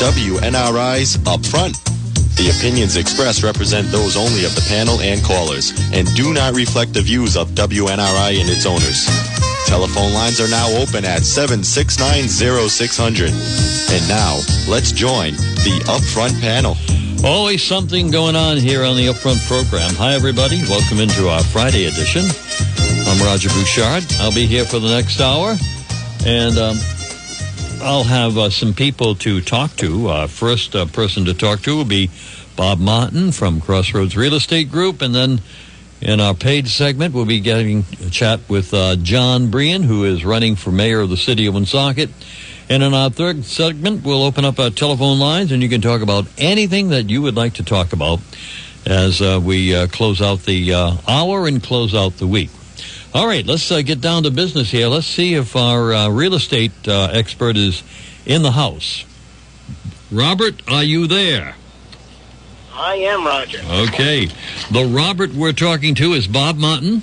WNRI's 0.00 1.20
Upfront. 1.28 1.76
The 2.40 2.48
opinions 2.56 2.96
expressed 2.96 3.42
represent 3.42 3.92
those 3.92 4.16
only 4.16 4.46
of 4.46 4.54
the 4.54 4.64
panel 4.66 4.98
and 5.02 5.22
callers 5.22 5.74
and 5.92 6.08
do 6.16 6.32
not 6.32 6.54
reflect 6.54 6.94
the 6.94 7.02
views 7.02 7.36
of 7.36 7.50
WNRI 7.50 8.40
and 8.40 8.48
its 8.48 8.64
owners. 8.64 9.04
Telephone 9.66 10.14
lines 10.14 10.40
are 10.40 10.48
now 10.48 10.70
open 10.80 11.04
at 11.04 11.20
7690600. 11.20 13.28
And 13.92 14.08
now, 14.08 14.40
let's 14.72 14.90
join 14.90 15.34
the 15.68 15.84
Upfront 15.84 16.40
panel. 16.40 16.78
Always 17.22 17.62
something 17.62 18.10
going 18.10 18.36
on 18.36 18.56
here 18.56 18.84
on 18.84 18.96
the 18.96 19.08
Upfront 19.08 19.46
program. 19.46 19.92
Hi, 19.96 20.14
everybody. 20.14 20.62
Welcome 20.62 21.00
into 21.00 21.28
our 21.28 21.44
Friday 21.44 21.84
edition. 21.84 22.24
I'm 23.06 23.20
Roger 23.20 23.50
Bouchard. 23.50 24.06
I'll 24.18 24.32
be 24.32 24.46
here 24.46 24.64
for 24.64 24.78
the 24.78 24.88
next 24.88 25.20
hour. 25.20 25.58
And 26.24 26.56
um, 26.56 26.78
I'll 27.82 28.04
have 28.04 28.36
uh, 28.36 28.50
some 28.50 28.74
people 28.74 29.14
to 29.16 29.40
talk 29.40 29.74
to. 29.76 30.08
Uh, 30.08 30.26
first 30.26 30.76
uh, 30.76 30.84
person 30.84 31.24
to 31.24 31.34
talk 31.34 31.60
to 31.62 31.76
will 31.76 31.86
be 31.86 32.10
Bob 32.54 32.78
Martin 32.78 33.32
from 33.32 33.60
Crossroads 33.60 34.14
Real 34.16 34.34
Estate 34.34 34.70
Group. 34.70 35.00
And 35.00 35.14
then 35.14 35.40
in 36.02 36.20
our 36.20 36.34
paid 36.34 36.68
segment, 36.68 37.14
we'll 37.14 37.24
be 37.24 37.40
getting 37.40 37.84
a 38.04 38.10
chat 38.10 38.40
with 38.50 38.74
uh, 38.74 38.96
John 38.96 39.50
Brien, 39.50 39.82
who 39.82 40.04
is 40.04 40.26
running 40.26 40.56
for 40.56 40.70
mayor 40.70 41.00
of 41.00 41.08
the 41.08 41.16
city 41.16 41.46
of 41.46 41.54
Woonsocket. 41.54 42.10
And 42.68 42.82
in 42.82 42.92
our 42.92 43.08
third 43.08 43.46
segment, 43.46 44.04
we'll 44.04 44.24
open 44.24 44.44
up 44.44 44.58
our 44.58 44.70
telephone 44.70 45.18
lines 45.18 45.50
and 45.50 45.62
you 45.62 45.70
can 45.70 45.80
talk 45.80 46.02
about 46.02 46.26
anything 46.36 46.90
that 46.90 47.08
you 47.08 47.22
would 47.22 47.34
like 47.34 47.54
to 47.54 47.64
talk 47.64 47.94
about 47.94 48.20
as 48.84 49.22
uh, 49.22 49.40
we 49.42 49.74
uh, 49.74 49.86
close 49.86 50.20
out 50.20 50.40
the 50.40 50.74
hour 51.08 51.46
and 51.46 51.62
close 51.62 51.94
out 51.94 52.18
the 52.18 52.26
week. 52.26 52.50
All 53.12 53.26
right, 53.26 53.44
let's 53.44 53.68
uh, 53.72 53.82
get 53.82 54.00
down 54.00 54.22
to 54.22 54.30
business 54.30 54.70
here. 54.70 54.86
Let's 54.86 55.04
see 55.04 55.34
if 55.34 55.56
our 55.56 55.92
uh, 55.92 56.08
real 56.10 56.32
estate 56.34 56.70
uh, 56.86 57.08
expert 57.12 57.56
is 57.56 57.82
in 58.24 58.42
the 58.42 58.52
house. 58.52 59.04
Robert, 60.12 60.62
are 60.68 60.84
you 60.84 61.08
there? 61.08 61.56
I 62.72 62.94
am, 62.94 63.26
Roger. 63.26 63.58
Okay. 63.68 64.26
The 64.70 64.84
Robert 64.84 65.34
we're 65.34 65.52
talking 65.52 65.96
to 65.96 66.12
is 66.12 66.28
Bob 66.28 66.56
Martin, 66.56 67.02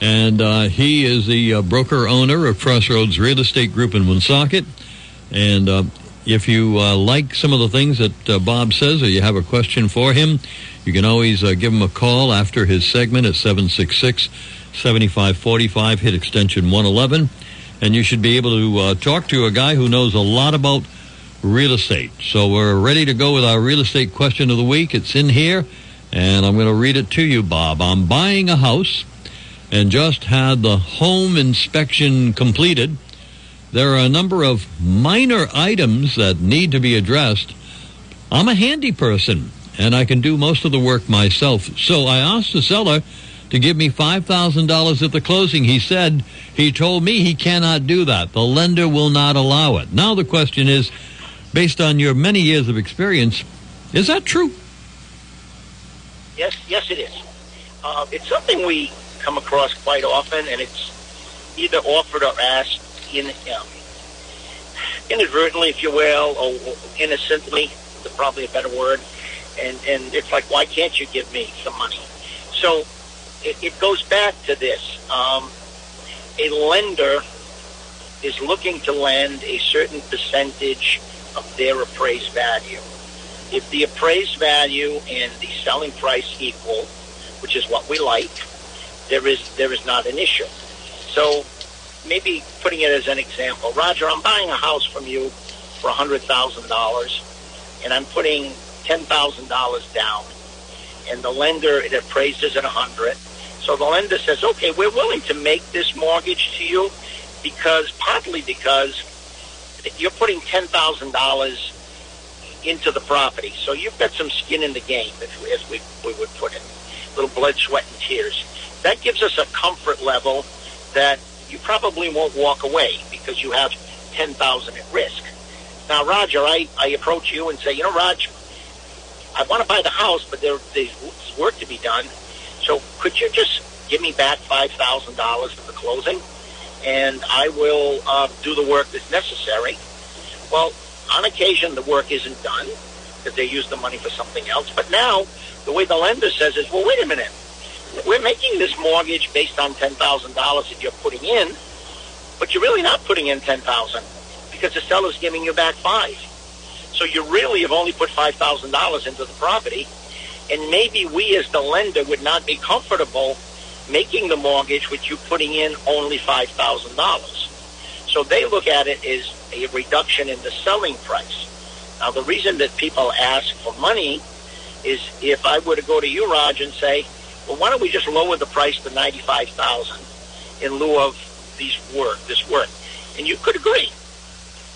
and 0.00 0.40
uh, 0.40 0.62
he 0.68 1.04
is 1.04 1.26
the 1.26 1.54
uh, 1.54 1.62
broker 1.62 2.06
owner 2.06 2.46
of 2.46 2.60
Crossroads 2.60 3.18
Real 3.18 3.40
Estate 3.40 3.72
Group 3.72 3.96
in 3.96 4.06
Woonsocket. 4.06 4.64
And 5.32 5.68
uh, 5.68 5.82
if 6.24 6.46
you 6.46 6.78
like 6.78 7.34
some 7.34 7.52
of 7.52 7.58
the 7.58 7.68
things 7.68 7.98
that 7.98 8.44
Bob 8.44 8.72
says 8.72 9.02
or 9.02 9.08
you 9.08 9.22
have 9.22 9.34
a 9.34 9.42
question 9.42 9.88
for 9.88 10.12
him, 10.12 10.38
you 10.84 10.92
can 10.92 11.04
always 11.04 11.42
give 11.42 11.72
him 11.72 11.82
a 11.82 11.88
call 11.88 12.32
after 12.32 12.64
his 12.64 12.86
segment 12.86 13.26
at 13.26 13.34
766- 13.34 14.28
7545, 14.78 16.00
hit 16.00 16.14
extension 16.14 16.70
111, 16.70 17.28
and 17.80 17.94
you 17.94 18.02
should 18.04 18.22
be 18.22 18.36
able 18.36 18.50
to 18.50 18.78
uh, 18.78 18.94
talk 18.94 19.26
to 19.28 19.46
a 19.46 19.50
guy 19.50 19.74
who 19.74 19.88
knows 19.88 20.14
a 20.14 20.20
lot 20.20 20.54
about 20.54 20.84
real 21.42 21.72
estate. 21.72 22.12
So 22.20 22.48
we're 22.48 22.78
ready 22.78 23.04
to 23.04 23.14
go 23.14 23.34
with 23.34 23.44
our 23.44 23.60
real 23.60 23.80
estate 23.80 24.14
question 24.14 24.50
of 24.50 24.56
the 24.56 24.64
week. 24.64 24.94
It's 24.94 25.16
in 25.16 25.28
here, 25.28 25.64
and 26.12 26.46
I'm 26.46 26.54
going 26.54 26.68
to 26.68 26.74
read 26.74 26.96
it 26.96 27.10
to 27.12 27.22
you, 27.22 27.42
Bob. 27.42 27.82
I'm 27.82 28.06
buying 28.06 28.48
a 28.48 28.56
house 28.56 29.04
and 29.72 29.90
just 29.90 30.24
had 30.24 30.62
the 30.62 30.76
home 30.76 31.36
inspection 31.36 32.32
completed. 32.32 32.96
There 33.72 33.94
are 33.94 33.98
a 33.98 34.08
number 34.08 34.44
of 34.44 34.66
minor 34.80 35.46
items 35.52 36.14
that 36.16 36.40
need 36.40 36.70
to 36.72 36.80
be 36.80 36.96
addressed. 36.96 37.52
I'm 38.30 38.48
a 38.48 38.54
handy 38.54 38.92
person, 38.92 39.50
and 39.76 39.94
I 39.94 40.04
can 40.04 40.20
do 40.20 40.36
most 40.36 40.64
of 40.64 40.70
the 40.70 40.78
work 40.78 41.08
myself. 41.08 41.76
So 41.78 42.04
I 42.06 42.18
asked 42.18 42.52
the 42.52 42.62
seller 42.62 43.02
to 43.50 43.58
give 43.58 43.76
me 43.76 43.90
$5,000 43.90 45.02
at 45.02 45.12
the 45.12 45.20
closing. 45.20 45.64
He 45.64 45.78
said, 45.78 46.22
he 46.54 46.72
told 46.72 47.02
me 47.02 47.22
he 47.22 47.34
cannot 47.34 47.86
do 47.86 48.04
that. 48.04 48.32
The 48.32 48.42
lender 48.42 48.88
will 48.88 49.10
not 49.10 49.36
allow 49.36 49.78
it. 49.78 49.92
Now 49.92 50.14
the 50.14 50.24
question 50.24 50.68
is, 50.68 50.90
based 51.52 51.80
on 51.80 51.98
your 51.98 52.14
many 52.14 52.40
years 52.40 52.68
of 52.68 52.76
experience, 52.76 53.42
is 53.92 54.06
that 54.08 54.24
true? 54.24 54.52
Yes, 56.36 56.56
yes, 56.68 56.90
it 56.90 56.98
is. 56.98 57.22
Uh, 57.82 58.06
it's 58.12 58.28
something 58.28 58.66
we 58.66 58.90
come 59.20 59.38
across 59.38 59.74
quite 59.82 60.04
often, 60.04 60.46
and 60.48 60.60
it's 60.60 60.92
either 61.58 61.78
offered 61.78 62.22
or 62.22 62.32
asked 62.40 63.14
in 63.14 63.26
um, 63.26 63.66
inadvertently, 65.10 65.70
if 65.70 65.82
you 65.82 65.90
will, 65.90 66.36
or 66.38 66.76
innocently, 67.00 67.70
probably 68.16 68.44
a 68.44 68.48
better 68.48 68.68
word. 68.68 69.00
And 69.60 69.76
and 69.88 70.14
it's 70.14 70.30
like, 70.30 70.44
why 70.50 70.66
can't 70.66 70.98
you 71.00 71.06
give 71.06 71.32
me 71.32 71.52
some 71.62 71.76
money? 71.78 71.98
So 72.52 72.84
it, 73.44 73.62
it 73.62 73.78
goes 73.80 74.02
back 74.04 74.34
to 74.44 74.54
this. 74.58 74.98
Um, 75.10 75.50
a 76.38 76.50
lender 76.50 77.20
is 78.22 78.40
looking 78.40 78.80
to 78.80 78.92
lend 78.92 79.42
a 79.44 79.58
certain 79.58 80.00
percentage 80.02 81.00
of 81.36 81.54
their 81.56 81.80
appraised 81.80 82.32
value. 82.32 82.78
If 83.50 83.68
the 83.70 83.84
appraised 83.84 84.36
value 84.38 85.00
and 85.08 85.32
the 85.40 85.46
selling 85.46 85.92
price 85.92 86.36
equal, 86.40 86.84
which 87.40 87.56
is 87.56 87.66
what 87.66 87.88
we 87.88 87.98
like, 87.98 88.30
there 89.08 89.26
is 89.26 89.54
there 89.56 89.72
is 89.72 89.84
not 89.86 90.06
an 90.06 90.18
issue. 90.18 90.44
So 90.44 91.44
maybe 92.08 92.42
putting 92.60 92.80
it 92.80 92.90
as 92.90 93.08
an 93.08 93.18
example, 93.18 93.72
Roger, 93.72 94.06
I'm 94.08 94.20
buying 94.20 94.50
a 94.50 94.56
house 94.56 94.84
from 94.84 95.06
you 95.06 95.30
for 95.80 95.90
hundred 95.90 96.22
thousand 96.22 96.68
dollars, 96.68 97.22
and 97.84 97.92
I'm 97.92 98.04
putting 98.06 98.52
ten 98.84 99.00
thousand 99.00 99.48
dollars 99.48 99.90
down, 99.92 100.24
and 101.10 101.22
the 101.22 101.30
lender 101.30 101.80
it 101.80 101.92
appraises 101.92 102.56
at 102.56 102.64
a 102.64 102.68
hundred, 102.68 103.16
so 103.68 103.76
the 103.76 103.84
lender 103.84 104.16
says, 104.16 104.42
okay, 104.42 104.70
we're 104.70 104.90
willing 104.90 105.20
to 105.22 105.34
make 105.34 105.72
this 105.72 105.94
mortgage 105.94 106.56
to 106.56 106.64
you 106.64 106.90
because 107.42 107.92
partly 107.98 108.40
because 108.40 109.04
you're 109.98 110.10
putting 110.12 110.40
$10,000 110.40 112.64
into 112.64 112.90
the 112.90 113.00
property. 113.00 113.50
So 113.50 113.74
you've 113.74 113.98
got 113.98 114.12
some 114.12 114.30
skin 114.30 114.62
in 114.62 114.72
the 114.72 114.80
game, 114.80 115.12
if, 115.20 115.44
as 115.52 115.68
we, 115.68 115.82
we 116.02 116.14
would 116.18 116.30
put 116.36 116.54
it, 116.54 116.62
little 117.14 117.28
blood, 117.28 117.56
sweat, 117.56 117.84
and 117.86 118.00
tears. 118.00 118.42
That 118.84 119.02
gives 119.02 119.22
us 119.22 119.36
a 119.36 119.44
comfort 119.52 120.02
level 120.02 120.46
that 120.94 121.20
you 121.50 121.58
probably 121.58 122.08
won't 122.08 122.34
walk 122.36 122.64
away 122.64 123.00
because 123.10 123.42
you 123.42 123.52
have 123.52 123.72
10000 124.12 124.78
at 124.78 124.92
risk. 124.94 125.24
Now, 125.90 126.06
Roger, 126.06 126.38
I, 126.38 126.68
I 126.78 126.88
approach 126.88 127.32
you 127.32 127.50
and 127.50 127.58
say, 127.58 127.72
you 127.72 127.82
know, 127.82 127.92
Roger, 127.92 128.30
I 129.38 129.44
want 129.44 129.62
to 129.62 129.68
buy 129.68 129.82
the 129.82 129.88
house, 129.88 130.28
but 130.28 130.40
there, 130.40 130.58
there's 130.74 131.36
work 131.38 131.56
to 131.58 131.66
be 131.66 131.78
done. 131.78 132.04
So 132.60 132.82
could 132.98 133.20
you 133.20 133.30
just 133.30 133.62
give 133.88 134.00
me 134.00 134.10
back 134.10 134.38
$5,000 134.38 135.50
for 135.54 135.66
the 135.66 135.72
closing 135.72 136.20
and 136.84 137.22
I 137.30 137.48
will 137.50 138.00
uh, 138.06 138.28
do 138.42 138.56
the 138.56 138.68
work 138.68 138.90
that's 138.90 139.10
necessary? 139.12 139.78
Well, 140.50 140.72
on 141.14 141.24
occasion, 141.24 141.76
the 141.76 141.82
work 141.82 142.10
isn't 142.10 142.42
done 142.42 142.66
because 143.18 143.34
they 143.36 143.44
use 143.44 143.68
the 143.68 143.76
money 143.76 143.96
for 143.96 144.10
something 144.10 144.48
else. 144.48 144.70
But 144.74 144.90
now, 144.90 145.24
the 145.64 145.72
way 145.72 145.84
the 145.84 145.96
lender 145.96 146.30
says 146.30 146.56
is, 146.56 146.70
well, 146.72 146.84
wait 146.84 147.02
a 147.02 147.06
minute. 147.06 147.30
We're 148.06 148.22
making 148.22 148.58
this 148.58 148.76
mortgage 148.78 149.32
based 149.32 149.58
on 149.58 149.70
$10,000 149.72 150.34
that 150.34 150.82
you're 150.82 150.92
putting 150.92 151.24
in, 151.24 151.48
but 152.40 152.54
you're 152.54 152.62
really 152.62 152.82
not 152.82 153.04
putting 153.04 153.28
in 153.28 153.40
10000 153.40 154.02
because 154.50 154.74
the 154.74 154.80
seller's 154.80 155.18
giving 155.18 155.44
you 155.44 155.52
back 155.52 155.74
five. 155.76 156.27
So 156.98 157.04
you 157.04 157.22
really 157.32 157.62
have 157.62 157.70
only 157.70 157.92
put 157.92 158.08
$5,000 158.08 159.06
into 159.06 159.24
the 159.24 159.32
property 159.34 159.86
and 160.50 160.68
maybe 160.68 161.06
we 161.06 161.36
as 161.36 161.48
the 161.50 161.60
lender 161.60 162.02
would 162.04 162.22
not 162.22 162.44
be 162.44 162.56
comfortable 162.56 163.36
making 163.88 164.28
the 164.28 164.36
mortgage 164.36 164.90
with 164.90 165.08
you 165.08 165.16
putting 165.28 165.54
in 165.54 165.76
only 165.86 166.18
$5,000. 166.18 168.08
So 168.10 168.24
they 168.24 168.44
look 168.46 168.66
at 168.66 168.88
it 168.88 169.04
as 169.06 169.32
a 169.54 169.66
reduction 169.68 170.28
in 170.28 170.42
the 170.42 170.50
selling 170.50 170.96
price. 170.96 171.46
Now, 172.00 172.10
the 172.10 172.24
reason 172.24 172.58
that 172.58 172.76
people 172.76 173.12
ask 173.12 173.54
for 173.54 173.72
money 173.78 174.20
is 174.84 175.00
if 175.22 175.46
I 175.46 175.60
were 175.60 175.76
to 175.76 175.82
go 175.82 176.00
to 176.00 176.08
you, 176.08 176.28
Raj, 176.30 176.60
and 176.60 176.72
say, 176.72 177.06
well, 177.46 177.58
why 177.58 177.70
don't 177.70 177.80
we 177.80 177.90
just 177.90 178.08
lower 178.08 178.36
the 178.36 178.46
price 178.46 178.80
to 178.80 178.90
95000 178.90 180.64
in 180.64 180.74
lieu 180.74 180.98
of 180.98 181.14
these 181.58 181.78
work, 181.96 182.18
this 182.26 182.48
work? 182.50 182.68
And 183.18 183.28
you 183.28 183.36
could 183.36 183.54
agree. 183.54 183.92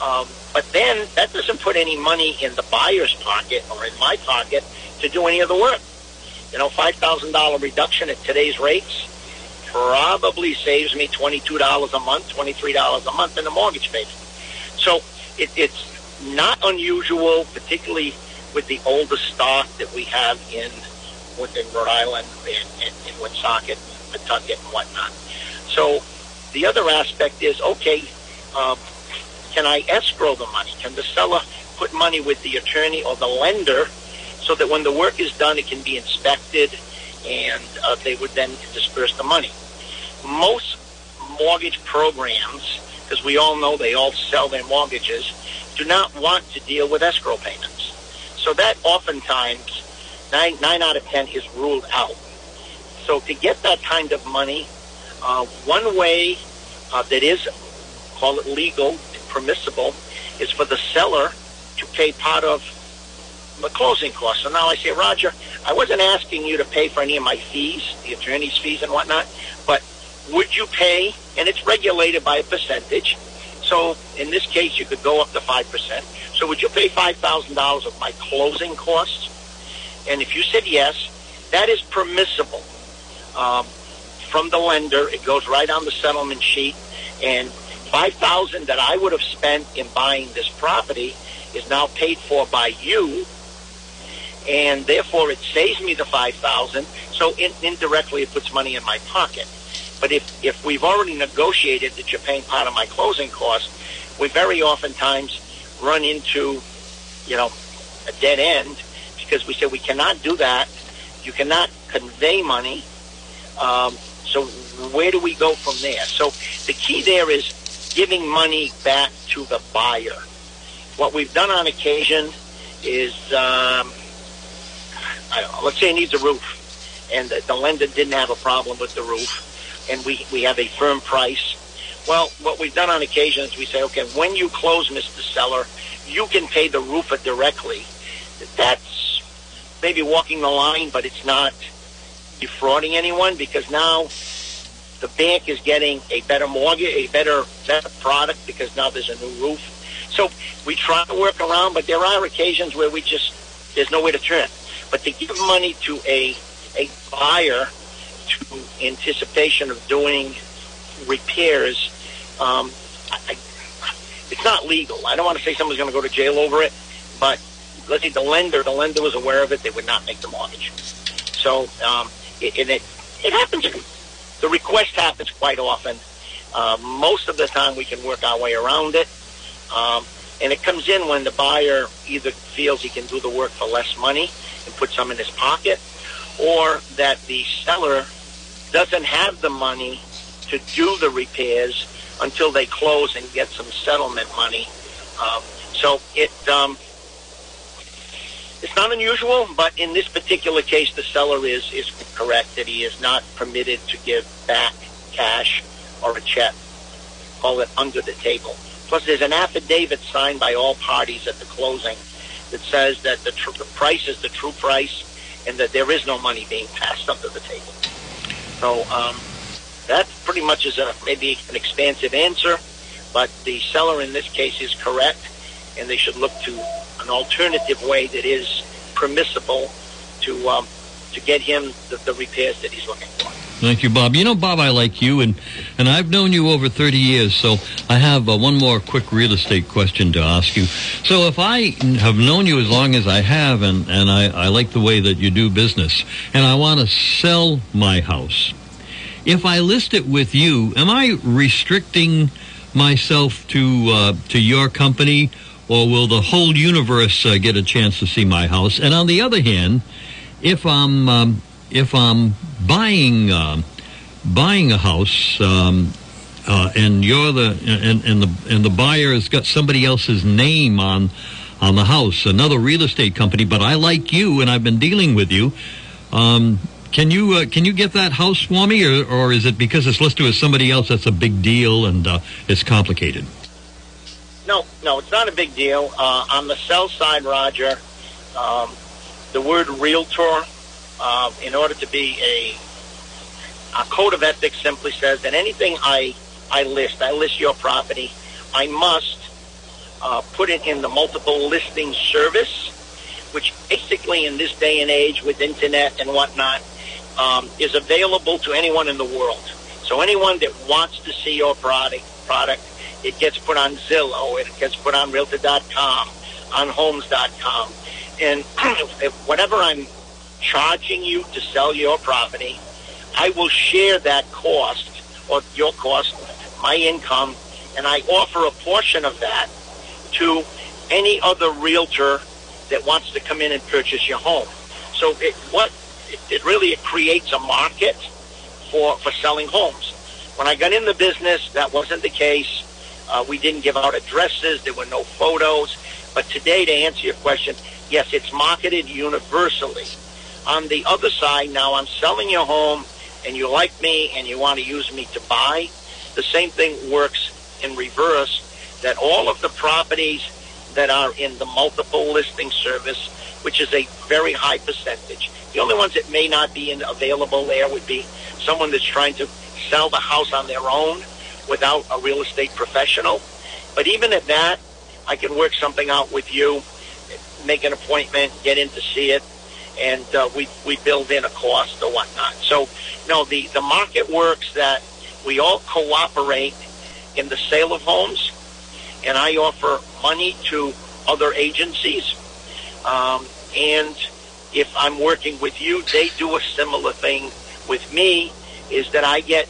Um, 0.02 0.26
but 0.52 0.64
then 0.72 1.06
that 1.14 1.32
doesn't 1.32 1.60
put 1.60 1.76
any 1.76 1.96
money 1.96 2.36
in 2.42 2.54
the 2.56 2.65
buyer's 2.65 3.15
pocket 3.15 3.65
or 3.71 3.84
in 3.84 3.97
my 4.00 4.16
pocket 4.27 4.65
to 5.00 5.09
do 5.09 5.27
any 5.27 5.41
of 5.41 5.48
the 5.48 5.54
work. 5.54 5.80
You 6.53 6.59
know, 6.59 6.68
$5,000 6.68 7.62
reduction 7.62 8.10
at 8.10 8.16
today's 8.24 8.59
rates 8.59 9.09
probably 9.66 10.54
saves 10.54 10.94
me 10.94 11.09
$22 11.09 11.94
a 11.94 12.00
month, 12.00 12.34
$23 12.34 13.06
a 13.06 13.16
month 13.16 13.38
in 13.38 13.44
the 13.44 13.50
mortgage 13.50 13.91
payment. 13.92 14.10
So 14.77 15.00
it, 15.38 15.50
it's 15.56 15.88
not 16.34 16.59
unusual, 16.65 17.47
particularly 17.54 18.15
with 18.54 18.66
the 18.66 18.80
older 18.84 19.16
stock 19.16 19.66
that 19.78 19.92
we 19.94 20.04
have 20.04 20.36
in 20.53 20.71
within 21.41 21.65
Rhode 21.72 21.88
Island 21.88 22.27
and, 22.44 22.68
and 22.82 22.94
in 23.09 23.21
Woonsocket, 23.21 23.78
Pawtucket, 24.10 24.59
and 24.59 24.68
whatnot. 24.74 25.10
So 25.68 26.03
the 26.53 26.66
other 26.66 26.88
aspect 26.91 27.42
is, 27.42 27.60
okay, 27.60 28.04
um, 28.54 28.77
can 29.53 29.66
I 29.66 29.84
escrow 29.89 30.34
the 30.34 30.47
money? 30.47 30.72
Can 30.81 30.95
the 30.95 31.03
seller 31.03 31.41
put 31.77 31.93
money 31.93 32.21
with 32.21 32.43
the 32.43 32.57
attorney 32.57 33.03
or 33.03 33.16
the 33.16 33.27
lender 33.27 33.87
so 34.41 34.54
that 34.54 34.69
when 34.69 34.83
the 34.83 34.93
work 34.93 35.21
is 35.21 35.33
done, 35.39 35.59
it 35.59 35.66
can 35.66 35.83
be 35.83 35.97
inspected 35.97 36.71
and 37.27 37.63
uh, 37.84 37.97
they 38.03 38.16
would 38.16 38.31
then 38.31 38.51
disperse 38.72 39.16
the 39.16 39.25
money. 39.25 39.51
Most 40.27 40.77
mortgage 41.39 41.83
programs, 41.84 42.81
because 43.03 43.25
we 43.25 43.37
all 43.37 43.57
know 43.57 43.77
they 43.77 43.95
all 43.95 44.13
sell 44.13 44.49
their 44.49 44.65
mortgages, 44.66 45.33
do 45.77 45.84
not 45.84 46.15
want 46.21 46.49
to 46.51 46.60
deal 46.60 46.89
with 46.89 47.03
escrow 47.03 47.37
payments. 47.37 47.93
So 48.37 48.53
that 48.54 48.77
oftentimes, 48.83 49.83
nine, 50.33 50.57
nine 50.60 50.83
out 50.83 50.97
of 50.97 51.04
ten 51.04 51.28
is 51.28 51.49
ruled 51.54 51.87
out. 51.93 52.16
So 53.07 53.21
to 53.21 53.34
get 53.34 53.63
that 53.63 53.83
kind 53.83 54.13
of 54.13 54.25
money, 54.27 54.66
uh, 55.22 55.45
one 55.65 55.97
way 55.97 56.37
uh, 56.93 57.03
that 57.03 57.22
is, 57.22 57.49
call 58.16 58.39
it 58.39 58.47
legal, 58.47 58.99
permissible, 59.32 59.94
is 60.40 60.50
for 60.50 60.64
the 60.64 60.76
seller 60.76 61.30
to 61.78 61.86
pay 61.86 62.12
part 62.12 62.44
of 62.44 62.62
the 63.60 63.68
closing 63.68 64.12
costs. 64.12 64.42
So 64.42 64.50
now 64.50 64.66
I 64.68 64.76
say, 64.76 64.90
Roger, 64.90 65.32
I 65.66 65.72
wasn't 65.72 66.00
asking 66.00 66.44
you 66.44 66.56
to 66.58 66.64
pay 66.64 66.88
for 66.88 67.00
any 67.00 67.16
of 67.16 67.22
my 67.22 67.36
fees, 67.36 67.96
the 68.04 68.12
attorney's 68.12 68.56
fees 68.56 68.82
and 68.82 68.92
whatnot, 68.92 69.26
but 69.66 69.82
would 70.30 70.54
you 70.56 70.66
pay? 70.66 71.14
And 71.36 71.48
it's 71.48 71.66
regulated 71.66 72.24
by 72.24 72.38
a 72.38 72.42
percentage. 72.42 73.16
So 73.62 73.96
in 74.18 74.30
this 74.30 74.46
case, 74.46 74.78
you 74.78 74.84
could 74.84 75.02
go 75.02 75.20
up 75.20 75.32
to 75.32 75.38
5%. 75.38 76.36
So 76.36 76.46
would 76.46 76.60
you 76.60 76.68
pay 76.68 76.88
$5,000 76.88 77.86
of 77.86 78.00
my 78.00 78.12
closing 78.18 78.74
costs? 78.74 79.30
And 80.10 80.20
if 80.20 80.34
you 80.34 80.42
said 80.42 80.66
yes, 80.66 81.10
that 81.52 81.68
is 81.68 81.80
permissible. 81.80 82.62
Um, 83.36 83.64
from 84.30 84.50
the 84.50 84.58
lender, 84.58 85.08
it 85.08 85.24
goes 85.24 85.46
right 85.48 85.70
on 85.70 85.84
the 85.84 85.90
settlement 85.90 86.42
sheet. 86.42 86.74
And 87.22 87.48
5000 87.92 88.66
that 88.66 88.78
I 88.78 88.97
would 88.97 89.12
have 89.12 89.22
spent 89.22 89.66
in 89.77 89.86
buying 89.94 90.33
this 90.33 90.48
property 90.48 91.15
is 91.54 91.68
now 91.68 91.89
paid 91.89 92.16
for 92.16 92.47
by 92.47 92.68
you. 92.80 93.27
And 94.48 94.84
therefore 94.86 95.30
it 95.30 95.39
saves 95.39 95.80
me 95.83 95.94
the 95.94 96.06
5000 96.06 96.86
so 97.12 97.34
in, 97.36 97.53
indirectly 97.62 98.22
it 98.22 98.30
puts 98.30 98.53
money 98.53 98.74
in 98.77 98.83
my 98.84 98.98
pocket. 99.06 99.47
But 100.00 100.10
if, 100.10 100.42
if 100.42 100.65
we've 100.65 100.83
already 100.83 101.15
negotiated 101.15 101.92
that 101.92 102.10
you're 102.10 102.21
paying 102.22 102.42
part 102.42 102.66
of 102.66 102.74
my 102.74 102.86
closing 102.86 103.28
costs 103.28 103.71
we 104.18 104.28
very 104.28 104.62
oftentimes 104.62 105.41
run 105.83 106.03
into 106.03 106.60
you 107.27 107.36
know 107.36 107.53
a 108.09 108.12
dead 108.21 108.39
end 108.39 108.83
because 109.18 109.47
we 109.47 109.54
say 109.54 109.66
we 109.66 109.78
cannot 109.78 110.22
do 110.22 110.36
that. 110.36 110.68
You 111.24 111.33
cannot 111.33 111.71
convey 111.89 112.42
money. 112.42 112.83
Um, 113.60 113.97
so 114.24 114.44
where 114.92 115.10
do 115.10 115.21
we 115.21 115.34
go 115.34 115.54
from 115.54 115.77
there? 115.83 116.04
So 116.06 116.33
the 116.66 116.72
key 116.72 117.03
there 117.03 117.30
is 117.30 117.53
giving 117.94 118.28
money 118.28 118.71
back 118.84 119.10
to 119.28 119.44
the 119.44 119.60
buyer 119.72 120.21
what 120.97 121.15
we've 121.15 121.33
done 121.33 121.50
on 121.50 121.66
occasion 121.66 122.28
is 122.84 123.33
um, 123.33 123.91
let's 125.65 125.78
say 125.78 125.91
it 125.91 125.94
needs 125.94 126.12
a 126.15 126.18
roof, 126.18 127.10
and 127.15 127.28
the, 127.28 127.42
the 127.47 127.54
lender 127.54 127.86
didn't 127.86 128.12
have 128.12 128.30
a 128.30 128.34
problem 128.36 128.78
with 128.78 128.94
the 128.94 129.03
roof, 129.03 129.89
and 129.91 130.04
we, 130.04 130.27
we 130.33 130.42
have 130.42 130.59
a 130.59 130.66
firm 130.66 131.00
price. 131.00 131.59
Well, 132.06 132.28
what 132.42 132.59
we've 132.59 132.74
done 132.74 132.91
on 132.91 133.03
occasion 133.03 133.44
is 133.44 133.56
we 133.56 133.65
say, 133.65 133.83
okay, 133.84 134.04
when 134.18 134.34
you 134.34 134.48
close, 134.48 134.91
Mr. 134.91 135.21
Seller, 135.21 135.65
you 136.06 136.27
can 136.27 136.47
pay 136.47 136.68
the 136.68 136.80
roofer 136.80 137.16
directly. 137.16 137.84
That's 138.56 139.22
maybe 139.83 140.03
walking 140.03 140.41
the 140.41 140.48
line, 140.48 140.91
but 140.91 141.04
it's 141.04 141.24
not 141.24 141.53
defrauding 142.41 142.97
anyone 142.97 143.36
because 143.36 143.71
now 143.71 144.06
the 145.03 145.09
bank 145.09 145.49
is 145.49 145.60
getting 145.60 146.01
a 146.10 146.22
better 146.22 146.47
mortgage, 146.47 146.95
a 146.95 147.09
better, 147.09 147.43
better 147.66 147.89
product 148.01 148.47
because 148.47 148.75
now 148.77 148.89
there's 148.89 149.10
a 149.10 149.16
new 149.16 149.43
roof. 149.43 149.59
So 150.09 150.31
we 150.65 150.77
try 150.77 151.04
to 151.04 151.21
work 151.21 151.41
around, 151.41 151.75
but 151.75 151.87
there 151.87 151.99
are 151.99 152.25
occasions 152.25 152.75
where 152.77 152.89
we 152.89 153.03
just, 153.03 153.75
there's 153.75 153.91
nowhere 153.91 154.13
to 154.13 154.19
turn. 154.19 154.49
But 154.91 155.03
to 155.03 155.10
give 155.10 155.37
money 155.41 155.75
to 155.83 155.99
a 156.07 156.37
a 156.78 156.89
buyer 157.10 157.66
to 158.28 158.59
anticipation 158.83 159.71
of 159.71 159.87
doing 159.89 160.34
repairs, 161.07 161.91
um, 162.41 162.71
I, 163.10 163.37
it's 164.31 164.45
not 164.45 164.66
legal. 164.66 165.07
I 165.07 165.16
don't 165.16 165.27
want 165.27 165.37
to 165.37 165.45
say 165.45 165.53
someone's 165.53 165.78
going 165.78 165.91
to 165.91 165.95
go 165.95 166.01
to 166.01 166.09
jail 166.09 166.39
over 166.39 166.63
it, 166.63 166.72
but 167.21 167.43
let's 167.89 168.03
say 168.03 168.09
the 168.09 168.22
lender, 168.22 168.63
the 168.63 168.71
lender 168.71 169.03
was 169.03 169.15
aware 169.15 169.43
of 169.43 169.53
it, 169.53 169.63
they 169.63 169.71
would 169.71 169.87
not 169.87 170.07
make 170.07 170.21
the 170.21 170.28
mortgage. 170.28 170.71
So, 170.71 171.69
um, 171.84 172.09
it 172.41 172.83
it 173.25 173.33
happens. 173.33 173.66
The 174.42 174.48
request 174.48 174.97
happens 174.97 175.30
quite 175.30 175.59
often. 175.59 175.97
Uh, 176.53 176.77
most 176.83 177.28
of 177.28 177.36
the 177.36 177.47
time, 177.47 177.77
we 177.77 177.84
can 177.84 178.04
work 178.04 178.22
our 178.24 178.39
way 178.39 178.54
around 178.54 178.97
it. 178.97 179.09
Um, 179.74 180.04
and 180.42 180.53
it 180.53 180.62
comes 180.62 180.89
in 180.89 181.09
when 181.09 181.22
the 181.22 181.30
buyer 181.30 181.86
either 182.09 182.33
feels 182.33 182.83
he 182.83 182.89
can 182.89 183.06
do 183.06 183.21
the 183.21 183.30
work 183.30 183.53
for 183.53 183.68
less 183.68 183.97
money 183.97 184.28
and 184.66 184.74
put 184.77 184.91
some 184.91 185.12
in 185.12 185.16
his 185.16 185.30
pocket, 185.30 185.80
or 186.42 186.80
that 186.97 187.22
the 187.27 187.44
seller 187.44 188.04
doesn't 188.72 189.04
have 189.04 189.41
the 189.41 189.48
money 189.48 190.00
to 190.48 190.59
do 190.74 190.98
the 190.98 191.09
repairs 191.09 191.86
until 192.21 192.50
they 192.50 192.66
close 192.66 193.15
and 193.15 193.33
get 193.33 193.48
some 193.48 193.66
settlement 193.66 194.28
money. 194.36 194.66
Um, 195.22 195.42
so 195.72 196.00
it 196.16 196.33
um, 196.48 196.77
it's 198.62 198.76
not 198.76 198.92
unusual, 198.92 199.48
but 199.56 199.72
in 199.78 199.92
this 199.92 200.09
particular 200.09 200.62
case, 200.62 200.94
the 200.94 201.03
seller 201.03 201.44
is 201.44 201.72
is 201.72 201.91
correct 202.14 202.54
that 202.56 202.66
he 202.66 202.84
is 202.84 203.00
not 203.00 203.22
permitted 203.36 203.80
to 203.88 203.98
give 203.98 204.26
back 204.47 204.72
cash 205.12 205.62
or 206.03 206.16
a 206.16 206.20
check. 206.20 206.54
Call 207.41 207.60
it 207.60 207.68
under 207.76 208.00
the 208.00 208.12
table. 208.12 208.54
Plus, 208.86 209.04
there's 209.04 209.22
an 209.22 209.32
affidavit 209.32 210.00
signed 210.00 210.38
by 210.38 210.54
all 210.54 210.74
parties 210.76 211.26
at 211.26 211.34
the 211.36 211.44
closing 211.47 211.97
that 212.50 212.60
says 212.60 213.00
that 213.03 213.18
the, 213.24 213.32
tr- 213.32 213.59
the 213.59 213.64
price 213.74 214.06
is 214.06 214.20
the 214.22 214.28
true 214.28 214.53
price 214.53 215.04
and 215.47 215.56
that 215.58 215.72
there 215.72 215.91
is 215.91 216.06
no 216.06 216.18
money 216.18 216.47
being 216.48 216.66
passed 216.68 217.08
under 217.08 217.28
the 217.28 217.41
table. 217.41 217.72
So 218.60 218.84
um, 218.91 219.16
that 219.88 220.06
pretty 220.24 220.44
much 220.44 220.66
is 220.66 220.78
a 220.78 220.94
maybe 221.04 221.38
an 221.48 221.56
expansive 221.56 222.15
answer, 222.15 222.58
but 223.12 223.30
the 223.44 223.58
seller 223.58 224.03
in 224.03 224.12
this 224.12 224.28
case 224.28 224.60
is 224.60 224.74
correct, 224.74 225.18
and 225.80 225.91
they 225.91 225.97
should 225.97 226.16
look 226.16 226.32
to 226.42 226.62
an 227.00 227.09
alternative 227.09 227.83
way 227.84 228.06
that 228.09 228.24
is 228.24 228.62
permissible 228.94 229.71
to 230.21 230.48
um, 230.48 230.66
to 231.12 231.21
get 231.21 231.41
him 231.41 231.65
the, 231.91 232.00
the 232.04 232.15
repairs 232.15 232.60
that 232.62 232.72
he's 232.72 232.86
looking 232.86 233.09
for. 233.09 233.30
Thank 233.62 233.84
you, 233.84 233.91
Bob. 233.91 234.16
You 234.16 234.24
know, 234.24 234.34
Bob, 234.34 234.59
I 234.59 234.71
like 234.71 235.00
you, 235.00 235.21
and, 235.21 235.36
and 235.78 235.89
I've 235.89 236.10
known 236.10 236.33
you 236.33 236.50
over 236.50 236.68
30 236.68 236.98
years, 236.98 237.33
so 237.33 237.59
I 237.89 237.97
have 237.98 238.28
uh, 238.28 238.36
one 238.36 238.56
more 238.56 238.80
quick 238.80 239.12
real 239.12 239.33
estate 239.33 239.68
question 239.68 240.12
to 240.15 240.18
ask 240.18 240.56
you. 240.56 240.65
So 240.65 241.28
if 241.28 241.39
I 241.39 241.71
have 242.00 242.16
known 242.16 242.47
you 242.47 242.59
as 242.59 242.68
long 242.68 242.97
as 242.97 243.06
I 243.06 243.21
have, 243.21 243.62
and, 243.62 243.89
and 243.89 244.10
I, 244.10 244.47
I 244.47 244.48
like 244.48 244.71
the 244.71 244.80
way 244.80 244.98
that 244.98 245.18
you 245.18 245.30
do 245.30 245.48
business, 245.48 246.04
and 246.34 246.44
I 246.44 246.56
want 246.56 246.80
to 246.80 246.89
sell 246.89 247.60
my 247.72 248.00
house, 248.00 248.53
if 249.24 249.47
I 249.47 249.60
list 249.60 249.94
it 249.94 250.06
with 250.06 250.34
you, 250.34 250.72
am 250.77 250.91
I 250.91 251.16
restricting 251.22 252.33
myself 252.74 253.47
to 253.48 253.91
uh, 253.91 254.12
to 254.30 254.41
your 254.41 254.71
company, 254.71 255.30
or 255.68 255.88
will 255.88 256.06
the 256.06 256.20
whole 256.20 256.56
universe 256.56 257.25
uh, 257.25 257.38
get 257.38 257.56
a 257.56 257.62
chance 257.62 257.99
to 258.00 258.06
see 258.06 258.25
my 258.25 258.46
house? 258.46 258.80
And 258.80 258.92
on 258.92 259.06
the 259.06 259.20
other 259.20 259.40
hand, 259.40 259.82
if 260.42 260.66
I'm 260.66 261.08
um, 261.08 261.42
if 261.70 261.94
I'm 261.94 262.34
buying 262.66 263.30
uh, 263.30 263.62
buying 264.25 264.72
a 264.72 264.78
house 264.78 265.40
um, 265.40 265.92
uh, 266.46 266.70
and 266.76 267.04
you're 267.04 267.32
the 267.32 267.58
and, 267.66 268.04
and 268.04 268.22
the 268.22 268.54
and 268.54 268.64
the 268.64 268.70
buyer 268.70 269.12
has 269.12 269.28
got 269.28 269.44
somebody 269.44 269.84
else's 269.84 270.25
name 270.25 270.80
on 270.80 271.10
on 271.60 271.76
the 271.76 271.84
house, 271.84 272.26
another 272.26 272.58
real 272.58 272.82
estate 272.82 273.14
company, 273.14 273.44
but 273.44 273.62
I 273.62 273.75
like 273.75 274.12
you 274.12 274.40
and 274.40 274.50
I've 274.50 274.64
been 274.64 274.80
dealing 274.80 275.14
with 275.14 275.30
you. 275.30 275.52
Um, 276.12 276.58
can 276.90 277.10
you 277.10 277.34
uh, 277.34 277.46
can 277.46 277.64
you 277.64 277.72
get 277.72 277.92
that 277.92 278.12
house 278.12 278.42
for 278.42 278.66
me, 278.66 278.84
or, 278.84 279.04
or 279.08 279.32
is 279.32 279.46
it 279.46 279.56
because 279.56 279.87
it's 279.87 280.00
listed 280.00 280.26
with 280.26 280.34
somebody 280.34 280.70
else 280.70 280.88
that's 280.88 281.06
a 281.06 281.12
big 281.12 281.40
deal 281.40 281.87
and 281.87 282.06
uh, 282.06 282.18
it's 282.48 282.62
complicated? 282.62 283.25
No, 284.46 284.64
no, 284.82 284.99
it's 284.99 285.11
not 285.12 285.28
a 285.28 285.32
big 285.32 285.54
deal. 285.54 285.92
Uh, 285.96 286.26
on 286.32 286.49
the 286.49 286.56
sell 286.56 286.88
side, 286.88 287.25
Roger, 287.25 287.78
um, 288.37 288.70
the 289.32 289.40
word 289.40 289.68
realtor 289.68 290.42
uh, 291.00 291.32
in 291.42 291.54
order 291.54 291.75
to 291.75 291.87
be 291.88 292.16
a, 292.20 292.56
a 293.80 293.84
code 293.84 294.14
of 294.14 294.22
ethics 294.22 294.61
simply 294.61 294.90
says 294.90 295.22
that 295.22 295.34
anything 295.34 295.76
I, 295.82 296.14
I 296.50 296.64
list, 296.64 297.02
I 297.02 297.12
list 297.12 297.38
your 297.38 297.54
property, 297.54 298.11
I 298.54 298.66
must 298.66 299.18
uh, 300.02 300.22
put 300.32 300.50
it 300.50 300.66
in 300.66 300.82
the 300.82 300.88
multiple 300.88 301.49
listing 301.49 301.92
service, 301.92 302.68
which 303.32 303.54
basically 303.68 304.26
in 304.26 304.38
this 304.38 304.58
day 304.58 304.82
and 304.82 304.90
age 304.90 305.22
with 305.22 305.40
internet 305.40 306.00
and 306.00 306.11
whatnot 306.11 306.61
um, 307.18 307.49
is 307.61 307.75
available 307.75 308.38
to 308.38 308.52
anyone 308.52 308.88
in 308.88 308.99
the 308.99 309.04
world. 309.04 309.40
So 309.84 310.00
anyone 310.00 310.38
that 310.40 310.52
wants 310.68 310.99
to 311.00 311.12
see 311.12 311.37
your 311.37 311.54
product, 311.54 312.04
product, 312.26 312.62
it 313.04 313.18
gets 313.18 313.38
put 313.38 313.56
on 313.56 313.73
Zillow, 313.73 314.40
it 314.40 314.49
gets 314.59 314.76
put 314.76 314.94
on 314.94 315.11
Realtor.com, 315.12 316.09
on 316.54 316.68
Homes.com, 316.68 317.73
and 318.21 318.42
whatever 319.26 319.56
I'm 319.56 319.87
charging 320.40 321.02
you 321.02 321.25
to 321.32 321.40
sell 321.40 321.75
your 321.75 321.99
property, 321.99 322.59
I 323.16 323.30
will 323.30 323.49
share 323.49 323.99
that 324.00 324.30
cost 324.32 324.90
or 325.28 325.42
your 325.54 325.73
cost, 325.73 326.14
my 326.62 326.75
income, 326.75 327.35
and 327.76 327.87
I 327.87 328.00
offer 328.00 328.47
a 328.47 328.50
portion 328.62 329.04
of 329.04 329.18
that 329.21 329.49
to 330.12 330.44
any 330.90 331.21
other 331.23 331.50
realtor 331.52 332.21
that 332.71 332.85
wants 332.87 333.12
to 333.12 333.21
come 333.21 333.40
in 333.40 333.52
and 333.52 333.62
purchase 333.68 334.09
your 334.09 334.18
home. 334.18 334.47
So 334.94 335.14
it, 335.18 335.35
what 335.50 335.73
it, 336.11 336.21
it 336.30 336.44
really 336.44 336.68
it 336.68 336.78
creates 336.82 337.32
a 337.32 337.38
market 337.38 337.97
for 338.71 338.97
for 338.99 339.11
selling 339.12 339.49
homes. 339.49 339.92
When 340.37 340.47
I 340.47 340.54
got 340.54 340.73
in 340.73 340.85
the 340.85 340.94
business, 340.94 341.52
that 341.52 341.73
wasn't 341.73 342.02
the 342.02 342.09
case. 342.09 342.64
Uh, 343.09 343.25
we 343.28 343.38
didn't 343.38 343.62
give 343.62 343.76
out 343.76 343.94
addresses. 343.94 344.62
There 344.62 344.75
were 344.75 344.87
no 344.87 345.04
photos. 345.04 345.76
But 346.14 346.26
today, 346.26 346.64
to 346.64 346.73
answer 346.73 347.06
your 347.06 347.14
question, 347.16 347.56
yes, 347.90 348.12
it's 348.12 348.32
marketed 348.32 348.88
universally. 348.88 349.85
On 350.47 350.68
the 350.68 350.85
other 350.87 351.11
side, 351.11 351.50
now 351.50 351.75
I'm 351.75 351.87
selling 351.87 352.28
your 352.30 352.47
home 352.47 352.85
and 353.26 353.37
you 353.37 353.50
like 353.50 353.80
me 353.80 354.11
and 354.16 354.26
you 354.26 354.38
want 354.38 354.59
to 354.59 354.64
use 354.64 354.92
me 354.92 355.04
to 355.06 355.21
buy. 355.28 355.68
The 356.14 356.23
same 356.23 356.50
thing 356.50 356.90
works 356.90 357.30
in 357.62 357.76
reverse 357.76 358.42
that 358.82 358.97
all 358.99 359.28
of 359.28 359.40
the 359.40 359.49
properties 359.50 360.23
that 360.75 360.90
are 360.90 361.12
in 361.18 361.38
the 361.38 361.47
multiple 361.47 362.12
listing 362.12 362.50
service, 362.50 363.09
which 363.42 363.61
is 363.61 363.73
a 363.73 363.87
very 364.09 364.32
high 364.32 364.59
percentage. 364.59 365.30
The 365.52 365.61
only 365.61 365.75
ones 365.75 365.94
that 365.94 366.11
may 366.11 366.28
not 366.28 366.52
be 366.54 366.71
in, 366.71 366.82
available 366.82 367.44
there 367.47 367.68
would 367.68 367.87
be 367.87 368.02
someone 368.38 368.71
that's 368.71 368.85
trying 368.85 369.14
to 369.14 369.26
sell 369.71 369.88
the 369.88 370.00
house 370.00 370.32
on 370.32 370.47
their 370.47 370.68
own 370.68 371.02
without 371.49 371.84
a 371.90 372.00
real 372.00 372.22
estate 372.22 372.50
professional. 372.54 373.20
But 373.75 373.87
even 373.87 374.12
at 374.12 374.26
that, 374.26 374.58
I 375.06 375.16
can 375.16 375.37
work 375.37 375.54
something 375.54 375.90
out 375.90 376.12
with 376.12 376.32
you, 376.32 376.62
make 377.46 377.64
an 377.64 377.72
appointment, 377.72 378.32
get 378.42 378.58
in 378.58 378.68
to 378.70 378.80
see 378.80 379.11
it, 379.11 379.22
and 379.80 380.04
uh, 380.14 380.28
we 380.37 380.49
we 380.66 380.76
build 380.78 381.11
in 381.11 381.25
a 381.25 381.30
cost 381.30 381.82
or 381.82 381.92
whatnot. 381.92 382.34
So, 382.34 382.68
no, 383.08 383.25
the 383.25 383.49
the 383.49 383.61
market 383.61 384.08
works 384.11 384.54
that 384.54 384.82
we 385.26 385.38
all 385.38 385.61
cooperate 385.61 386.54
in 387.16 387.28
the 387.28 387.37
sale 387.37 387.72
of 387.72 387.82
homes, 387.82 388.30
and 389.04 389.16
I 389.18 389.37
offer 389.37 389.80
money 390.02 390.37
to 390.44 390.72
other 391.08 391.32
agencies, 391.32 392.14
um, 392.84 393.26
and 393.56 393.96
if 394.54 394.72
I'm 394.76 395.00
working 395.00 395.40
with 395.40 395.61
you, 395.61 395.82
they 395.92 396.11
do 396.18 396.37
a 396.37 396.40
similar 396.40 396.92
thing 396.92 397.30
with 397.68 397.92
me. 397.92 398.32
Is 398.70 398.90
that 398.92 399.04
I 399.04 399.20
get 399.20 399.49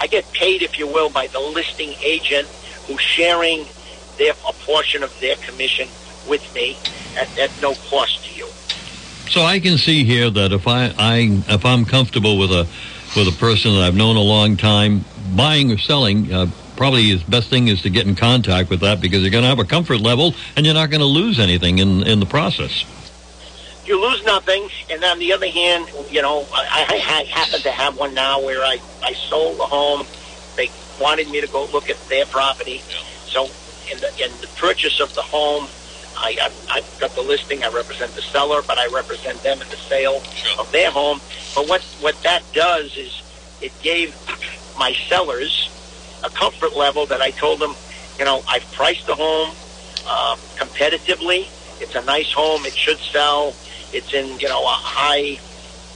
I 0.00 0.06
get 0.06 0.30
paid, 0.32 0.62
if 0.62 0.78
you 0.78 0.86
will, 0.86 1.10
by 1.10 1.26
the 1.26 1.40
listing 1.40 1.94
agent 2.02 2.48
who's 2.86 3.00
sharing 3.00 3.66
their 4.18 4.32
a 4.48 4.52
portion 4.52 5.02
of 5.02 5.18
their 5.20 5.36
commission 5.36 5.88
with 6.28 6.54
me 6.54 6.76
at, 7.16 7.38
at 7.38 7.50
no 7.62 7.74
cost 7.74 8.24
to 8.24 8.34
you. 8.34 8.46
So 9.30 9.42
I 9.42 9.60
can 9.60 9.78
see 9.78 10.04
here 10.04 10.30
that 10.30 10.52
if 10.52 10.66
I, 10.66 10.92
I 10.98 11.42
if 11.48 11.64
I'm 11.64 11.84
comfortable 11.84 12.38
with 12.38 12.50
a 12.50 12.66
with 13.16 13.28
a 13.28 13.36
person 13.38 13.74
that 13.74 13.82
I've 13.82 13.94
known 13.94 14.16
a 14.16 14.22
long 14.22 14.56
time, 14.56 15.04
buying 15.34 15.70
or 15.70 15.78
selling, 15.78 16.32
uh, 16.32 16.46
probably 16.76 17.08
his 17.08 17.22
best 17.22 17.50
thing 17.50 17.68
is 17.68 17.82
to 17.82 17.90
get 17.90 18.06
in 18.06 18.14
contact 18.14 18.70
with 18.70 18.80
that 18.80 19.00
because 19.00 19.22
you're 19.22 19.30
going 19.30 19.42
to 19.42 19.48
have 19.48 19.58
a 19.58 19.64
comfort 19.64 20.00
level 20.00 20.34
and 20.56 20.64
you're 20.64 20.74
not 20.74 20.90
going 20.90 21.00
to 21.00 21.06
lose 21.06 21.38
anything 21.38 21.78
in 21.78 22.02
in 22.04 22.20
the 22.20 22.26
process. 22.26 22.84
You 23.90 24.00
lose 24.00 24.22
nothing, 24.24 24.68
and 24.88 25.02
on 25.02 25.18
the 25.18 25.32
other 25.32 25.48
hand, 25.48 25.88
you 26.12 26.22
know, 26.22 26.46
I, 26.54 26.86
I, 26.88 26.94
I 26.94 27.22
happen 27.24 27.60
to 27.62 27.72
have 27.72 27.98
one 27.98 28.14
now 28.14 28.40
where 28.40 28.62
I 28.62 28.78
I 29.02 29.14
sold 29.14 29.58
the 29.58 29.64
home. 29.64 30.06
They 30.56 30.70
wanted 31.00 31.28
me 31.28 31.40
to 31.40 31.48
go 31.48 31.64
look 31.72 31.90
at 31.90 31.98
their 32.08 32.24
property, 32.24 32.78
so 33.26 33.46
in 33.92 33.98
the 33.98 34.06
in 34.24 34.30
the 34.40 34.46
purchase 34.54 35.00
of 35.00 35.12
the 35.16 35.22
home. 35.22 35.66
I, 36.16 36.36
I, 36.40 36.76
I've 36.76 37.00
got 37.00 37.10
the 37.16 37.22
listing. 37.22 37.64
I 37.64 37.68
represent 37.70 38.12
the 38.14 38.22
seller, 38.22 38.62
but 38.64 38.78
I 38.78 38.86
represent 38.94 39.42
them 39.42 39.60
in 39.60 39.68
the 39.70 39.76
sale 39.76 40.22
of 40.60 40.70
their 40.70 40.92
home. 40.92 41.20
But 41.56 41.66
what 41.66 41.82
what 41.98 42.14
that 42.22 42.44
does 42.52 42.96
is 42.96 43.22
it 43.60 43.72
gave 43.82 44.14
my 44.78 44.92
sellers 45.08 45.68
a 46.22 46.30
comfort 46.30 46.76
level 46.76 47.06
that 47.06 47.20
I 47.20 47.32
told 47.32 47.58
them, 47.58 47.74
you 48.20 48.24
know, 48.24 48.44
I've 48.46 48.70
priced 48.70 49.08
the 49.08 49.16
home 49.16 49.48
um, 50.06 50.38
competitively. 50.54 51.48
It's 51.80 51.96
a 51.96 52.04
nice 52.04 52.30
home. 52.30 52.66
It 52.66 52.76
should 52.76 52.98
sell. 52.98 53.52
It's 53.92 54.12
in 54.14 54.38
you 54.38 54.48
know 54.48 54.62
a 54.64 54.68
high 54.68 55.38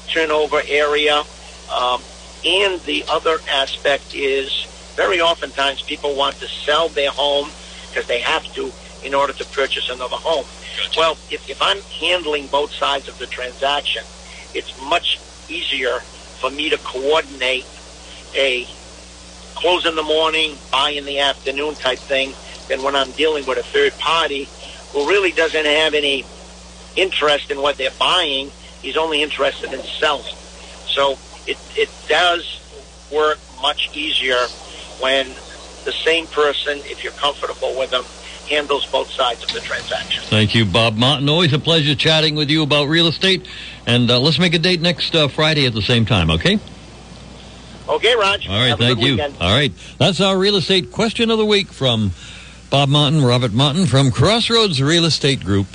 turnover 0.09 0.61
area. 0.69 1.23
Um, 1.73 2.01
and 2.45 2.81
the 2.83 3.05
other 3.09 3.39
aspect 3.51 4.15
is 4.15 4.67
very 4.95 5.21
oftentimes 5.21 5.83
people 5.83 6.15
want 6.15 6.37
to 6.37 6.47
sell 6.47 6.89
their 6.89 7.11
home 7.11 7.49
because 7.89 8.07
they 8.07 8.21
have 8.21 8.45
to 8.55 8.71
in 9.03 9.15
order 9.15 9.33
to 9.33 9.45
purchase 9.47 9.91
another 9.91 10.17
home. 10.17 10.47
Well, 10.97 11.13
if, 11.31 11.49
if 11.49 11.61
I'm 11.61 11.81
handling 12.01 12.47
both 12.49 12.73
sides 12.73 13.09
of 13.09 13.19
the 13.19 13.27
transaction, 13.27 14.03
it's 14.55 14.81
much 14.83 15.21
easier 15.49 16.01
for 16.01 16.51
me 16.51 16.71
to 16.71 16.79
coordinate 16.79 17.67
a 18.35 18.67
close 19.55 19.87
in 19.87 19.95
the 19.95 20.03
morning, 20.03 20.57
buy 20.71 20.91
in 20.91 21.05
the 21.05 21.21
afternoon 21.21 21.75
type 21.75 21.99
thing 21.99 22.35
than 22.69 22.83
when 22.83 22.97
I'm 22.97 23.11
dealing 23.13 23.47
with 23.47 23.59
a 23.59 23.63
third 23.63 23.93
party 23.99 24.49
who 24.93 25.09
really 25.09 25.33
doesn't 25.33 25.65
have 25.65 25.95
any 25.95 26.25
interest 26.97 27.51
in 27.51 27.61
what 27.61 27.77
they're 27.77 27.91
buying. 27.99 28.51
He's 28.83 28.97
only 28.97 29.23
interested 29.23 29.73
in 29.73 29.81
selling. 29.83 30.35
So 30.87 31.13
it, 31.47 31.59
it 31.77 31.91
does 32.09 32.61
work 33.13 33.39
much 33.63 33.91
easier 33.97 34.37
when 35.01 35.27
the 35.85 35.93
same 35.93 36.27
person, 36.27 36.79
if 36.85 37.03
you're 37.03 37.13
comfortable 37.15 37.77
with 37.79 37.91
them, 37.91 38.05
handles 38.49 38.87
both 38.87 39.11
sides 39.11 39.43
of 39.43 39.53
the 39.53 39.61
transaction. 39.61 40.23
Thank 40.25 40.55
you, 40.55 40.65
Bob 40.65 40.97
Martin. 40.97 41.29
Always 41.29 41.53
a 41.53 41.59
pleasure 41.59 41.95
chatting 41.95 42.35
with 42.35 42.51
you 42.51 42.63
about 42.63 42.89
real 42.89 43.07
estate. 43.07 43.47
And 43.87 44.11
uh, 44.11 44.21
let's 44.21 44.39
make 44.39 44.55
a 44.55 44.59
date 44.59 44.81
next 44.81 45.15
uh, 45.15 45.29
Friday 45.29 45.67
at 45.67 45.73
the 45.73 45.83
same 45.83 46.05
time, 46.05 46.31
okay? 46.31 46.59
Okay, 47.89 48.15
Raj. 48.17 48.49
All 48.49 48.55
right, 48.59 48.69
Have 48.69 48.79
thank 48.79 49.01
you. 49.01 49.13
weekend. 49.13 49.37
All 49.41 49.55
right, 49.55 49.73
that's 49.99 50.21
our 50.21 50.39
real 50.39 50.57
estate 50.57 50.91
question 50.91 51.31
of 51.31 51.39
the 51.39 51.45
week 51.45 51.69
from 51.69 52.13
Bob 52.71 52.89
Martin, 52.89 53.23
Robert 53.23 53.53
Martin 53.53 53.87
from 53.87 54.11
Crossroads 54.11 54.83
Real 54.83 55.05
Estate 55.05 55.45
Group 55.45 55.67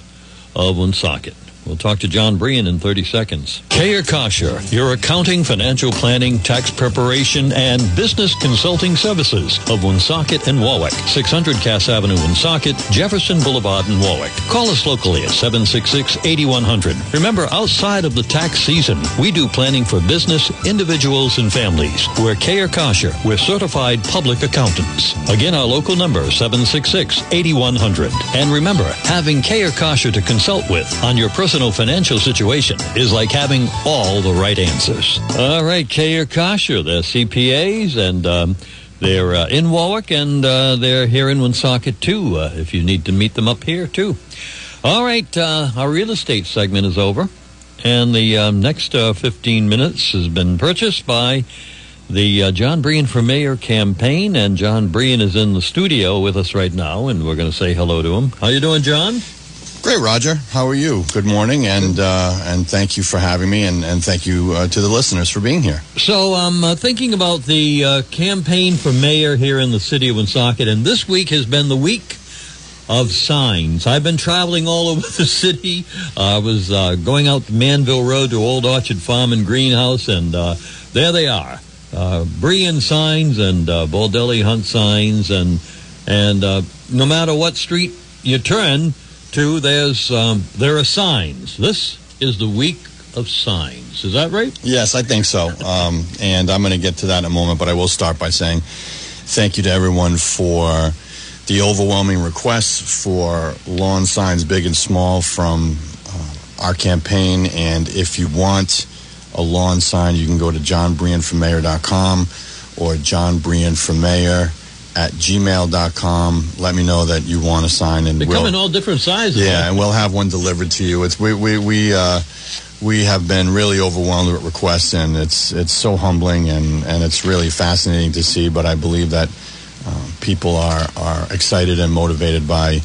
of 0.56 0.77
Woonsocket. 0.77 1.36
We'll 1.69 1.77
talk 1.77 1.99
to 1.99 2.07
John 2.07 2.38
Brien 2.38 2.65
in 2.65 2.79
30 2.79 3.03
seconds. 3.03 3.61
Kayer 3.69 4.01
Kosher, 4.01 4.59
your 4.75 4.93
accounting, 4.93 5.43
financial 5.43 5.91
planning, 5.91 6.39
tax 6.39 6.71
preparation, 6.71 7.51
and 7.53 7.79
business 7.95 8.33
consulting 8.41 8.95
services 8.95 9.59
of 9.69 9.83
Woonsocket 9.83 10.47
and 10.47 10.59
Warwick. 10.59 10.93
600 10.93 11.57
Cass 11.57 11.88
Avenue, 11.88 12.15
Woonsocket, 12.15 12.75
Jefferson 12.89 13.39
Boulevard 13.41 13.88
in 13.88 13.99
Warwick. 13.99 14.31
Call 14.49 14.67
us 14.69 14.88
locally 14.88 15.21
at 15.25 15.29
766-8100. 15.29 17.13
Remember, 17.13 17.45
outside 17.51 18.03
of 18.03 18.15
the 18.15 18.23
tax 18.23 18.57
season, 18.57 18.97
we 19.19 19.31
do 19.31 19.47
planning 19.47 19.85
for 19.85 19.99
business, 20.07 20.49
individuals, 20.65 21.38
and 21.38 21.53
families. 21.53 22.07
We're 22.19 22.33
Kayer 22.33 22.67
Kosher. 22.67 23.13
We're 23.23 23.38
certified 23.38 24.03
public 24.05 24.41
accountants. 24.41 25.13
Again, 25.29 25.53
our 25.53 25.65
local 25.65 25.95
number, 25.95 26.23
766-8100. 26.23 28.11
And 28.33 28.51
remember, 28.51 28.91
having 29.05 29.43
Kayer 29.43 29.69
Kosher 29.77 30.11
to 30.11 30.21
consult 30.21 30.67
with 30.67 30.91
on 31.03 31.15
your 31.15 31.29
personal 31.29 31.59
financial 31.68 32.18
situation 32.18 32.78
is 32.96 33.12
like 33.12 33.32
having 33.32 33.68
all 33.86 34.22
the 34.22 34.32
right 34.32 34.58
answers. 34.58 35.20
All 35.38 35.63
right, 35.63 35.86
Kayer 35.86 36.25
Kosher, 36.25 36.82
they're 36.82 37.01
CPAs, 37.01 37.98
and 37.98 38.25
um, 38.25 38.56
they're 39.00 39.36
uh, 39.36 39.48
in 39.48 39.70
Warwick, 39.70 40.10
and 40.10 40.44
uh, 40.46 40.78
they're 40.78 41.06
here 41.06 41.30
in 41.30 41.42
Woonsocket, 41.42 42.00
too, 42.00 42.38
uh, 42.38 42.51
if 42.54 42.74
you 42.74 42.82
need 42.82 43.06
to 43.06 43.12
meet 43.12 43.34
them 43.34 43.50
up 43.50 43.66
here, 43.66 43.88
too. 43.88 44.16
All 44.84 45.04
right, 45.04 45.38
uh, 45.38 45.72
our 45.75 45.89
real 45.89 46.12
estate 46.12 46.46
segment 46.46 46.86
is 46.86 46.98
over, 46.98 47.28
and 47.84 48.16
the 48.16 48.38
um, 48.38 48.62
next 48.62 48.96
uh, 48.96 49.12
15 49.12 49.68
minutes 49.68 50.13
has 50.13 50.30
been 50.30 50.58
purchased 50.58 51.06
by 51.06 51.44
the 52.10 52.44
uh, 52.44 52.51
John 52.51 52.82
Brien 52.82 53.06
for 53.06 53.22
Mayor 53.22 53.58
campaign, 53.58 54.36
and 54.36 54.56
John 54.56 54.88
Brien 54.88 55.20
is 55.20 55.36
in 55.36 55.54
the 55.54 55.62
studio 55.62 56.22
with 56.22 56.38
us 56.38 56.56
right 56.56 56.74
now, 56.74 57.10
and 57.10 57.25
we're 57.25 57.36
going 57.36 57.51
to 57.51 57.56
say 57.56 57.74
hello 57.74 58.01
to 58.01 58.16
him. 58.16 58.30
How 58.39 58.48
you 58.48 58.62
doing, 58.62 58.82
John? 58.82 59.20
Great, 59.81 60.00
Roger. 60.00 60.36
How 60.36 60.67
are 60.67 60.75
you? 60.75 61.05
Good 61.13 61.24
morning, 61.24 61.65
and 61.65 61.98
uh, 62.00 62.38
and 62.43 62.67
thank 62.67 62.98
you 62.98 63.03
for 63.03 63.17
having 63.17 63.50
me, 63.50 63.63
and, 63.63 63.86
and 63.86 64.03
thank 64.03 64.25
you 64.27 64.51
uh, 64.51 64.67
to 64.67 64.81
the 64.81 64.89
listeners 64.89 65.29
for 65.29 65.39
being 65.39 65.62
here. 65.62 65.81
So 65.95 66.33
I'm 66.33 66.63
uh, 66.65 66.75
thinking 66.75 67.13
about 67.13 67.43
the 67.43 67.86
uh, 67.86 68.01
campaign 68.12 68.74
for 68.74 68.91
mayor 68.91 69.38
here 69.38 69.57
in 69.57 69.71
the 69.71 69.79
city 69.79 70.09
of 70.09 70.17
Woonsocket, 70.17 70.67
and 70.67 70.83
this 70.83 71.07
week 71.07 71.29
has 71.29 71.45
been 71.45 71.69
the 71.69 71.77
week 71.77 72.17
of 72.89 73.12
signs. 73.12 73.88
I've 73.88 74.03
been 74.03 74.17
traveling 74.17 74.67
all 74.67 74.89
over 74.89 75.00
the 75.00 75.25
city. 75.25 75.86
Uh, 76.17 76.36
I 76.36 76.38
was 76.39 76.69
uh, 76.71 76.95
going 76.95 77.29
out 77.29 77.50
Manville 77.50 78.03
Road 78.03 78.31
to 78.31 78.36
Old 78.36 78.65
Orchard 78.65 78.98
Farm 78.98 79.31
and 79.31 79.45
Greenhouse, 79.45 80.09
and 80.09 80.33
there 80.91 81.13
they 81.13 81.29
are. 81.29 81.62
Uh, 81.93 82.25
Brien 82.41 82.81
signs 82.81 83.39
and 83.39 83.69
uh, 83.69 83.88
Baldelli 83.88 84.43
Hunt 84.43 84.65
signs, 84.65 85.31
and 85.31 85.62
and 86.05 86.41
no 86.91 87.05
matter 87.05 87.33
what 87.33 87.55
street 87.55 87.93
you 88.24 88.39
turn 88.39 88.93
to, 89.33 89.59
there's 89.59 90.12
um, 90.12 90.43
there 90.55 90.77
are 90.77 90.83
signs. 90.83 91.57
This 91.57 91.98
is 92.19 92.38
the 92.38 92.48
week 92.48 92.79
of 93.15 93.27
signs. 93.27 94.03
Is 94.03 94.13
that 94.13 94.31
right? 94.31 94.57
Yes, 94.63 94.95
I 94.95 95.01
think 95.01 95.25
so. 95.25 95.50
Um, 95.65 96.03
and 96.21 96.50
I'm 96.50 96.62
going 96.62 96.74
to 96.74 96.79
get 96.79 96.98
to 96.98 97.07
that 97.07 97.19
in 97.19 97.25
a 97.25 97.29
moment, 97.29 97.59
but 97.59 97.67
I 97.67 97.74
will 97.74 97.88
start 97.88 98.19
by 98.19 98.29
saying 98.29 98.62
thank 98.62 99.57
you 99.57 99.63
to 99.63 99.69
everyone 99.69 100.17
for 100.17 100.91
the 101.48 101.62
overwhelming 101.62 102.21
requests 102.21 103.03
for 103.03 103.53
lawn 103.67 104.05
signs, 104.05 104.43
big 104.43 104.65
and 104.65 104.75
small, 104.75 105.21
from 105.21 105.77
uh, 106.07 106.36
our 106.62 106.74
campaign. 106.74 107.48
And 107.48 107.89
if 107.89 108.19
you 108.19 108.27
want 108.27 108.86
a 109.36 109.41
lawn 109.41 109.81
sign, 109.81 110.15
you 110.15 110.27
can 110.27 110.38
go 110.38 110.51
to 110.51 110.59
johnbrianformayor.com 110.59 112.21
or 112.77 112.93
johnbrianformayor 112.95 114.59
at 115.00 115.12
gmail.com. 115.13 116.50
Let 116.58 116.75
me 116.75 116.86
know 116.86 117.06
that 117.06 117.22
you 117.22 117.39
want 117.39 117.65
to 117.65 117.72
sign, 117.72 118.06
and 118.08 118.20
They 118.20 118.25
we'll, 118.25 118.39
come 118.39 118.48
in 118.48 118.56
all 118.56 118.68
different 118.68 119.00
sizes. 119.00 119.41
yeah, 119.46 119.70
and 119.70 119.77
we'll 119.77 119.94
have 119.94 120.13
one 120.13 120.27
delivered 120.27 120.72
to 120.72 120.84
you. 120.84 121.03
It's 121.06 121.18
we 121.18 121.34
we 121.34 121.58
we 121.58 121.94
uh, 121.94 122.20
we 122.82 123.06
have 123.06 123.25
been 123.25 123.50
really 123.53 123.79
overwhelmed 123.79 124.32
with 124.34 124.44
requests, 124.44 124.94
and 124.94 125.15
it's 125.15 125.53
it's 125.53 125.72
so 125.72 125.96
humbling 125.96 126.50
and 126.50 126.84
and 126.84 127.01
it's 127.01 127.24
really 127.24 127.50
fascinating 127.50 128.12
to 128.13 128.24
see. 128.24 128.50
But 128.50 128.65
I 128.65 128.75
believe 128.75 129.12
that 129.12 129.29
uh, 129.88 130.08
people 130.20 130.58
are 130.58 130.86
are 130.98 131.34
excited 131.34 131.79
and 131.79 131.94
motivated 131.94 132.46
by 132.46 132.79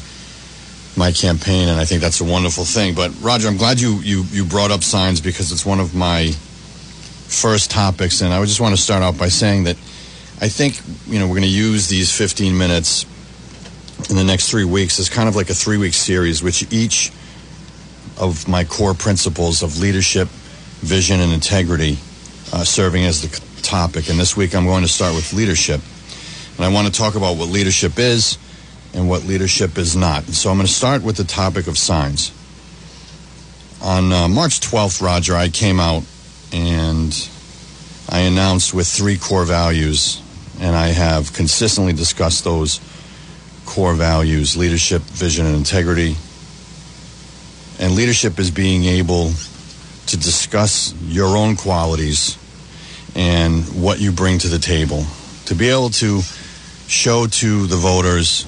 my 0.95 1.11
campaign, 1.11 1.67
and 1.67 1.77
I 1.77 1.83
think 1.83 1.99
that's 1.99 2.21
a 2.21 2.25
wonderful 2.25 2.63
thing. 2.63 2.95
But 2.95 3.11
Roger, 3.21 3.49
I'm 3.49 3.57
glad 3.57 3.81
you 3.81 3.99
you 3.99 4.23
you 4.31 4.45
brought 4.45 4.71
up 4.71 4.83
signs 4.83 5.19
because 5.19 5.51
it's 5.51 5.65
one 5.65 5.81
of 5.81 5.93
my 5.93 6.31
first 7.27 7.71
topics, 7.71 8.21
and 8.21 8.33
I 8.33 8.41
just 8.45 8.61
want 8.61 8.73
to 8.73 8.81
start 8.81 9.03
out 9.03 9.17
by 9.17 9.27
saying 9.27 9.65
that 9.65 9.75
I 10.41 10.49
think 10.49 10.81
you 11.07 11.19
know 11.19 11.27
we're 11.27 11.35
going 11.35 11.43
to 11.43 11.47
use 11.47 11.87
these 11.87 12.15
15 12.15 12.57
minutes 12.57 13.05
in 14.09 14.15
the 14.15 14.23
next 14.23 14.49
three 14.49 14.65
weeks 14.65 14.99
as 14.99 15.09
kind 15.09 15.29
of 15.29 15.35
like 15.35 15.49
a 15.49 15.53
three 15.53 15.77
week 15.77 15.93
series, 15.93 16.43
which 16.43 16.71
each 16.71 17.11
of 18.19 18.47
my 18.47 18.63
core 18.63 18.93
principles 18.93 19.63
of 19.63 19.79
leadership, 19.79 20.27
vision, 20.79 21.19
and 21.19 21.31
integrity 21.31 21.97
uh, 22.53 22.63
serving 22.63 23.05
as 23.05 23.21
the 23.21 23.61
topic. 23.61 24.09
And 24.09 24.19
this 24.19 24.37
week 24.37 24.55
I'm 24.55 24.65
going 24.65 24.83
to 24.83 24.89
start 24.89 25.15
with 25.15 25.33
leadership. 25.33 25.81
And 26.55 26.65
I 26.65 26.69
want 26.69 26.87
to 26.87 26.93
talk 26.93 27.15
about 27.15 27.37
what 27.37 27.49
leadership 27.49 27.97
is 27.97 28.37
and 28.93 29.09
what 29.09 29.25
leadership 29.25 29.77
is 29.77 29.95
not. 29.95 30.25
And 30.25 30.35
So 30.35 30.49
I'm 30.49 30.57
going 30.57 30.67
to 30.67 30.71
start 30.71 31.03
with 31.03 31.17
the 31.17 31.25
topic 31.25 31.67
of 31.67 31.77
signs. 31.77 32.31
On 33.81 34.11
uh, 34.11 34.27
March 34.29 34.61
12th, 34.61 35.01
Roger, 35.01 35.35
I 35.35 35.49
came 35.49 35.79
out 35.79 36.03
and 36.53 37.29
I 38.09 38.19
announced 38.19 38.73
with 38.73 38.87
three 38.87 39.17
core 39.17 39.43
values, 39.43 40.21
and 40.59 40.75
I 40.75 40.87
have 40.89 41.33
consistently 41.33 41.93
discussed 41.93 42.43
those 42.43 42.79
core 43.65 43.93
values 43.93 44.55
leadership, 44.55 45.01
vision, 45.01 45.45
and 45.45 45.55
integrity. 45.55 46.15
And 47.79 47.95
leadership 47.95 48.39
is 48.39 48.51
being 48.51 48.85
able 48.85 49.31
to 50.07 50.17
discuss 50.17 50.93
your 51.03 51.35
own 51.35 51.55
qualities 51.55 52.37
and 53.15 53.63
what 53.81 53.99
you 53.99 54.11
bring 54.11 54.37
to 54.39 54.47
the 54.47 54.59
table. 54.59 55.05
To 55.45 55.55
be 55.55 55.69
able 55.69 55.89
to 55.89 56.21
show 56.87 57.27
to 57.27 57.67
the 57.67 57.75
voters 57.75 58.43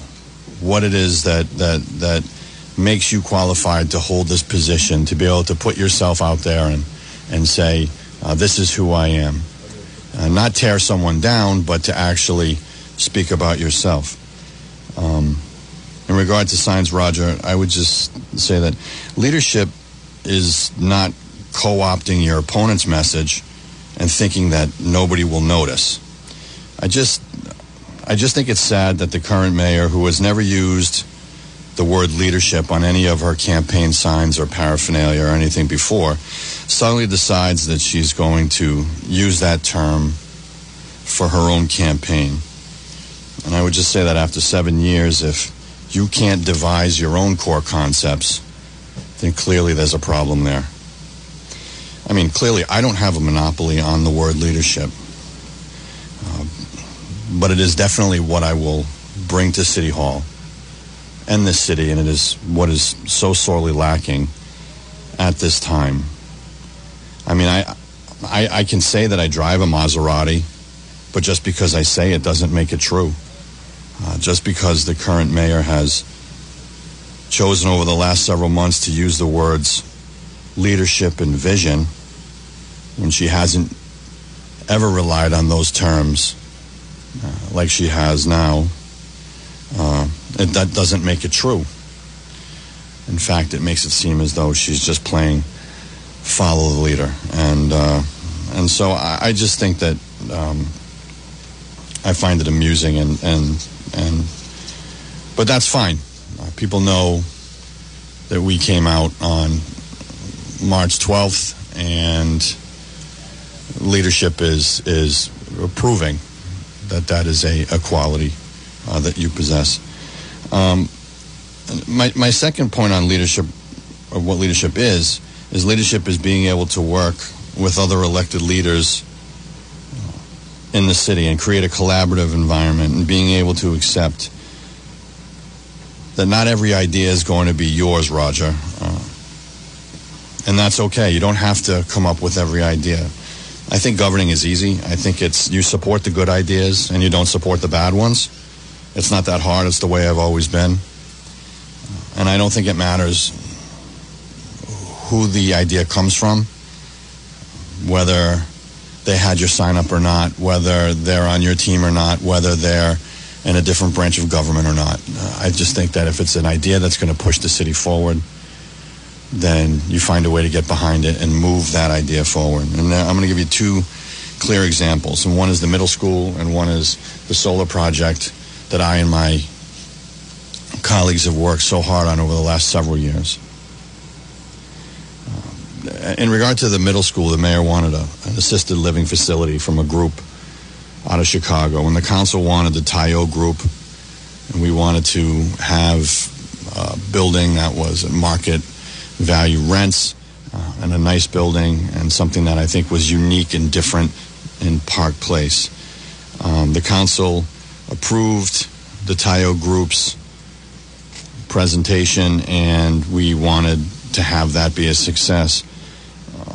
what 0.60 0.84
it 0.84 0.94
is 0.94 1.24
that, 1.24 1.48
that, 1.58 1.80
that 2.00 2.22
makes 2.78 3.12
you 3.12 3.20
qualified 3.20 3.90
to 3.90 3.98
hold 3.98 4.28
this 4.28 4.42
position, 4.42 5.04
to 5.06 5.14
be 5.14 5.26
able 5.26 5.44
to 5.44 5.54
put 5.54 5.76
yourself 5.76 6.22
out 6.22 6.38
there 6.38 6.70
and, 6.70 6.84
and 7.30 7.46
say, 7.46 7.88
uh, 8.22 8.34
this 8.34 8.58
is 8.58 8.74
who 8.74 8.92
I 8.92 9.08
am. 9.08 9.40
Uh, 10.18 10.28
not 10.28 10.54
tear 10.54 10.78
someone 10.78 11.20
down, 11.20 11.62
but 11.62 11.84
to 11.84 11.96
actually 11.96 12.54
speak 12.96 13.30
about 13.30 13.60
yourself. 13.60 14.16
Um, 14.98 15.36
in 16.08 16.16
regard 16.16 16.48
to 16.48 16.56
signs, 16.56 16.92
Roger, 16.92 17.36
I 17.44 17.54
would 17.54 17.68
just 17.68 18.10
say 18.38 18.58
that 18.58 18.74
leadership 19.16 19.68
is 20.24 20.76
not 20.80 21.12
co-opting 21.52 22.24
your 22.24 22.38
opponent's 22.38 22.86
message 22.86 23.42
and 23.98 24.10
thinking 24.10 24.50
that 24.50 24.68
nobody 24.80 25.22
will 25.24 25.40
notice. 25.40 26.00
I 26.80 26.88
just, 26.88 27.22
I 28.06 28.14
just 28.14 28.34
think 28.34 28.48
it's 28.48 28.60
sad 28.60 28.98
that 28.98 29.12
the 29.12 29.20
current 29.20 29.54
mayor, 29.54 29.88
who 29.88 30.06
has 30.06 30.20
never 30.20 30.40
used 30.40 31.06
the 31.76 31.84
word 31.84 32.10
leadership 32.10 32.70
on 32.72 32.82
any 32.82 33.06
of 33.06 33.20
her 33.20 33.34
campaign 33.34 33.92
signs 33.92 34.38
or 34.38 34.46
paraphernalia 34.46 35.22
or 35.22 35.28
anything 35.28 35.68
before, 35.68 36.16
suddenly 36.68 37.06
decides 37.06 37.66
that 37.66 37.80
she's 37.80 38.12
going 38.12 38.50
to 38.50 38.84
use 39.06 39.40
that 39.40 39.62
term 39.64 40.10
for 40.10 41.26
her 41.26 41.50
own 41.50 41.66
campaign. 41.66 42.36
And 43.46 43.54
I 43.54 43.62
would 43.62 43.72
just 43.72 43.90
say 43.90 44.04
that 44.04 44.16
after 44.16 44.40
seven 44.40 44.78
years, 44.78 45.22
if 45.22 45.50
you 45.90 46.06
can't 46.06 46.44
devise 46.44 47.00
your 47.00 47.16
own 47.16 47.36
core 47.36 47.62
concepts, 47.62 48.42
then 49.20 49.32
clearly 49.32 49.72
there's 49.72 49.94
a 49.94 49.98
problem 49.98 50.44
there. 50.44 50.64
I 52.08 52.12
mean, 52.12 52.28
clearly, 52.28 52.64
I 52.68 52.82
don't 52.82 52.96
have 52.96 53.16
a 53.16 53.20
monopoly 53.20 53.80
on 53.80 54.04
the 54.04 54.10
word 54.10 54.36
leadership, 54.36 54.90
uh, 56.26 56.44
but 57.40 57.50
it 57.50 57.60
is 57.60 57.74
definitely 57.74 58.20
what 58.20 58.42
I 58.42 58.52
will 58.52 58.84
bring 59.26 59.52
to 59.52 59.64
City 59.64 59.90
Hall 59.90 60.22
and 61.26 61.46
this 61.46 61.60
city, 61.60 61.90
and 61.90 62.00
it 62.00 62.06
is 62.06 62.34
what 62.46 62.68
is 62.68 62.94
so 63.06 63.32
sorely 63.32 63.72
lacking 63.72 64.28
at 65.18 65.36
this 65.36 65.60
time. 65.60 66.04
I 67.28 67.34
mean, 67.34 67.46
I, 67.46 67.76
I, 68.24 68.48
I 68.50 68.64
can 68.64 68.80
say 68.80 69.06
that 69.06 69.20
I 69.20 69.28
drive 69.28 69.60
a 69.60 69.66
Maserati, 69.66 70.42
but 71.12 71.22
just 71.22 71.44
because 71.44 71.74
I 71.74 71.82
say 71.82 72.12
it 72.14 72.22
doesn't 72.22 72.52
make 72.52 72.72
it 72.72 72.80
true. 72.80 73.12
Uh, 74.02 74.16
just 74.18 74.44
because 74.44 74.86
the 74.86 74.94
current 74.94 75.32
mayor 75.32 75.60
has 75.60 76.04
chosen 77.28 77.70
over 77.70 77.84
the 77.84 77.94
last 77.94 78.24
several 78.24 78.48
months 78.48 78.86
to 78.86 78.92
use 78.92 79.18
the 79.18 79.26
words 79.26 79.84
leadership 80.56 81.20
and 81.20 81.32
vision 81.32 81.84
when 82.96 83.10
she 83.10 83.26
hasn't 83.26 83.70
ever 84.68 84.88
relied 84.88 85.32
on 85.32 85.48
those 85.48 85.70
terms 85.70 86.34
uh, 87.22 87.54
like 87.54 87.68
she 87.68 87.88
has 87.88 88.26
now, 88.26 88.66
uh, 89.76 90.08
it, 90.38 90.46
that 90.54 90.72
doesn't 90.72 91.04
make 91.04 91.24
it 91.24 91.32
true. 91.32 91.58
In 93.08 93.18
fact, 93.18 93.52
it 93.52 93.60
makes 93.60 93.84
it 93.84 93.90
seem 93.90 94.20
as 94.20 94.34
though 94.34 94.52
she's 94.52 94.84
just 94.84 95.04
playing 95.04 95.42
follow 96.28 96.68
the 96.70 96.80
leader, 96.80 97.12
and 97.32 97.72
uh, 97.72 98.02
and 98.52 98.70
so 98.70 98.90
I, 98.90 99.18
I, 99.22 99.32
just 99.32 99.58
think 99.58 99.78
that 99.78 99.96
um, 100.30 100.60
I 102.04 102.12
find 102.12 102.40
it 102.40 102.48
amusing, 102.48 102.98
and 102.98 103.22
and 103.24 103.68
and 103.96 104.24
but 105.36 105.46
that's 105.46 105.66
fine. 105.66 105.96
Uh, 106.40 106.50
people 106.56 106.80
know 106.80 107.22
that 108.28 108.40
we 108.40 108.58
came 108.58 108.86
out 108.86 109.10
on 109.22 109.50
March 110.62 110.98
12th, 110.98 111.54
and 111.76 112.56
leadership 113.80 114.40
is 114.40 114.80
is 114.86 115.30
proving 115.74 116.18
that 116.88 117.06
that 117.08 117.26
is 117.26 117.44
a, 117.44 117.62
a 117.74 117.78
quality 117.78 118.32
uh, 118.88 119.00
that 119.00 119.16
you 119.16 119.28
possess. 119.28 119.80
Um, 120.52 120.88
my 121.86 122.12
my 122.16 122.30
second 122.30 122.72
point 122.72 122.92
on 122.92 123.08
leadership, 123.08 123.46
or 124.12 124.20
what 124.20 124.38
leadership 124.38 124.76
is, 124.76 125.20
is 125.52 125.64
leadership 125.64 126.08
is 126.08 126.18
being 126.18 126.46
able 126.46 126.66
to 126.66 126.80
work 126.80 127.16
with 127.58 127.78
other 127.78 127.96
elected 128.02 128.42
leaders 128.42 129.04
in 130.72 130.86
the 130.86 130.94
city 130.94 131.26
and 131.26 131.40
create 131.40 131.64
a 131.64 131.68
collaborative 131.68 132.34
environment 132.34 132.94
and 132.94 133.06
being 133.06 133.30
able 133.30 133.54
to 133.54 133.74
accept 133.74 134.30
that 136.16 136.26
not 136.26 136.46
every 136.46 136.74
idea 136.74 137.10
is 137.10 137.24
going 137.24 137.48
to 137.48 137.54
be 137.54 137.66
yours, 137.66 138.10
Roger. 138.10 138.52
Uh, 138.80 139.08
and 140.46 140.58
that's 140.58 140.80
okay. 140.80 141.10
You 141.10 141.20
don't 141.20 141.36
have 141.36 141.62
to 141.62 141.84
come 141.88 142.06
up 142.06 142.20
with 142.20 142.38
every 142.38 142.62
idea. 142.62 143.04
I 143.70 143.78
think 143.78 143.98
governing 143.98 144.30
is 144.30 144.46
easy. 144.46 144.72
I 144.72 144.96
think 144.96 145.22
it's 145.22 145.50
you 145.50 145.62
support 145.62 146.04
the 146.04 146.10
good 146.10 146.28
ideas 146.28 146.90
and 146.90 147.02
you 147.02 147.10
don't 147.10 147.26
support 147.26 147.60
the 147.60 147.68
bad 147.68 147.94
ones. 147.94 148.28
It's 148.94 149.10
not 149.10 149.26
that 149.26 149.40
hard. 149.40 149.66
It's 149.66 149.78
the 149.78 149.86
way 149.86 150.08
I've 150.08 150.18
always 150.18 150.48
been. 150.48 150.78
And 152.16 152.28
I 152.28 152.36
don't 152.36 152.52
think 152.52 152.66
it 152.66 152.74
matters 152.74 153.30
who 155.08 155.26
the 155.26 155.54
idea 155.54 155.84
comes 155.84 156.14
from, 156.14 156.44
whether 157.90 158.42
they 159.04 159.16
had 159.16 159.40
your 159.40 159.48
sign 159.48 159.76
up 159.76 159.90
or 159.90 160.00
not, 160.00 160.32
whether 160.38 160.92
they're 160.92 161.26
on 161.26 161.40
your 161.40 161.54
team 161.54 161.82
or 161.82 161.90
not, 161.90 162.20
whether 162.20 162.54
they're 162.54 162.96
in 163.44 163.56
a 163.56 163.62
different 163.62 163.94
branch 163.94 164.18
of 164.18 164.28
government 164.28 164.66
or 164.66 164.74
not. 164.74 165.00
Uh, 165.16 165.38
I 165.40 165.50
just 165.50 165.74
think 165.74 165.92
that 165.92 166.08
if 166.08 166.20
it's 166.20 166.36
an 166.36 166.44
idea 166.44 166.78
that's 166.78 166.98
going 166.98 167.14
to 167.14 167.18
push 167.18 167.38
the 167.38 167.48
city 167.48 167.72
forward, 167.72 168.20
then 169.32 169.80
you 169.86 169.98
find 169.98 170.26
a 170.26 170.30
way 170.30 170.42
to 170.42 170.50
get 170.50 170.68
behind 170.68 171.06
it 171.06 171.22
and 171.22 171.34
move 171.34 171.72
that 171.72 171.90
idea 171.90 172.24
forward. 172.24 172.66
And 172.76 172.92
I'm 172.92 173.16
going 173.16 173.22
to 173.22 173.28
give 173.28 173.38
you 173.38 173.46
two 173.46 173.80
clear 174.40 174.64
examples. 174.64 175.24
And 175.24 175.38
one 175.38 175.48
is 175.48 175.60
the 175.62 175.66
middle 175.66 175.86
school, 175.86 176.34
and 176.36 176.54
one 176.54 176.68
is 176.68 176.96
the 177.28 177.34
solar 177.34 177.64
project 177.64 178.32
that 178.68 178.82
I 178.82 178.96
and 178.96 179.10
my 179.10 179.40
colleagues 180.82 181.24
have 181.24 181.36
worked 181.36 181.62
so 181.62 181.80
hard 181.80 182.08
on 182.08 182.20
over 182.20 182.34
the 182.34 182.40
last 182.40 182.68
several 182.68 182.98
years 182.98 183.38
in 186.18 186.30
regard 186.30 186.58
to 186.58 186.68
the 186.68 186.78
middle 186.78 187.02
school, 187.02 187.28
the 187.28 187.38
mayor 187.38 187.62
wanted 187.62 187.94
a, 187.94 188.02
an 188.02 188.36
assisted 188.36 188.76
living 188.76 189.06
facility 189.06 189.58
from 189.58 189.78
a 189.78 189.84
group 189.84 190.12
out 191.08 191.20
of 191.20 191.26
Chicago. 191.26 191.86
And 191.86 191.96
the 191.96 192.02
council 192.02 192.42
wanted 192.42 192.74
the 192.74 192.80
Tayo 192.80 193.30
group, 193.30 193.56
and 194.52 194.62
we 194.62 194.70
wanted 194.70 195.04
to 195.06 195.42
have 195.60 196.06
a 196.76 196.98
building 197.12 197.54
that 197.54 197.74
was 197.74 198.04
at 198.04 198.10
market 198.10 198.60
value 198.60 199.58
rents 199.60 200.14
uh, 200.54 200.74
and 200.82 200.92
a 200.92 200.98
nice 200.98 201.26
building 201.26 201.80
and 201.94 202.12
something 202.12 202.44
that 202.44 202.58
I 202.58 202.66
think 202.66 202.90
was 202.90 203.10
unique 203.10 203.54
and 203.54 203.70
different 203.70 204.10
in 204.60 204.80
Park 204.80 205.14
Place. 205.14 205.70
Um, 206.44 206.72
the 206.72 206.80
council 206.80 207.44
approved 207.90 208.68
the 209.06 209.14
Tayo 209.14 209.60
group's 209.60 210.16
presentation, 211.48 212.40
and 212.48 213.04
we 213.06 213.34
wanted 213.34 213.78
to 214.12 214.22
have 214.22 214.52
that 214.54 214.74
be 214.74 214.88
a 214.88 214.94
success 214.94 215.62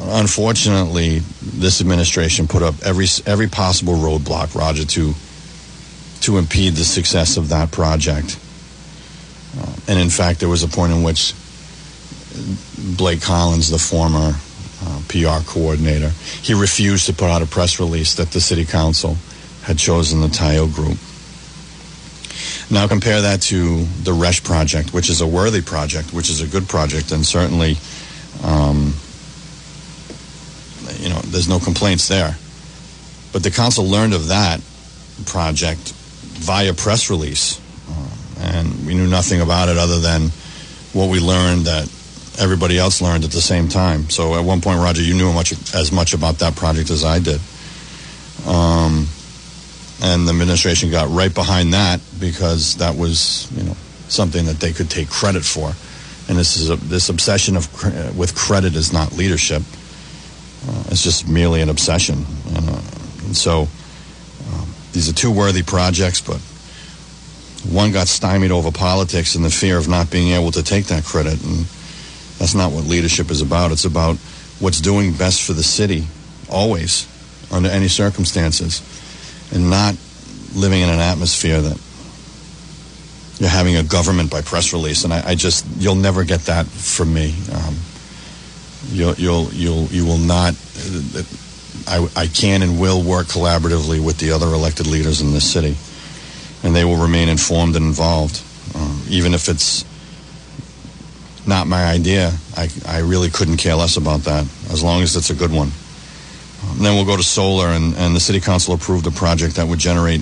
unfortunately, 0.06 1.20
this 1.42 1.82
administration 1.82 2.48
put 2.48 2.62
up 2.62 2.76
every 2.84 3.08
every 3.26 3.48
possible 3.48 3.94
roadblock, 3.96 4.56
Roger, 4.56 4.86
to 4.86 5.14
to 6.22 6.38
impede 6.38 6.74
the 6.74 6.86
success 6.86 7.38
of 7.38 7.50
that 7.50 7.72
project. 7.72 8.40
Uh, 9.60 9.76
and 9.88 10.00
in 10.00 10.10
fact, 10.10 10.40
there 10.40 10.50
was 10.50 10.64
a 10.64 10.68
point 10.68 10.94
in 10.94 11.04
which 11.04 11.34
Blake 12.98 13.22
Collins, 13.22 13.70
the 13.70 13.78
former 13.78 14.34
uh, 14.86 15.02
PR 15.08 15.46
coordinator, 15.46 16.10
he 16.42 16.54
refused 16.54 17.06
to 17.06 17.14
put 17.14 17.30
out 17.30 17.42
a 17.42 17.46
press 17.46 17.80
release 17.80 18.16
that 18.16 18.32
the 18.32 18.42
city 18.42 18.66
council 18.66 19.18
had 19.64 19.78
chosen 19.78 20.22
the 20.22 20.28
Tayo 20.28 20.74
group. 20.74 20.98
Now 22.72 22.88
compare 22.88 23.22
that 23.22 23.42
to 23.44 23.84
the 24.04 24.12
Resch 24.12 24.44
project, 24.44 24.94
which 24.94 25.10
is 25.10 25.22
a 25.22 25.28
worthy 25.28 25.62
project, 25.62 26.14
which 26.14 26.30
is 26.30 26.42
a 26.42 26.48
good 26.48 26.68
project, 26.68 27.12
and 27.12 27.26
certainly, 27.26 27.78
um, 28.44 28.94
you 31.04 31.10
know, 31.10 31.20
there's 31.20 31.50
no 31.50 31.60
complaints 31.60 32.08
there. 32.08 32.36
But 33.34 33.44
the 33.44 33.52
council 33.52 33.86
learned 33.86 34.14
of 34.14 34.30
that 34.30 34.62
project 35.26 35.92
via 35.92 36.74
press 36.74 37.10
release, 37.10 37.60
uh, 37.90 38.46
and 38.48 38.88
we 38.88 38.94
knew 38.94 39.08
nothing 39.08 39.42
about 39.42 39.70
it 39.70 39.78
other 39.78 40.00
than 40.00 40.30
what 40.94 41.10
we 41.10 41.20
learned 41.20 41.66
that 41.66 41.92
everybody 42.40 42.80
else 42.80 43.02
learned 43.02 43.24
at 43.26 43.32
the 43.32 43.42
same 43.42 43.68
time. 43.68 44.10
So 44.10 44.36
at 44.36 44.44
one 44.44 44.62
point, 44.62 44.80
Roger, 44.80 45.02
you 45.02 45.14
knew 45.14 45.34
much 45.34 45.52
as 45.74 45.92
much 45.92 46.14
about 46.14 46.40
that 46.40 46.56
project 46.56 46.90
as 46.90 47.04
I 47.04 47.20
did. 47.20 47.42
Um, 48.48 49.08
and 50.02 50.28
the 50.28 50.32
administration 50.32 50.90
got 50.90 51.10
right 51.10 51.34
behind 51.34 51.74
that 51.74 52.02
because 52.20 52.76
that 52.78 52.96
was, 52.96 53.52
you 53.52 53.64
know, 53.64 53.76
something 54.08 54.46
that 54.46 54.60
they 54.60 54.72
could 54.72 54.90
take 54.90 55.10
credit 55.10 55.44
for. 55.44 55.74
And 56.30 56.38
this 56.38 56.58
is 56.58 56.70
a, 56.70 56.76
this 56.76 57.10
obsession 57.10 57.58
of 57.58 57.68
with 58.18 58.36
credit 58.36 58.76
is 58.76 58.94
not 58.94 59.14
leadership. 59.14 59.64
Uh, 60.68 60.84
it's 60.88 61.04
just 61.04 61.28
merely 61.28 61.62
an 61.62 61.70
obsession. 61.70 62.26
And, 62.56 62.70
uh, 62.70 62.82
and 63.26 63.36
so 63.36 63.68
um, 64.54 64.68
these 64.92 65.10
are 65.10 65.14
two 65.14 65.32
worthy 65.32 65.64
projects, 65.64 66.22
but 66.22 66.40
one 67.70 67.92
got 67.92 68.08
stymied 68.08 68.52
over 68.52 68.72
politics 68.72 69.36
and 69.36 69.44
the 69.44 69.50
fear 69.50 69.78
of 69.78 69.88
not 69.88 70.12
being 70.12 70.34
able 70.34 70.52
to 70.52 70.64
take 70.64 70.86
that 70.88 71.04
credit. 71.04 71.44
And 71.44 71.66
that's 72.40 72.56
not 72.56 72.72
what 72.72 72.86
leadership 72.86 73.32
is 73.32 73.42
about. 73.42 73.72
It's 73.72 73.86
about 73.86 74.18
what's 74.60 74.82
doing 74.82 75.14
best 75.14 75.44
for 75.44 75.54
the 75.54 75.64
city, 75.64 76.06
always, 76.50 77.08
under 77.52 77.70
any 77.70 77.88
circumstances, 77.88 78.82
and 79.54 79.70
not 79.70 79.96
living 80.56 80.82
in 80.82 80.90
an 80.90 81.00
atmosphere 81.00 81.62
that 81.62 81.80
you're 83.40 83.50
having 83.50 83.76
a 83.76 83.84
government 83.84 84.30
by 84.30 84.42
press 84.42 84.74
release. 84.74 85.04
And 85.04 85.14
I, 85.14 85.30
I 85.30 85.36
just, 85.36 85.66
you'll 85.78 85.96
never 85.96 86.24
get 86.24 86.42
that 86.42 86.66
from 86.66 87.14
me. 87.14 87.34
Um, 87.52 87.76
you'll, 88.90 89.16
you'll, 89.16 89.54
you'll, 89.54 89.86
you 89.88 90.06
will 90.06 90.18
not. 90.18 90.54
I, 91.88 92.08
I 92.16 92.28
can 92.28 92.62
and 92.62 92.80
will 92.80 93.04
work 93.04 93.28
collaboratively 93.28 94.04
with 94.04 94.18
the 94.18 94.32
other 94.32 94.48
elected 94.48 94.88
leaders 94.88 95.22
in 95.22 95.32
this 95.32 95.52
city, 95.52 95.76
and 96.64 96.76
they 96.76 96.86
will 96.86 96.98
remain 96.98 97.30
informed 97.30 97.76
and 97.76 97.86
involved, 97.86 98.42
um, 98.76 99.02
even 99.10 99.34
if 99.34 99.50
it's 99.50 99.86
not 101.46 101.68
my 101.68 101.84
idea. 101.86 102.32
I, 102.56 102.70
I 102.88 103.00
really 103.00 103.30
couldn't 103.30 103.58
care 103.58 103.76
less 103.76 103.98
about 103.98 104.22
that, 104.22 104.46
as 104.72 104.84
long 104.84 105.02
as 105.02 105.16
it's 105.16 105.30
a 105.30 105.36
good 105.36 105.52
one. 105.52 105.72
Um, 106.64 106.80
then 106.80 106.96
we'll 106.96 107.06
go 107.06 107.18
to 107.18 107.24
solar, 107.24 107.68
and, 107.68 107.96
and 107.96 108.16
the 108.16 108.20
city 108.20 108.40
council 108.40 108.74
approved 108.74 109.06
a 109.08 109.12
project 109.12 109.56
that 109.56 109.68
would 109.68 109.80
generate 109.80 110.22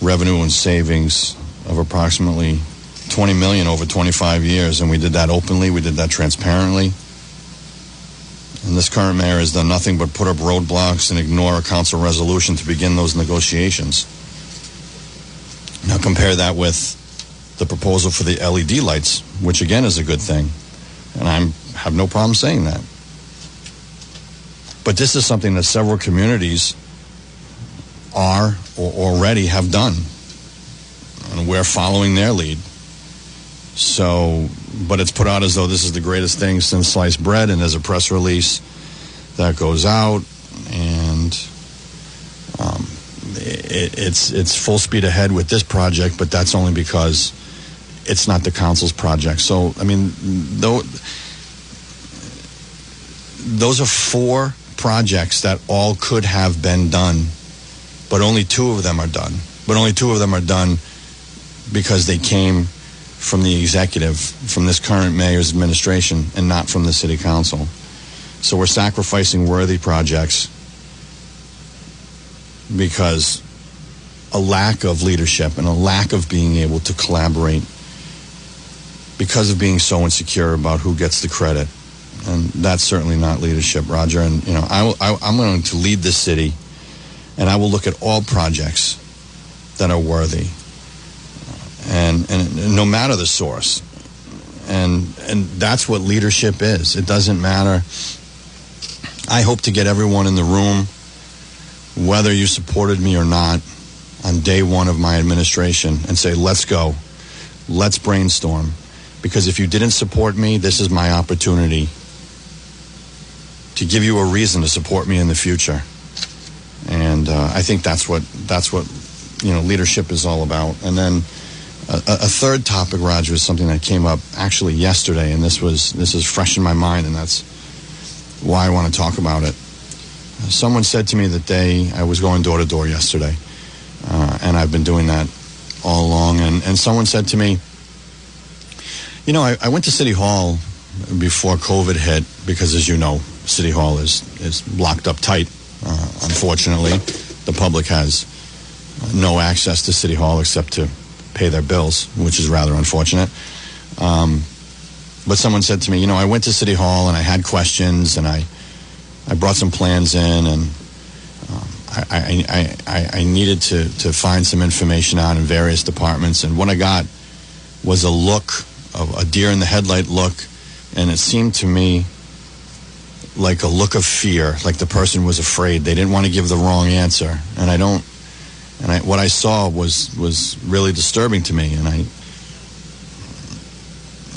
revenue 0.00 0.42
and 0.42 0.52
savings 0.52 1.34
of 1.68 1.78
approximately 1.78 2.60
20 3.08 3.34
million 3.34 3.66
over 3.66 3.84
25 3.84 4.44
years, 4.44 4.80
and 4.80 4.90
we 4.90 4.98
did 4.98 5.12
that 5.14 5.30
openly. 5.30 5.70
We 5.70 5.80
did 5.80 5.94
that 5.94 6.10
transparently. 6.10 6.92
And 8.66 8.76
this 8.76 8.88
current 8.88 9.16
mayor 9.16 9.38
has 9.38 9.52
done 9.52 9.68
nothing 9.68 9.96
but 9.96 10.12
put 10.12 10.26
up 10.26 10.38
roadblocks 10.38 11.10
and 11.10 11.20
ignore 11.20 11.56
a 11.56 11.62
council 11.62 12.00
resolution 12.02 12.56
to 12.56 12.66
begin 12.66 12.96
those 12.96 13.14
negotiations. 13.14 14.06
Now 15.86 15.98
compare 15.98 16.34
that 16.34 16.56
with 16.56 17.56
the 17.58 17.66
proposal 17.66 18.10
for 18.10 18.24
the 18.24 18.36
LED 18.36 18.82
lights, 18.82 19.20
which 19.40 19.62
again 19.62 19.84
is 19.84 19.98
a 19.98 20.04
good 20.04 20.20
thing. 20.20 20.50
And 21.18 21.28
I 21.28 21.78
have 21.78 21.94
no 21.94 22.08
problem 22.08 22.34
saying 22.34 22.64
that. 22.64 22.80
But 24.84 24.96
this 24.96 25.14
is 25.14 25.24
something 25.24 25.54
that 25.54 25.62
several 25.62 25.96
communities 25.96 26.74
are 28.14 28.56
or 28.76 28.92
already 28.92 29.46
have 29.46 29.70
done. 29.70 29.94
And 31.30 31.48
we're 31.48 31.64
following 31.64 32.14
their 32.14 32.32
lead. 32.32 32.58
So, 33.74 34.48
but 34.88 35.00
it's 35.00 35.12
put 35.12 35.26
out 35.26 35.42
as 35.42 35.54
though 35.54 35.66
this 35.66 35.84
is 35.84 35.92
the 35.92 36.00
greatest 36.00 36.38
thing 36.38 36.60
since 36.60 36.88
sliced 36.88 37.22
bread, 37.22 37.50
and 37.50 37.60
there's 37.60 37.74
a 37.74 37.80
press 37.80 38.10
release 38.10 38.60
that 39.36 39.56
goes 39.56 39.84
out, 39.84 40.22
and 40.70 41.48
um, 42.58 42.86
it, 43.34 43.98
it's 43.98 44.30
it's 44.32 44.56
full 44.56 44.78
speed 44.78 45.04
ahead 45.04 45.32
with 45.32 45.48
this 45.48 45.62
project. 45.62 46.18
But 46.18 46.30
that's 46.30 46.54
only 46.54 46.72
because 46.72 47.32
it's 48.04 48.28
not 48.28 48.42
the 48.44 48.50
council's 48.50 48.92
project. 48.92 49.40
So, 49.40 49.74
I 49.78 49.84
mean, 49.84 50.12
though, 50.20 50.82
those 53.38 53.80
are 53.80 53.86
four 53.86 54.54
projects 54.76 55.42
that 55.42 55.60
all 55.68 55.96
could 56.00 56.24
have 56.24 56.62
been 56.62 56.90
done, 56.90 57.26
but 58.10 58.20
only 58.20 58.44
two 58.44 58.72
of 58.72 58.82
them 58.82 59.00
are 59.00 59.06
done. 59.06 59.32
But 59.66 59.76
only 59.76 59.92
two 59.92 60.12
of 60.12 60.18
them 60.18 60.34
are 60.34 60.40
done 60.40 60.78
because 61.72 62.06
they 62.06 62.18
came 62.18 62.66
from 63.26 63.42
the 63.42 63.60
executive, 63.60 64.18
from 64.18 64.66
this 64.66 64.78
current 64.78 65.14
mayor's 65.14 65.50
administration, 65.50 66.26
and 66.36 66.48
not 66.48 66.70
from 66.70 66.84
the 66.84 66.92
city 66.92 67.16
council. 67.16 67.66
So 68.40 68.56
we're 68.56 68.66
sacrificing 68.66 69.48
worthy 69.48 69.78
projects 69.78 70.46
because 72.76 73.42
a 74.32 74.38
lack 74.38 74.84
of 74.84 75.02
leadership 75.02 75.58
and 75.58 75.66
a 75.66 75.72
lack 75.72 76.12
of 76.12 76.28
being 76.28 76.56
able 76.56 76.78
to 76.80 76.94
collaborate 76.94 77.64
because 79.18 79.50
of 79.50 79.58
being 79.58 79.80
so 79.80 80.02
insecure 80.02 80.54
about 80.54 80.78
who 80.78 80.94
gets 80.94 81.22
the 81.22 81.28
credit. 81.28 81.66
And 82.28 82.44
that's 82.50 82.84
certainly 82.84 83.16
not 83.16 83.40
leadership, 83.40 83.88
Roger. 83.88 84.20
And, 84.20 84.46
you 84.46 84.54
know, 84.54 84.64
I, 84.70 84.94
I, 85.00 85.16
I'm 85.22 85.36
going 85.36 85.62
to 85.62 85.76
lead 85.76 85.98
this 85.98 86.16
city, 86.16 86.52
and 87.36 87.48
I 87.48 87.56
will 87.56 87.70
look 87.70 87.88
at 87.88 88.00
all 88.00 88.22
projects 88.22 89.02
that 89.78 89.90
are 89.90 89.98
worthy. 89.98 90.46
And, 91.88 92.30
and 92.30 92.74
no 92.74 92.84
matter 92.84 93.16
the 93.16 93.26
source. 93.26 93.82
And, 94.68 95.06
and 95.22 95.44
that's 95.60 95.88
what 95.88 96.00
leadership 96.00 96.56
is. 96.60 96.96
It 96.96 97.06
doesn't 97.06 97.40
matter. 97.40 97.84
I 99.28 99.42
hope 99.42 99.62
to 99.62 99.70
get 99.70 99.86
everyone 99.86 100.26
in 100.26 100.34
the 100.34 100.44
room, 100.44 100.86
whether 102.08 102.32
you 102.32 102.46
supported 102.46 103.00
me 103.00 103.16
or 103.16 103.24
not, 103.24 103.60
on 104.24 104.40
day 104.40 104.62
one 104.62 104.88
of 104.88 104.98
my 104.98 105.18
administration 105.18 105.98
and 106.08 106.18
say, 106.18 106.34
let's 106.34 106.64
go. 106.64 106.94
Let's 107.68 107.98
brainstorm 107.98 108.72
because 109.22 109.48
if 109.48 109.58
you 109.58 109.66
didn't 109.66 109.90
support 109.90 110.36
me, 110.36 110.58
this 110.58 110.78
is 110.78 110.88
my 110.88 111.10
opportunity 111.10 111.88
to 113.74 113.84
give 113.84 114.04
you 114.04 114.18
a 114.18 114.24
reason 114.24 114.62
to 114.62 114.68
support 114.68 115.08
me 115.08 115.18
in 115.18 115.26
the 115.26 115.34
future. 115.34 115.82
And 116.88 117.28
uh, 117.28 117.50
I 117.52 117.62
think 117.62 117.82
that's 117.82 118.08
what 118.08 118.22
that's 118.46 118.72
what 118.72 118.86
you 119.42 119.52
know 119.52 119.60
leadership 119.60 120.12
is 120.12 120.24
all 120.24 120.44
about. 120.44 120.76
And 120.84 120.96
then 120.96 121.22
a, 121.88 121.96
a, 121.96 122.28
third 122.28 122.66
topic, 122.66 123.00
Roger, 123.00 123.34
is 123.34 123.42
something 123.42 123.68
that 123.68 123.80
came 123.80 124.06
up 124.06 124.18
actually 124.36 124.74
yesterday, 124.74 125.32
and 125.32 125.42
this 125.42 125.60
was 125.60 125.92
this 125.92 126.14
is 126.14 126.24
fresh 126.24 126.56
in 126.56 126.62
my 126.62 126.72
mind, 126.72 127.06
and 127.06 127.14
that's 127.14 127.42
why 128.42 128.66
I 128.66 128.70
want 128.70 128.92
to 128.92 128.98
talk 128.98 129.18
about 129.18 129.44
it. 129.44 129.54
Someone 129.54 130.84
said 130.84 131.08
to 131.08 131.16
me 131.16 131.28
that 131.28 131.46
they 131.46 131.90
I 131.94 132.02
was 132.02 132.20
going 132.20 132.42
door 132.42 132.58
to 132.58 132.66
door 132.66 132.88
yesterday, 132.88 133.36
uh, 134.08 134.38
and 134.42 134.56
I've 134.56 134.72
been 134.72 134.84
doing 134.84 135.06
that 135.06 135.28
all 135.84 136.06
along. 136.06 136.40
And, 136.40 136.62
and 136.64 136.78
someone 136.78 137.06
said 137.06 137.28
to 137.28 137.36
me, 137.36 137.58
you 139.24 139.32
know, 139.32 139.42
I, 139.42 139.56
I 139.62 139.68
went 139.68 139.84
to 139.84 139.92
City 139.92 140.12
Hall 140.12 140.58
before 141.18 141.56
COVID 141.56 141.96
hit 141.96 142.24
because, 142.46 142.74
as 142.74 142.88
you 142.88 142.96
know, 142.96 143.18
City 143.46 143.70
Hall 143.70 143.98
is, 143.98 144.22
is 144.40 144.78
locked 144.78 145.06
up 145.06 145.16
tight. 145.18 145.48
Uh, 145.84 146.08
unfortunately, 146.22 146.96
the 147.44 147.54
public 147.56 147.86
has 147.86 148.26
no 149.14 149.38
access 149.38 149.82
to 149.82 149.92
City 149.92 150.14
Hall 150.14 150.40
except 150.40 150.72
to 150.74 150.88
pay 151.36 151.48
their 151.48 151.62
bills, 151.62 152.08
which 152.16 152.38
is 152.38 152.48
rather 152.48 152.74
unfortunate. 152.74 153.30
Um, 154.00 154.42
but 155.26 155.38
someone 155.38 155.62
said 155.62 155.82
to 155.82 155.90
me, 155.90 155.98
you 155.98 156.06
know, 156.06 156.16
I 156.16 156.24
went 156.24 156.44
to 156.44 156.52
City 156.52 156.74
Hall 156.74 157.08
and 157.08 157.16
I 157.16 157.20
had 157.20 157.44
questions 157.44 158.16
and 158.16 158.26
I, 158.26 158.44
I 159.28 159.34
brought 159.34 159.56
some 159.56 159.70
plans 159.70 160.14
in 160.14 160.46
and 160.46 160.62
um, 161.50 161.68
I, 162.10 162.44
I, 162.48 162.76
I, 162.86 163.20
I 163.20 163.24
needed 163.24 163.60
to, 163.62 163.98
to 163.98 164.12
find 164.12 164.46
some 164.46 164.62
information 164.62 165.18
out 165.18 165.36
in 165.36 165.42
various 165.42 165.82
departments. 165.82 166.44
And 166.44 166.56
what 166.56 166.68
I 166.68 166.74
got 166.74 167.06
was 167.84 168.04
a 168.04 168.10
look 168.10 168.64
a, 168.96 169.20
a 169.20 169.24
deer 169.24 169.50
in 169.50 169.60
the 169.60 169.66
headlight 169.66 170.08
look, 170.08 170.32
and 170.96 171.10
it 171.10 171.18
seemed 171.18 171.54
to 171.56 171.66
me 171.66 172.04
like 173.36 173.62
a 173.62 173.68
look 173.68 173.94
of 173.94 174.04
fear, 174.04 174.56
like 174.64 174.78
the 174.78 174.86
person 174.86 175.24
was 175.24 175.38
afraid. 175.38 175.82
They 175.82 175.94
didn't 175.94 176.12
want 176.12 176.26
to 176.26 176.32
give 176.32 176.48
the 176.48 176.56
wrong 176.56 176.88
answer, 176.88 177.38
and 177.58 177.70
I 177.70 177.76
don't. 177.76 178.04
And 178.82 178.92
I, 178.92 179.00
what 179.00 179.18
I 179.18 179.28
saw 179.28 179.68
was 179.68 180.14
was 180.18 180.56
really 180.64 180.92
disturbing 180.92 181.42
to 181.44 181.54
me, 181.54 181.74
and 181.74 181.88
I 181.88 182.04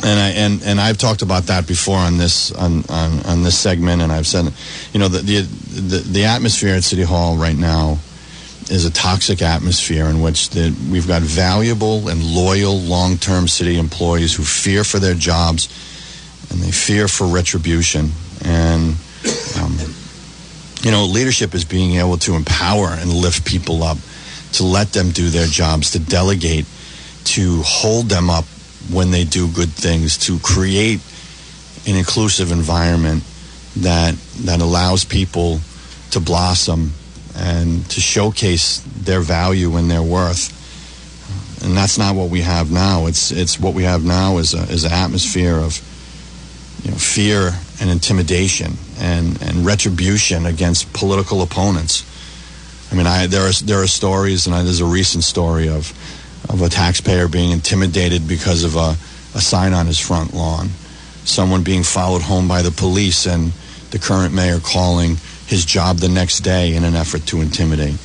and 0.03 0.19
I 0.19 0.29
and, 0.29 0.63
and 0.63 0.79
I've 0.79 0.97
talked 0.97 1.21
about 1.21 1.43
that 1.43 1.67
before 1.67 1.97
on 1.97 2.17
this 2.17 2.51
on, 2.53 2.83
on, 2.89 3.25
on 3.25 3.43
this 3.43 3.57
segment, 3.57 4.01
and 4.01 4.11
I've 4.11 4.27
said, 4.27 4.51
you 4.93 4.99
know, 4.99 5.09
the, 5.09 5.19
the 5.19 5.41
the 5.41 5.97
the 5.97 6.25
atmosphere 6.25 6.75
at 6.75 6.83
City 6.83 7.03
Hall 7.03 7.35
right 7.35 7.57
now 7.57 7.99
is 8.69 8.85
a 8.85 8.91
toxic 8.91 9.41
atmosphere 9.41 10.05
in 10.05 10.21
which 10.21 10.51
the, 10.51 10.75
we've 10.91 11.07
got 11.07 11.23
valuable 11.23 12.07
and 12.07 12.23
loyal 12.23 12.77
long-term 12.79 13.47
city 13.47 13.79
employees 13.79 14.35
who 14.35 14.43
fear 14.43 14.83
for 14.83 14.99
their 14.99 15.15
jobs 15.15 15.67
and 16.51 16.61
they 16.61 16.71
fear 16.71 17.07
for 17.07 17.25
retribution. 17.25 18.11
And 18.45 18.95
um, 19.59 19.77
you 20.81 20.91
know, 20.91 21.05
leadership 21.05 21.53
is 21.53 21.65
being 21.65 21.95
able 21.95 22.17
to 22.19 22.35
empower 22.35 22.89
and 22.89 23.11
lift 23.11 23.45
people 23.45 23.83
up, 23.83 23.97
to 24.53 24.63
let 24.63 24.93
them 24.93 25.11
do 25.11 25.29
their 25.29 25.47
jobs, 25.47 25.91
to 25.91 25.99
delegate 25.99 26.65
to 27.25 27.61
hold 27.63 28.09
them 28.09 28.29
up 28.29 28.45
when 28.91 29.11
they 29.11 29.23
do 29.23 29.47
good 29.47 29.69
things, 29.69 30.17
to 30.17 30.39
create 30.39 30.99
an 31.87 31.95
inclusive 31.95 32.51
environment 32.51 33.23
that 33.77 34.15
that 34.41 34.61
allows 34.61 35.05
people 35.05 35.59
to 36.11 36.19
blossom 36.19 36.91
and 37.35 37.87
to 37.89 38.01
showcase 38.01 38.83
their 38.97 39.21
value 39.21 39.75
and 39.75 39.91
their 39.91 40.01
worth. 40.01 40.55
And 41.63 41.77
that's 41.77 41.97
not 41.97 42.15
what 42.15 42.29
we 42.29 42.41
have 42.41 42.71
now. 42.71 43.05
It's 43.05 43.31
it's 43.31 43.59
what 43.59 43.73
we 43.73 43.83
have 43.83 44.03
now 44.03 44.37
is 44.37 44.53
a, 44.53 44.63
is 44.63 44.85
an 44.85 44.91
atmosphere 44.91 45.55
of 45.55 45.79
you 46.83 46.91
know, 46.91 46.97
fear 46.97 47.51
and 47.79 47.89
intimidation 47.89 48.73
and, 48.99 49.41
and 49.41 49.65
retribution 49.65 50.45
against 50.45 50.91
political 50.93 51.41
opponents. 51.41 52.05
I 52.91 52.95
mean, 52.95 53.05
I, 53.05 53.27
there 53.27 53.47
are 53.47 53.51
there 53.51 53.81
are 53.81 53.87
stories, 53.87 54.47
and 54.47 54.55
I, 54.55 54.63
there's 54.63 54.81
a 54.81 54.85
recent 54.85 55.23
story 55.23 55.69
of 55.69 55.93
of 56.49 56.61
a 56.61 56.69
taxpayer 56.69 57.27
being 57.27 57.51
intimidated 57.51 58.27
because 58.27 58.63
of 58.63 58.75
a, 58.75 58.95
a 59.35 59.41
sign 59.41 59.73
on 59.73 59.85
his 59.85 59.99
front 59.99 60.33
lawn, 60.33 60.69
someone 61.23 61.63
being 61.63 61.83
followed 61.83 62.23
home 62.23 62.47
by 62.47 62.61
the 62.61 62.71
police, 62.71 63.27
and 63.27 63.51
the 63.91 63.99
current 63.99 64.33
mayor 64.33 64.59
calling 64.59 65.17
his 65.45 65.65
job 65.65 65.97
the 65.97 66.09
next 66.09 66.39
day 66.39 66.75
in 66.75 66.83
an 66.83 66.95
effort 66.95 67.25
to 67.27 67.41
intimidate. 67.41 67.95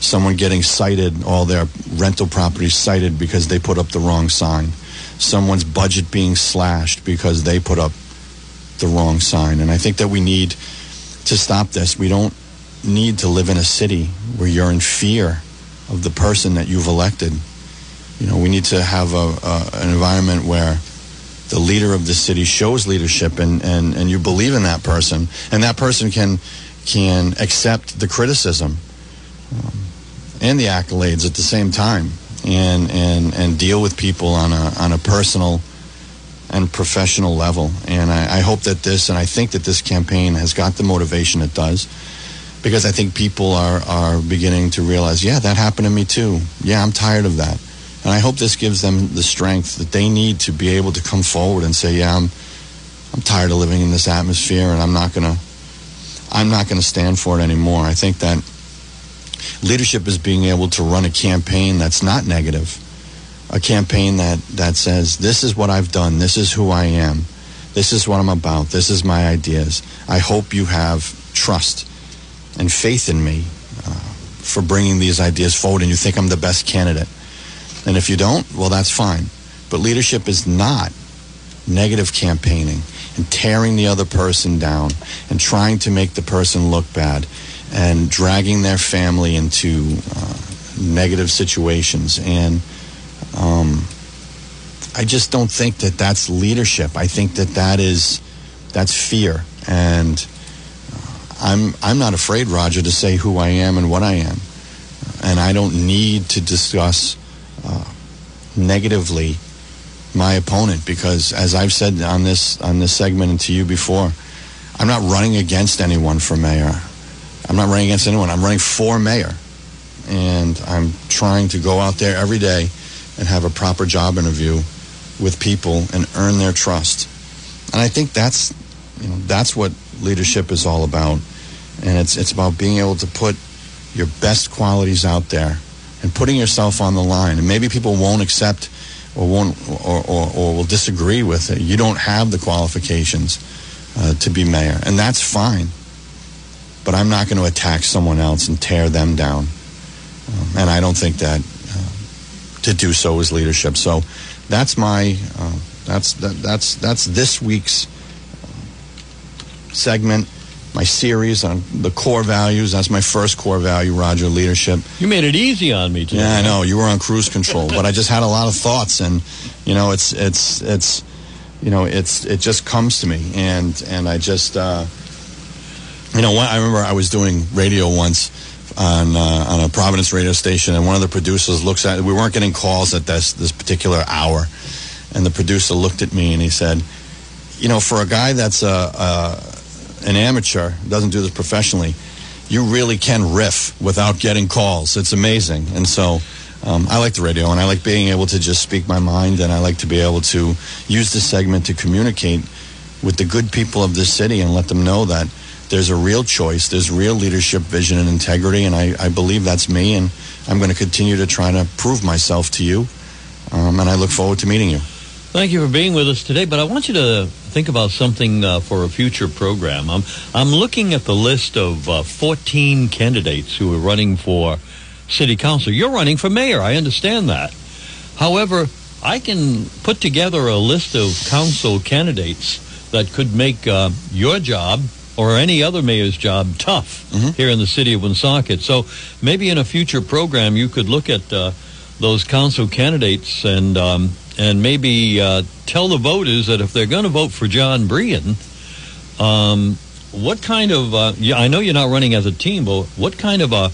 Someone 0.00 0.34
getting 0.34 0.62
cited, 0.62 1.22
all 1.24 1.44
their 1.44 1.66
rental 1.94 2.26
properties 2.26 2.74
cited 2.74 3.18
because 3.18 3.46
they 3.46 3.58
put 3.58 3.78
up 3.78 3.88
the 3.88 4.00
wrong 4.00 4.28
sign. 4.28 4.68
Someone's 5.18 5.62
budget 5.62 6.10
being 6.10 6.34
slashed 6.34 7.04
because 7.04 7.44
they 7.44 7.60
put 7.60 7.78
up 7.78 7.92
the 8.78 8.88
wrong 8.88 9.20
sign. 9.20 9.60
And 9.60 9.70
I 9.70 9.78
think 9.78 9.98
that 9.98 10.08
we 10.08 10.20
need 10.20 10.50
to 11.26 11.38
stop 11.38 11.68
this. 11.68 11.96
We 11.96 12.08
don't 12.08 12.34
need 12.84 13.18
to 13.18 13.28
live 13.28 13.48
in 13.48 13.56
a 13.56 13.64
city 13.64 14.06
where 14.36 14.48
you're 14.48 14.70
in 14.70 14.80
fear 14.80 15.42
of 15.88 16.02
the 16.02 16.10
person 16.10 16.54
that 16.54 16.68
you've 16.68 16.86
elected. 16.86 17.32
You 18.18 18.26
know, 18.26 18.38
we 18.38 18.48
need 18.48 18.64
to 18.66 18.82
have 18.82 19.12
a, 19.14 19.34
a, 19.42 19.70
an 19.74 19.90
environment 19.90 20.44
where 20.44 20.78
the 21.48 21.58
leader 21.58 21.92
of 21.92 22.06
the 22.06 22.14
city 22.14 22.44
shows 22.44 22.86
leadership 22.86 23.38
and, 23.38 23.62
and, 23.62 23.94
and 23.94 24.10
you 24.10 24.18
believe 24.18 24.54
in 24.54 24.62
that 24.62 24.82
person. 24.82 25.28
And 25.50 25.62
that 25.62 25.76
person 25.76 26.10
can, 26.10 26.38
can 26.86 27.34
accept 27.40 28.00
the 28.00 28.08
criticism 28.08 28.78
um, 29.52 29.78
and 30.40 30.58
the 30.58 30.66
accolades 30.66 31.26
at 31.26 31.34
the 31.34 31.42
same 31.42 31.70
time 31.70 32.10
and, 32.46 32.90
and, 32.90 33.34
and 33.34 33.58
deal 33.58 33.82
with 33.82 33.96
people 33.96 34.28
on 34.28 34.52
a, 34.52 34.72
on 34.80 34.92
a 34.92 34.98
personal 34.98 35.60
and 36.50 36.72
professional 36.72 37.34
level. 37.36 37.70
And 37.86 38.10
I, 38.10 38.38
I 38.38 38.40
hope 38.40 38.60
that 38.60 38.82
this, 38.82 39.08
and 39.08 39.18
I 39.18 39.24
think 39.24 39.52
that 39.52 39.64
this 39.64 39.82
campaign 39.82 40.34
has 40.34 40.54
got 40.54 40.74
the 40.74 40.82
motivation 40.82 41.40
it 41.42 41.54
does, 41.54 41.86
because 42.62 42.86
I 42.86 42.92
think 42.92 43.14
people 43.14 43.52
are, 43.52 43.80
are 43.86 44.20
beginning 44.20 44.70
to 44.70 44.82
realize, 44.82 45.24
yeah, 45.24 45.38
that 45.38 45.56
happened 45.56 45.86
to 45.86 45.92
me 45.92 46.04
too. 46.04 46.40
Yeah, 46.62 46.82
I'm 46.82 46.92
tired 46.92 47.26
of 47.26 47.36
that. 47.38 47.60
And 48.04 48.10
I 48.12 48.18
hope 48.18 48.36
this 48.36 48.56
gives 48.56 48.82
them 48.82 49.08
the 49.14 49.22
strength 49.22 49.76
that 49.78 49.92
they 49.92 50.08
need 50.08 50.40
to 50.40 50.52
be 50.52 50.76
able 50.76 50.92
to 50.92 51.02
come 51.02 51.22
forward 51.22 51.64
and 51.64 51.74
say, 51.74 51.94
yeah, 51.94 52.16
I'm, 52.16 52.30
I'm 53.14 53.22
tired 53.22 53.50
of 53.50 53.58
living 53.58 53.80
in 53.80 53.90
this 53.90 54.08
atmosphere 54.08 54.68
and 54.68 54.80
I'm 54.80 54.92
not 54.92 55.12
going 55.12 55.32
to, 55.32 55.40
I'm 56.32 56.48
not 56.48 56.68
going 56.68 56.80
to 56.80 56.86
stand 56.86 57.18
for 57.18 57.38
it 57.38 57.42
anymore. 57.42 57.84
I 57.84 57.94
think 57.94 58.18
that 58.18 58.38
leadership 59.62 60.06
is 60.06 60.18
being 60.18 60.44
able 60.44 60.68
to 60.70 60.82
run 60.82 61.04
a 61.04 61.10
campaign 61.10 61.78
that's 61.78 62.02
not 62.02 62.26
negative 62.26 62.78
a 63.52 63.60
campaign 63.60 64.16
that, 64.16 64.38
that 64.54 64.76
says, 64.76 65.18
this 65.18 65.44
is 65.44 65.54
what 65.54 65.68
I've 65.68 65.92
done, 65.92 66.18
this 66.18 66.38
is 66.38 66.52
who 66.52 66.70
I 66.70 66.84
am, 66.84 67.18
this 67.74 67.92
is 67.92 68.08
what 68.08 68.18
I'm 68.18 68.30
about, 68.30 68.68
this 68.68 68.88
is 68.88 69.04
my 69.04 69.28
ideas. 69.28 69.82
I 70.08 70.18
hope 70.18 70.54
you 70.54 70.64
have 70.64 71.14
trust 71.34 71.86
and 72.58 72.72
faith 72.72 73.08
in 73.08 73.22
me 73.22 73.44
uh, 73.86 73.90
for 74.40 74.62
bringing 74.62 74.98
these 74.98 75.20
ideas 75.20 75.54
forward 75.54 75.82
and 75.82 75.90
you 75.90 75.96
think 75.96 76.16
I'm 76.16 76.28
the 76.28 76.36
best 76.36 76.66
candidate. 76.66 77.08
And 77.86 77.96
if 77.96 78.08
you 78.08 78.16
don't, 78.16 78.46
well, 78.54 78.68
that's 78.68 78.90
fine. 78.90 79.24
But 79.70 79.78
leadership 79.78 80.28
is 80.28 80.46
not 80.46 80.92
negative 81.66 82.12
campaigning 82.12 82.80
and 83.16 83.30
tearing 83.30 83.76
the 83.76 83.86
other 83.86 84.04
person 84.04 84.58
down 84.58 84.90
and 85.30 85.38
trying 85.40 85.78
to 85.80 85.90
make 85.90 86.14
the 86.14 86.22
person 86.22 86.70
look 86.70 86.90
bad 86.92 87.26
and 87.72 88.10
dragging 88.10 88.62
their 88.62 88.78
family 88.78 89.36
into 89.36 89.96
uh, 90.14 90.38
negative 90.80 91.30
situations 91.30 92.18
and 92.18 92.60
um, 93.36 93.84
I 94.94 95.04
just 95.04 95.30
don't 95.30 95.50
think 95.50 95.78
that 95.78 95.96
that's 95.96 96.28
leadership. 96.28 96.96
I 96.96 97.06
think 97.06 97.34
that 97.34 97.48
that 97.48 97.80
is 97.80 98.20
that's 98.72 98.92
fear, 98.94 99.44
and 99.66 100.18
I'm 101.42 101.74
I'm 101.82 101.98
not 101.98 102.14
afraid, 102.14 102.46
Roger, 102.46 102.80
to 102.82 102.92
say 102.92 103.16
who 103.16 103.36
I 103.38 103.48
am 103.48 103.76
and 103.76 103.90
what 103.90 104.02
I 104.04 104.12
am, 104.12 104.36
and 105.24 105.40
I 105.40 105.52
don't 105.52 105.86
need 105.86 106.28
to 106.30 106.40
discuss 106.40 107.16
uh, 107.64 107.84
negatively 108.56 109.36
my 110.14 110.34
opponent 110.34 110.86
because, 110.86 111.32
as 111.32 111.54
I've 111.54 111.72
said 111.72 112.00
on 112.00 112.22
this 112.22 112.60
on 112.60 112.78
this 112.78 112.94
segment 112.94 113.30
and 113.30 113.40
to 113.40 113.52
you 113.52 113.64
before, 113.64 114.12
I'm 114.78 114.86
not 114.86 115.02
running 115.02 115.36
against 115.36 115.80
anyone 115.80 116.20
for 116.20 116.36
mayor. 116.36 116.80
I'm 117.48 117.56
not 117.56 117.68
running 117.68 117.86
against 117.86 118.06
anyone. 118.06 118.30
I'm 118.30 118.42
running 118.42 118.60
for 118.60 119.00
mayor, 119.00 119.34
and 120.08 120.60
I'm 120.68 120.92
trying 121.08 121.48
to 121.48 121.58
go 121.58 121.80
out 121.80 121.94
there 121.94 122.16
every 122.16 122.38
day 122.38 122.68
and 123.18 123.26
have 123.26 123.44
a 123.44 123.50
proper 123.50 123.84
job 123.84 124.16
interview 124.16 124.54
with 125.20 125.38
people 125.40 125.86
and 125.92 126.06
earn 126.16 126.38
their 126.38 126.52
trust. 126.52 127.08
And 127.72 127.82
I 127.82 127.88
think 127.88 128.12
that's 128.12 128.54
you 129.00 129.08
know 129.08 129.16
that's 129.26 129.56
what 129.56 129.72
leadership 130.00 130.52
is 130.52 130.66
all 130.66 130.84
about. 130.84 131.18
And 131.82 131.98
it's 131.98 132.16
it's 132.16 132.32
about 132.32 132.58
being 132.58 132.78
able 132.78 132.96
to 132.96 133.06
put 133.06 133.36
your 133.94 134.06
best 134.20 134.50
qualities 134.50 135.04
out 135.04 135.28
there 135.28 135.58
and 136.02 136.14
putting 136.14 136.36
yourself 136.36 136.80
on 136.80 136.94
the 136.94 137.02
line. 137.02 137.38
And 137.38 137.46
maybe 137.46 137.68
people 137.68 137.94
won't 137.96 138.22
accept 138.22 138.70
or 139.16 139.28
won't 139.28 139.56
or, 139.84 140.02
or, 140.08 140.30
or 140.34 140.54
will 140.54 140.64
disagree 140.64 141.22
with 141.22 141.50
it. 141.50 141.60
You 141.60 141.76
don't 141.76 141.98
have 141.98 142.30
the 142.30 142.38
qualifications 142.38 143.38
uh, 143.98 144.14
to 144.14 144.30
be 144.30 144.44
mayor, 144.44 144.78
and 144.84 144.98
that's 144.98 145.20
fine. 145.20 145.68
But 146.84 146.94
I'm 146.94 147.08
not 147.08 147.28
going 147.28 147.38
to 147.38 147.44
attack 147.44 147.82
someone 147.82 148.18
else 148.18 148.48
and 148.48 148.60
tear 148.60 148.88
them 148.88 149.14
down. 149.14 149.46
Um, 150.28 150.48
and 150.58 150.70
I 150.70 150.80
don't 150.80 150.96
think 150.96 151.16
that 151.16 151.40
to 152.62 152.74
do 152.74 152.92
so 152.92 153.18
is 153.20 153.32
leadership. 153.32 153.76
So 153.76 154.02
that's 154.48 154.78
my 154.78 155.16
uh, 155.38 155.58
that's 155.84 156.14
that, 156.14 156.34
that's 156.42 156.76
that's 156.76 157.04
this 157.06 157.42
week's 157.42 157.86
uh, 158.42 159.72
segment. 159.72 160.28
My 160.74 160.84
series 160.84 161.44
on 161.44 161.62
the 161.74 161.90
core 161.90 162.22
values. 162.22 162.72
That's 162.72 162.88
my 162.88 163.02
first 163.02 163.36
core 163.36 163.58
value, 163.58 163.92
Roger. 163.92 164.26
Leadership. 164.26 164.80
You 164.98 165.06
made 165.06 165.24
it 165.24 165.34
easy 165.34 165.70
on 165.72 165.92
me 165.92 166.06
today. 166.06 166.22
Yeah, 166.22 166.38
I 166.38 166.42
know. 166.42 166.62
You 166.62 166.78
were 166.78 166.84
on 166.84 166.98
cruise 166.98 167.28
control, 167.28 167.68
but 167.68 167.84
I 167.84 167.92
just 167.92 168.08
had 168.08 168.22
a 168.22 168.26
lot 168.26 168.48
of 168.48 168.54
thoughts, 168.54 169.00
and 169.00 169.22
you 169.66 169.74
know, 169.74 169.90
it's 169.90 170.14
it's 170.14 170.62
it's 170.62 171.04
you 171.62 171.70
know, 171.70 171.84
it's 171.84 172.24
it 172.24 172.40
just 172.40 172.64
comes 172.64 173.00
to 173.00 173.06
me, 173.06 173.32
and 173.34 173.82
and 173.86 174.08
I 174.08 174.16
just 174.16 174.56
uh, 174.56 174.86
you 176.14 176.22
know, 176.22 176.34
I 176.36 176.56
remember 176.56 176.78
I 176.78 176.92
was 176.92 177.10
doing 177.10 177.42
radio 177.54 177.88
once 177.94 178.30
on 178.78 179.14
uh, 179.14 179.46
on 179.48 179.60
a 179.60 179.68
Providence 179.68 180.12
radio 180.12 180.32
station, 180.32 180.74
and 180.74 180.86
one 180.86 180.94
of 180.94 181.02
the 181.02 181.08
producers 181.08 181.62
looks 181.62 181.86
at. 181.86 182.00
We 182.00 182.12
weren't 182.12 182.34
getting 182.34 182.52
calls 182.52 182.94
at 182.94 183.06
this 183.06 183.32
this 183.34 183.52
particular 183.52 184.04
hour, 184.06 184.46
and 185.14 185.24
the 185.24 185.30
producer 185.30 185.74
looked 185.74 186.02
at 186.02 186.12
me 186.12 186.32
and 186.32 186.42
he 186.42 186.48
said, 186.48 186.82
"You 187.58 187.68
know, 187.68 187.80
for 187.80 188.00
a 188.02 188.06
guy 188.06 188.32
that's 188.32 188.62
a, 188.62 188.66
a 188.66 189.51
an 190.04 190.16
amateur, 190.16 190.72
doesn't 190.88 191.10
do 191.10 191.20
this 191.20 191.30
professionally, 191.30 191.94
you 192.48 192.64
really 192.64 192.98
can 192.98 193.34
riff 193.34 193.80
without 193.80 194.18
getting 194.18 194.48
calls. 194.48 194.96
It's 194.96 195.12
amazing." 195.12 195.66
And 195.74 195.86
so. 195.86 196.20
Um, 196.64 196.86
I 196.88 196.98
like 196.98 197.14
the 197.14 197.22
radio, 197.22 197.50
and 197.50 197.58
I 197.58 197.64
like 197.64 197.82
being 197.82 198.10
able 198.10 198.26
to 198.26 198.38
just 198.38 198.62
speak 198.62 198.86
my 198.86 199.00
mind, 199.00 199.40
and 199.40 199.50
I 199.52 199.58
like 199.58 199.78
to 199.78 199.86
be 199.88 199.98
able 199.98 200.20
to 200.20 200.54
use 200.86 201.12
this 201.12 201.28
segment 201.28 201.66
to 201.66 201.74
communicate 201.74 202.42
with 203.02 203.16
the 203.16 203.24
good 203.24 203.50
people 203.50 203.82
of 203.82 203.96
this 203.96 204.14
city 204.14 204.40
and 204.40 204.54
let 204.54 204.68
them 204.68 204.84
know 204.84 205.04
that 205.06 205.26
there's 205.70 205.90
a 205.90 205.96
real 205.96 206.22
choice, 206.22 206.68
there's 206.68 206.90
real 206.90 207.14
leadership, 207.14 207.62
vision, 207.62 207.98
and 207.98 208.08
integrity, 208.08 208.64
and 208.64 208.76
I, 208.76 208.94
I 209.00 209.08
believe 209.08 209.42
that's 209.42 209.68
me, 209.68 209.94
and 209.94 210.12
I'm 210.46 210.58
going 210.58 210.70
to 210.70 210.76
continue 210.76 211.16
to 211.16 211.26
try 211.26 211.50
to 211.50 211.66
prove 211.78 212.04
myself 212.04 212.50
to 212.52 212.64
you, 212.64 212.86
um, 213.50 213.80
and 213.80 213.88
I 213.88 213.96
look 213.96 214.10
forward 214.10 214.38
to 214.40 214.46
meeting 214.46 214.70
you. 214.70 214.80
Thank 215.32 215.50
you 215.50 215.66
for 215.66 215.72
being 215.72 215.94
with 215.94 216.10
us 216.10 216.22
today, 216.24 216.44
but 216.44 216.58
I 216.58 216.64
want 216.64 216.88
you 216.88 216.94
to 216.94 217.24
think 217.26 217.70
about 217.70 217.90
something 217.90 218.44
uh, 218.44 218.60
for 218.60 218.84
a 218.84 218.88
future 218.88 219.28
program. 219.28 219.88
I'm, 219.88 220.02
I'm 220.34 220.48
looking 220.48 220.92
at 220.92 221.04
the 221.04 221.14
list 221.14 221.56
of 221.56 221.88
uh, 221.88 222.02
14 222.02 222.90
candidates 222.90 223.56
who 223.56 223.74
are 223.74 223.78
running 223.78 224.16
for 224.18 224.58
city 225.08 225.36
council. 225.36 225.72
You're 225.72 225.90
running 225.90 226.18
for 226.18 226.28
mayor, 226.28 226.60
I 226.60 226.76
understand 226.76 227.30
that. 227.30 227.54
However, 228.16 228.66
I 229.02 229.20
can 229.20 229.64
put 229.82 230.02
together 230.02 230.48
a 230.48 230.58
list 230.58 230.94
of 230.94 231.18
council 231.30 231.80
candidates 231.80 232.90
that 232.90 233.10
could 233.14 233.34
make 233.34 233.66
uh, 233.66 233.88
your 234.12 234.38
job 234.38 234.80
or 235.16 235.38
any 235.38 235.62
other 235.62 235.80
mayor's 235.80 236.18
job 236.18 236.58
tough 236.58 237.10
mm-hmm. 237.10 237.30
here 237.30 237.48
in 237.48 237.58
the 237.58 237.66
city 237.66 237.94
of 237.94 238.02
Woonsocket. 238.02 238.60
So 238.60 238.84
maybe 239.22 239.48
in 239.48 239.56
a 239.56 239.64
future 239.64 240.02
program 240.02 240.56
you 240.56 240.68
could 240.68 240.90
look 240.90 241.08
at 241.08 241.32
uh, 241.32 241.52
those 242.00 242.22
council 242.22 242.68
candidates 242.68 243.46
and 243.46 243.78
um, 243.78 244.10
and 244.38 244.62
maybe 244.62 245.20
uh, 245.20 245.42
tell 245.66 245.88
the 245.88 245.98
voters 245.98 246.46
that 246.46 246.60
if 246.60 246.72
they're 246.72 246.86
going 246.86 247.04
to 247.04 247.10
vote 247.10 247.32
for 247.32 247.46
John 247.46 247.86
Brien, 247.86 248.36
um, 249.18 249.76
what 250.12 250.42
kind 250.42 250.72
of 250.72 250.94
uh, 250.94 251.12
yeah, 251.16 251.38
I 251.38 251.48
know 251.48 251.60
you're 251.60 251.74
not 251.74 251.90
running 251.90 252.14
as 252.14 252.26
a 252.26 252.32
team, 252.32 252.64
but 252.64 252.84
what 252.96 253.18
kind 253.18 253.42
of 253.42 253.52
a 253.52 253.70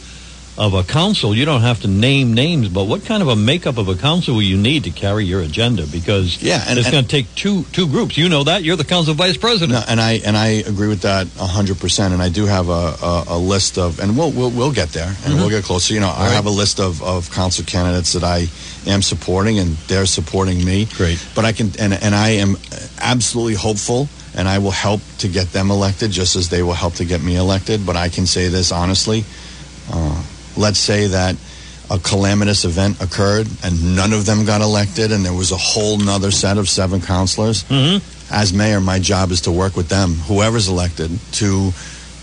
of 0.58 0.74
a 0.74 0.82
council, 0.82 1.36
you 1.36 1.44
don't 1.44 1.60
have 1.60 1.80
to 1.82 1.88
name 1.88 2.34
names, 2.34 2.68
but 2.68 2.84
what 2.84 3.04
kind 3.04 3.22
of 3.22 3.28
a 3.28 3.36
makeup 3.36 3.78
of 3.78 3.88
a 3.88 3.94
council 3.94 4.34
will 4.34 4.42
you 4.42 4.56
need 4.56 4.84
to 4.84 4.90
carry 4.90 5.24
your 5.24 5.40
agenda? 5.40 5.86
Because 5.86 6.42
Yeah, 6.42 6.62
and- 6.66 6.78
it's 6.78 6.90
going 6.90 7.04
to 7.04 7.08
take 7.08 7.32
two 7.36 7.62
two 7.72 7.86
groups. 7.86 8.18
You 8.18 8.28
know 8.28 8.42
that. 8.44 8.64
You're 8.64 8.76
the 8.76 8.84
council 8.84 9.14
vice 9.14 9.36
president. 9.36 9.78
No, 9.78 9.84
and 9.88 10.00
I 10.00 10.14
and 10.26 10.36
I 10.36 10.48
agree 10.66 10.88
with 10.88 11.02
that 11.02 11.28
hundred 11.38 11.78
percent. 11.78 12.12
And 12.12 12.20
I 12.20 12.28
do 12.28 12.46
have 12.46 12.68
a, 12.68 12.72
a, 13.00 13.24
a 13.28 13.38
list 13.38 13.78
of, 13.78 14.00
and 14.00 14.18
we'll 14.18 14.32
we'll, 14.32 14.50
we'll 14.50 14.72
get 14.72 14.88
there, 14.88 15.06
and 15.06 15.16
mm-hmm. 15.16 15.36
we'll 15.36 15.48
get 15.48 15.62
closer. 15.62 15.94
You 15.94 16.00
know, 16.00 16.08
I 16.08 16.26
right. 16.26 16.32
have 16.32 16.46
a 16.46 16.50
list 16.50 16.80
of, 16.80 17.02
of 17.02 17.30
council 17.30 17.64
candidates 17.64 18.12
that 18.14 18.24
I 18.24 18.48
am 18.90 19.00
supporting, 19.02 19.60
and 19.60 19.76
they're 19.86 20.06
supporting 20.06 20.64
me. 20.64 20.86
Great. 20.96 21.24
But 21.36 21.44
I 21.44 21.52
can, 21.52 21.70
and 21.78 21.94
and 21.94 22.14
I 22.14 22.30
am 22.30 22.56
absolutely 23.00 23.54
hopeful, 23.54 24.08
and 24.34 24.48
I 24.48 24.58
will 24.58 24.72
help 24.72 25.02
to 25.18 25.28
get 25.28 25.52
them 25.52 25.70
elected, 25.70 26.10
just 26.10 26.34
as 26.34 26.48
they 26.48 26.64
will 26.64 26.74
help 26.74 26.94
to 26.94 27.04
get 27.04 27.22
me 27.22 27.36
elected. 27.36 27.86
But 27.86 27.94
I 27.94 28.08
can 28.08 28.26
say 28.26 28.48
this 28.48 28.72
honestly: 28.72 29.24
let's 30.58 30.78
say 30.78 31.06
that 31.08 31.36
a 31.90 31.98
calamitous 31.98 32.64
event 32.66 33.00
occurred 33.00 33.46
and 33.64 33.96
none 33.96 34.12
of 34.12 34.26
them 34.26 34.44
got 34.44 34.60
elected, 34.60 35.10
and 35.12 35.24
there 35.24 35.32
was 35.32 35.52
a 35.52 35.56
whole 35.56 35.96
nother 35.96 36.30
set 36.30 36.58
of 36.58 36.68
seven 36.68 37.00
counselors 37.00 37.64
as 38.30 38.52
mayor, 38.52 38.80
my 38.80 38.98
job 38.98 39.30
is 39.30 39.40
to 39.42 39.50
work 39.50 39.74
with 39.76 39.88
them, 39.88 40.14
whoever's 40.28 40.68
elected, 40.68 41.10
to 41.32 41.72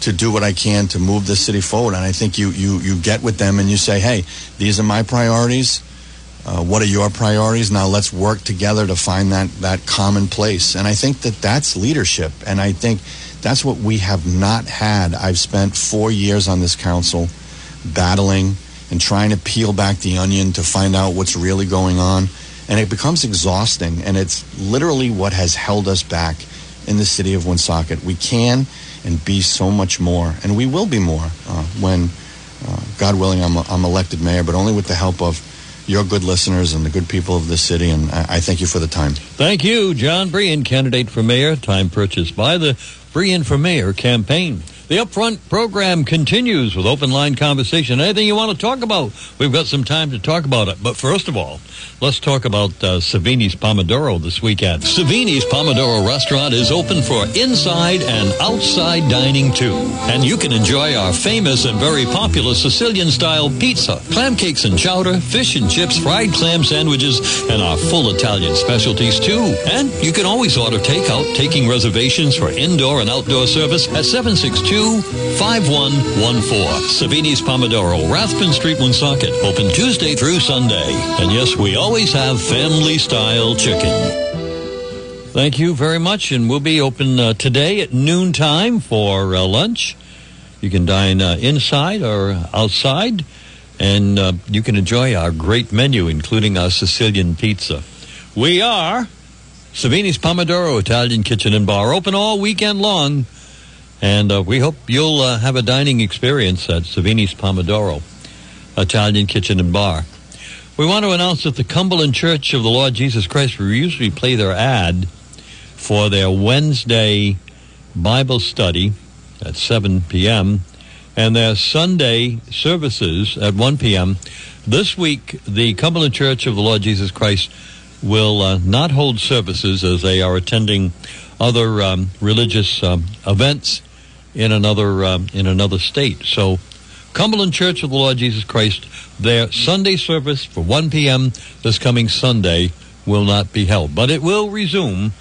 to 0.01 0.11
do 0.13 0.31
what 0.31 0.43
I 0.43 0.53
can 0.53 0.87
to 0.89 0.99
move 0.99 1.25
the 1.25 1.35
city 1.35 1.61
forward. 1.61 1.95
And 1.95 2.03
I 2.03 2.11
think 2.11 2.37
you 2.37 2.49
you 2.49 2.77
you 2.79 2.95
get 3.01 3.23
with 3.23 3.37
them 3.37 3.59
and 3.59 3.69
you 3.69 3.77
say, 3.77 3.99
hey, 3.99 4.23
these 4.57 4.79
are 4.79 4.83
my 4.83 5.01
priorities. 5.03 5.81
Uh, 6.45 6.61
what 6.63 6.81
are 6.83 6.85
your 6.85 7.09
priorities? 7.09 7.71
Now 7.71 7.87
let's 7.87 8.13
work 8.13 8.39
together 8.41 8.85
to 8.85 8.95
find 8.95 9.31
that 9.31 9.49
that 9.61 9.85
common 9.87 10.27
place. 10.27 10.75
And 10.75 10.87
I 10.87 10.93
think 10.93 11.21
that 11.21 11.41
that's 11.41 11.75
leadership. 11.75 12.31
And 12.45 12.61
I 12.61 12.71
think 12.71 12.99
that's 13.41 13.65
what 13.65 13.77
we 13.77 13.97
have 13.97 14.27
not 14.27 14.65
had. 14.65 15.15
I've 15.15 15.39
spent 15.39 15.75
four 15.75 16.11
years 16.11 16.47
on 16.47 16.59
this 16.59 16.75
council, 16.75 17.27
battling 17.93 18.55
and 18.91 19.01
trying 19.01 19.31
to 19.31 19.37
peel 19.37 19.73
back 19.73 19.97
the 19.97 20.17
onion 20.17 20.53
to 20.53 20.63
find 20.63 20.95
out 20.95 21.13
what's 21.13 21.35
really 21.35 21.65
going 21.65 21.99
on. 21.99 22.27
And 22.67 22.79
it 22.79 22.89
becomes 22.89 23.23
exhausting. 23.23 24.01
And 24.03 24.17
it's 24.17 24.43
literally 24.59 25.11
what 25.11 25.33
has 25.33 25.55
held 25.55 25.87
us 25.87 26.03
back 26.03 26.35
in 26.87 26.97
the 26.97 27.05
city 27.05 27.33
of 27.33 27.45
Woonsocket. 27.45 28.03
We 28.03 28.15
can 28.15 28.65
and 29.03 29.23
be 29.23 29.41
so 29.41 29.69
much 29.69 29.99
more. 29.99 30.33
And 30.43 30.57
we 30.57 30.65
will 30.65 30.87
be 30.87 30.99
more 30.99 31.25
uh, 31.47 31.63
when, 31.79 32.09
uh, 32.67 32.81
God 32.97 33.19
willing, 33.19 33.43
I'm, 33.43 33.57
I'm 33.57 33.85
elected 33.85 34.21
mayor, 34.21 34.43
but 34.43 34.55
only 34.55 34.73
with 34.73 34.87
the 34.87 34.95
help 34.95 35.21
of 35.21 35.39
your 35.87 36.03
good 36.03 36.23
listeners 36.23 36.73
and 36.73 36.83
the 36.83 36.89
good 36.89 37.07
people 37.07 37.37
of 37.37 37.47
this 37.47 37.61
city. 37.61 37.91
And 37.91 38.09
I, 38.11 38.25
I 38.29 38.39
thank 38.39 38.61
you 38.61 38.67
for 38.67 38.79
the 38.79 38.87
time. 38.87 39.13
Thank 39.13 39.63
you, 39.63 39.93
John 39.93 40.29
Brien, 40.29 40.63
candidate 40.63 41.09
for 41.09 41.21
mayor. 41.21 41.55
Time 41.55 41.89
purchased 41.89 42.35
by 42.35 42.57
the 42.57 42.77
Brien 43.13 43.43
for 43.43 43.57
Mayor 43.57 43.93
campaign. 43.93 44.63
The 44.87 44.97
Upfront 44.97 45.39
program 45.49 46.05
continues 46.05 46.75
with 46.75 46.85
open 46.85 47.09
line 47.09 47.33
conversation. 47.33 47.99
Anything 47.99 48.27
you 48.27 48.35
want 48.35 48.51
to 48.51 48.57
talk 48.57 48.83
about, 48.83 49.13
we've 49.39 49.51
got 49.51 49.65
some 49.65 49.83
time 49.83 50.11
to 50.11 50.19
talk 50.19 50.45
about 50.45 50.67
it. 50.67 50.77
But 50.83 50.95
first 50.95 51.27
of 51.27 51.35
all, 51.35 51.59
let's 52.01 52.19
talk 52.19 52.45
about 52.45 52.69
uh, 52.83 52.99
Savini's 52.99 53.55
Pomodoro 53.55 54.21
this 54.21 54.43
weekend. 54.43 54.83
Savini's 54.83 55.43
Pomodoro 55.45 56.07
restaurant 56.07 56.53
is 56.53 56.71
open 56.71 57.01
for 57.01 57.25
inside 57.35 58.03
and 58.03 58.31
outside 58.39 59.09
dining 59.09 59.51
too. 59.51 59.73
And 60.05 60.23
you 60.23 60.37
can 60.37 60.51
enjoy 60.51 60.93
our 60.93 61.13
famous 61.13 61.65
and 61.65 61.79
very 61.79 62.05
popular 62.05 62.53
Sicilian 62.53 63.09
style 63.09 63.49
pizza, 63.49 63.99
clam 64.11 64.35
cakes 64.35 64.65
and 64.65 64.77
chowder, 64.77 65.19
fish 65.19 65.55
and 65.55 65.67
chips, 65.67 65.97
fried 65.97 66.31
clam 66.31 66.63
sandwiches, 66.63 67.49
and 67.49 67.59
our 67.59 67.75
full 67.75 68.13
Italian 68.13 68.55
specialties 68.55 69.19
too. 69.19 69.55
And 69.65 69.89
you 70.05 70.13
can 70.13 70.27
always 70.27 70.57
order 70.57 70.77
takeout, 70.77 71.33
taking 71.33 71.67
reservations 71.67 72.35
for 72.35 72.49
indoor 72.49 73.01
and 73.01 73.09
outdoor 73.09 73.47
service 73.47 73.87
at 73.87 74.05
762 74.05 74.74
5114. 74.75 76.89
Savini's 76.89 77.41
Pomodoro, 77.41 78.11
Rathbun 78.11 78.51
Street, 78.51 78.77
Woonsocket. 78.77 79.29
Open 79.43 79.71
Tuesday 79.71 80.15
through 80.15 80.41
Sunday. 80.41 80.91
And 81.19 81.31
yes, 81.31 81.55
we 81.55 81.77
always 81.77 82.11
have 82.11 82.41
family 82.41 82.97
style 82.97 83.55
chicken. 83.55 83.87
Thank 85.31 85.59
you 85.59 85.73
very 85.75 85.99
much, 85.99 86.33
and 86.33 86.49
we'll 86.49 86.59
be 86.59 86.81
open 86.81 87.17
uh, 87.19 87.33
today 87.33 87.79
at 87.81 87.93
noontime 87.93 88.81
for 88.81 89.33
uh, 89.35 89.45
lunch. 89.45 89.95
You 90.59 90.69
can 90.69 90.85
dine 90.85 91.21
uh, 91.21 91.37
inside 91.39 92.01
or 92.01 92.37
outside, 92.53 93.23
and 93.79 94.19
uh, 94.19 94.33
you 94.47 94.61
can 94.61 94.75
enjoy 94.75 95.15
our 95.15 95.31
great 95.31 95.71
menu, 95.71 96.07
including 96.07 96.57
our 96.57 96.69
Sicilian 96.69 97.35
pizza. 97.35 97.81
We 98.35 98.61
are 98.61 99.07
Savini's 99.73 100.17
Pomodoro 100.17 100.77
Italian 100.79 101.23
Kitchen 101.23 101.53
and 101.53 101.65
Bar, 101.65 101.93
open 101.93 102.13
all 102.15 102.39
weekend 102.39 102.81
long, 102.81 103.25
and 104.05 104.31
uh, 104.31 104.39
we 104.39 104.59
hope 104.59 104.75
you'll 104.85 105.19
uh, 105.19 105.39
have 105.39 105.55
a 105.55 105.63
dining 105.63 105.99
experience 105.99 106.69
at 106.69 106.83
Savini's 106.83 107.33
Pomodoro 107.33 108.03
Italian 108.77 109.25
Kitchen 109.25 109.59
and 109.59 109.73
Bar. 109.73 110.03
We 110.77 110.85
want 110.85 111.05
to 111.05 111.11
announce 111.11 111.41
that 111.41 111.55
the 111.55 111.63
Cumberland 111.63 112.13
Church 112.13 112.53
of 112.53 112.61
the 112.61 112.69
Lord 112.69 112.93
Jesus 112.93 113.25
Christ 113.25 113.57
will 113.57 113.71
usually 113.71 114.11
play 114.11 114.35
their 114.35 114.51
ad 114.51 115.07
for 115.07 116.11
their 116.11 116.29
Wednesday 116.29 117.37
Bible 117.95 118.39
study 118.39 118.93
at 119.43 119.55
7 119.55 120.01
p.m. 120.01 120.61
and 121.17 121.35
their 121.35 121.55
Sunday 121.55 122.41
services 122.51 123.39
at 123.39 123.55
1 123.55 123.79
p.m. 123.79 124.17
This 124.67 124.95
week, 124.95 125.39
the 125.47 125.73
Cumberland 125.73 126.13
Church 126.13 126.45
of 126.45 126.55
the 126.55 126.61
Lord 126.61 126.83
Jesus 126.83 127.09
Christ 127.09 127.51
will 128.03 128.43
uh, 128.43 128.59
not 128.59 128.91
hold 128.91 129.17
services 129.17 129.83
as 129.83 130.03
they 130.03 130.21
are 130.21 130.35
attending 130.35 130.93
other 131.39 131.81
um, 131.81 132.11
religious 132.21 132.83
um, 132.83 133.05
events 133.25 133.81
in 134.35 134.51
another 134.51 135.03
um, 135.05 135.27
in 135.33 135.47
another 135.47 135.79
state. 135.79 136.23
So, 136.23 136.59
Cumberland 137.13 137.53
Church 137.53 137.81
of 137.83 137.89
the 137.89 137.95
Lord 137.95 138.17
Jesus 138.17 138.43
Christ, 138.43 138.85
their 139.19 139.51
Sunday 139.51 139.95
service 139.95 140.43
for 140.43 140.61
1 140.61 140.89
p.m. 140.89 141.31
this 141.63 141.79
coming 141.79 142.09
Sunday 142.09 142.71
will 143.05 143.23
not 143.23 143.53
be 143.53 143.65
held, 143.65 143.95
but 143.95 144.09
it 144.09 144.21
will 144.21 144.49
resume 144.49 145.13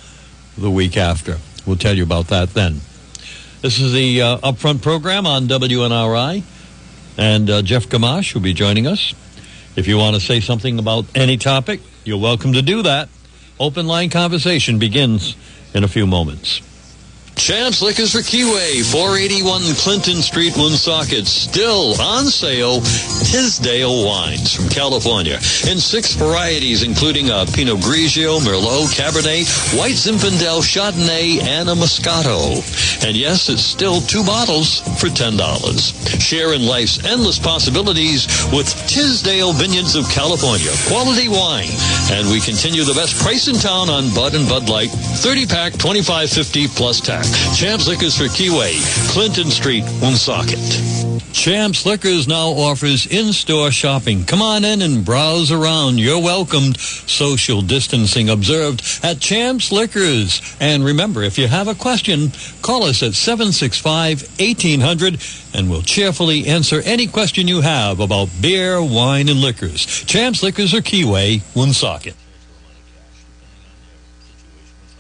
the 0.59 0.71
week 0.71 0.97
after. 0.97 1.39
We'll 1.65 1.77
tell 1.77 1.97
you 1.97 2.03
about 2.03 2.29
that 2.29 2.51
then. 2.51 2.81
This 3.63 3.81
is 3.81 3.93
the 3.93 4.21
uh, 4.21 4.39
upfront 4.39 4.83
program 4.83 5.27
on 5.27 5.47
WNRI, 5.47 6.43
and 7.17 7.49
uh, 7.49 7.63
Jeff 7.63 7.89
Gamache 7.89 8.35
will 8.35 8.43
be 8.43 8.53
joining 8.53 8.87
us. 8.87 9.15
If 9.77 9.89
you 9.89 9.97
want 9.97 10.17
to 10.17 10.21
say 10.21 10.41
something 10.41 10.79
about 10.79 11.07
any 11.15 11.37
topic, 11.37 11.81
you're 12.05 12.21
welcome 12.21 12.53
to 12.53 12.63
do 12.63 12.83
that. 12.83 13.09
Open 13.59 13.87
line 13.87 14.11
conversation 14.11 14.79
begins 14.79 15.37
in 15.73 15.85
a 15.85 15.89
few 15.89 16.07
moments. 16.07 16.61
Champs 17.37 17.83
Liquors 17.83 18.13
for 18.13 18.21
Keyway, 18.21 18.81
481 18.91 19.63
Clinton 19.77 20.23
Street, 20.23 20.55
Woonsocket. 20.57 21.27
Still 21.27 22.01
on 22.01 22.27
sale, 22.27 22.81
Tisdale 22.81 24.07
wines 24.07 24.55
from 24.55 24.69
California 24.69 25.35
in 25.69 25.79
six 25.79 26.15
varieties, 26.15 26.83
including 26.83 27.31
a 27.31 27.45
Pinot 27.53 27.81
Grigio, 27.81 28.41
Merlot, 28.41 28.89
Cabernet, 28.95 29.45
White 29.79 29.97
Zinfandel, 29.97 30.63
Chardonnay, 30.63 31.43
and 31.43 31.69
a 31.69 31.75
Moscato. 31.75 32.63
And 33.05 33.17
yes, 33.17 33.49
it's 33.49 33.63
still 33.63 34.01
two 34.01 34.25
bottles 34.25 34.81
for 35.01 35.09
$10. 35.09 36.21
Share 36.21 36.55
in 36.55 36.65
life's 36.67 37.05
endless 37.05 37.39
possibilities 37.39 38.27
with 38.53 38.69
Tisdale 38.87 39.53
Vineyards 39.53 39.97
of 39.97 40.09
California. 40.09 40.71
Quality 40.87 41.29
wine. 41.29 41.69
And 42.11 42.31
we 42.31 42.41
continue 42.41 42.85
the 42.85 42.95
best 42.95 43.21
price 43.23 43.49
in 43.49 43.57
town 43.57 43.91
on 43.91 44.15
Bud 44.15 44.35
and 44.35 44.49
Bud 44.49 44.69
Light. 44.69 44.91
30 44.91 45.47
pack, 45.47 45.73
25.50 45.75 46.75
plus 46.77 47.01
tax. 47.01 47.24
Champs 47.57 47.87
Liquors 47.87 48.17
for 48.17 48.25
Keyway, 48.25 48.81
Clinton 49.11 49.51
Street, 49.51 49.85
Woonsocket. 50.01 50.59
Champs 51.33 51.85
Liquors 51.85 52.27
now 52.29 52.49
offers 52.49 53.07
in-store 53.07 53.71
shopping. 53.71 54.25
Come 54.25 54.41
on 54.41 54.65
in 54.65 54.81
and 54.83 55.05
browse 55.05 55.53
around. 55.53 55.99
You're 55.99 56.23
welcomed. 56.23 56.79
Social 56.79 57.61
distancing 57.61 58.31
observed 58.31 58.83
at 59.03 59.21
Champs 59.21 59.71
Liquors. 59.73 60.41
And 60.61 60.85
remember, 60.85 61.23
if 61.23 61.37
you 61.37 61.49
have 61.49 61.69
a 61.69 61.75
question, 61.75 62.33
call 62.63 62.85
us 62.85 63.03
at 63.03 63.13
765-1800 63.13 65.43
and 65.55 65.71
we'll 65.71 65.83
cheerfully 65.83 66.47
answer 66.47 66.81
any 66.85 67.07
question 67.07 67.47
you 67.47 67.61
have 67.61 68.01
about 68.01 68.29
beer, 68.41 68.83
wine, 68.83 69.29
and 69.29 69.41
liquors. 69.41 69.87
Champs 70.05 70.43
Liquors 70.43 70.75
or 70.75 70.81
Keyway, 70.81 71.43
Woonsocket. 71.55 72.17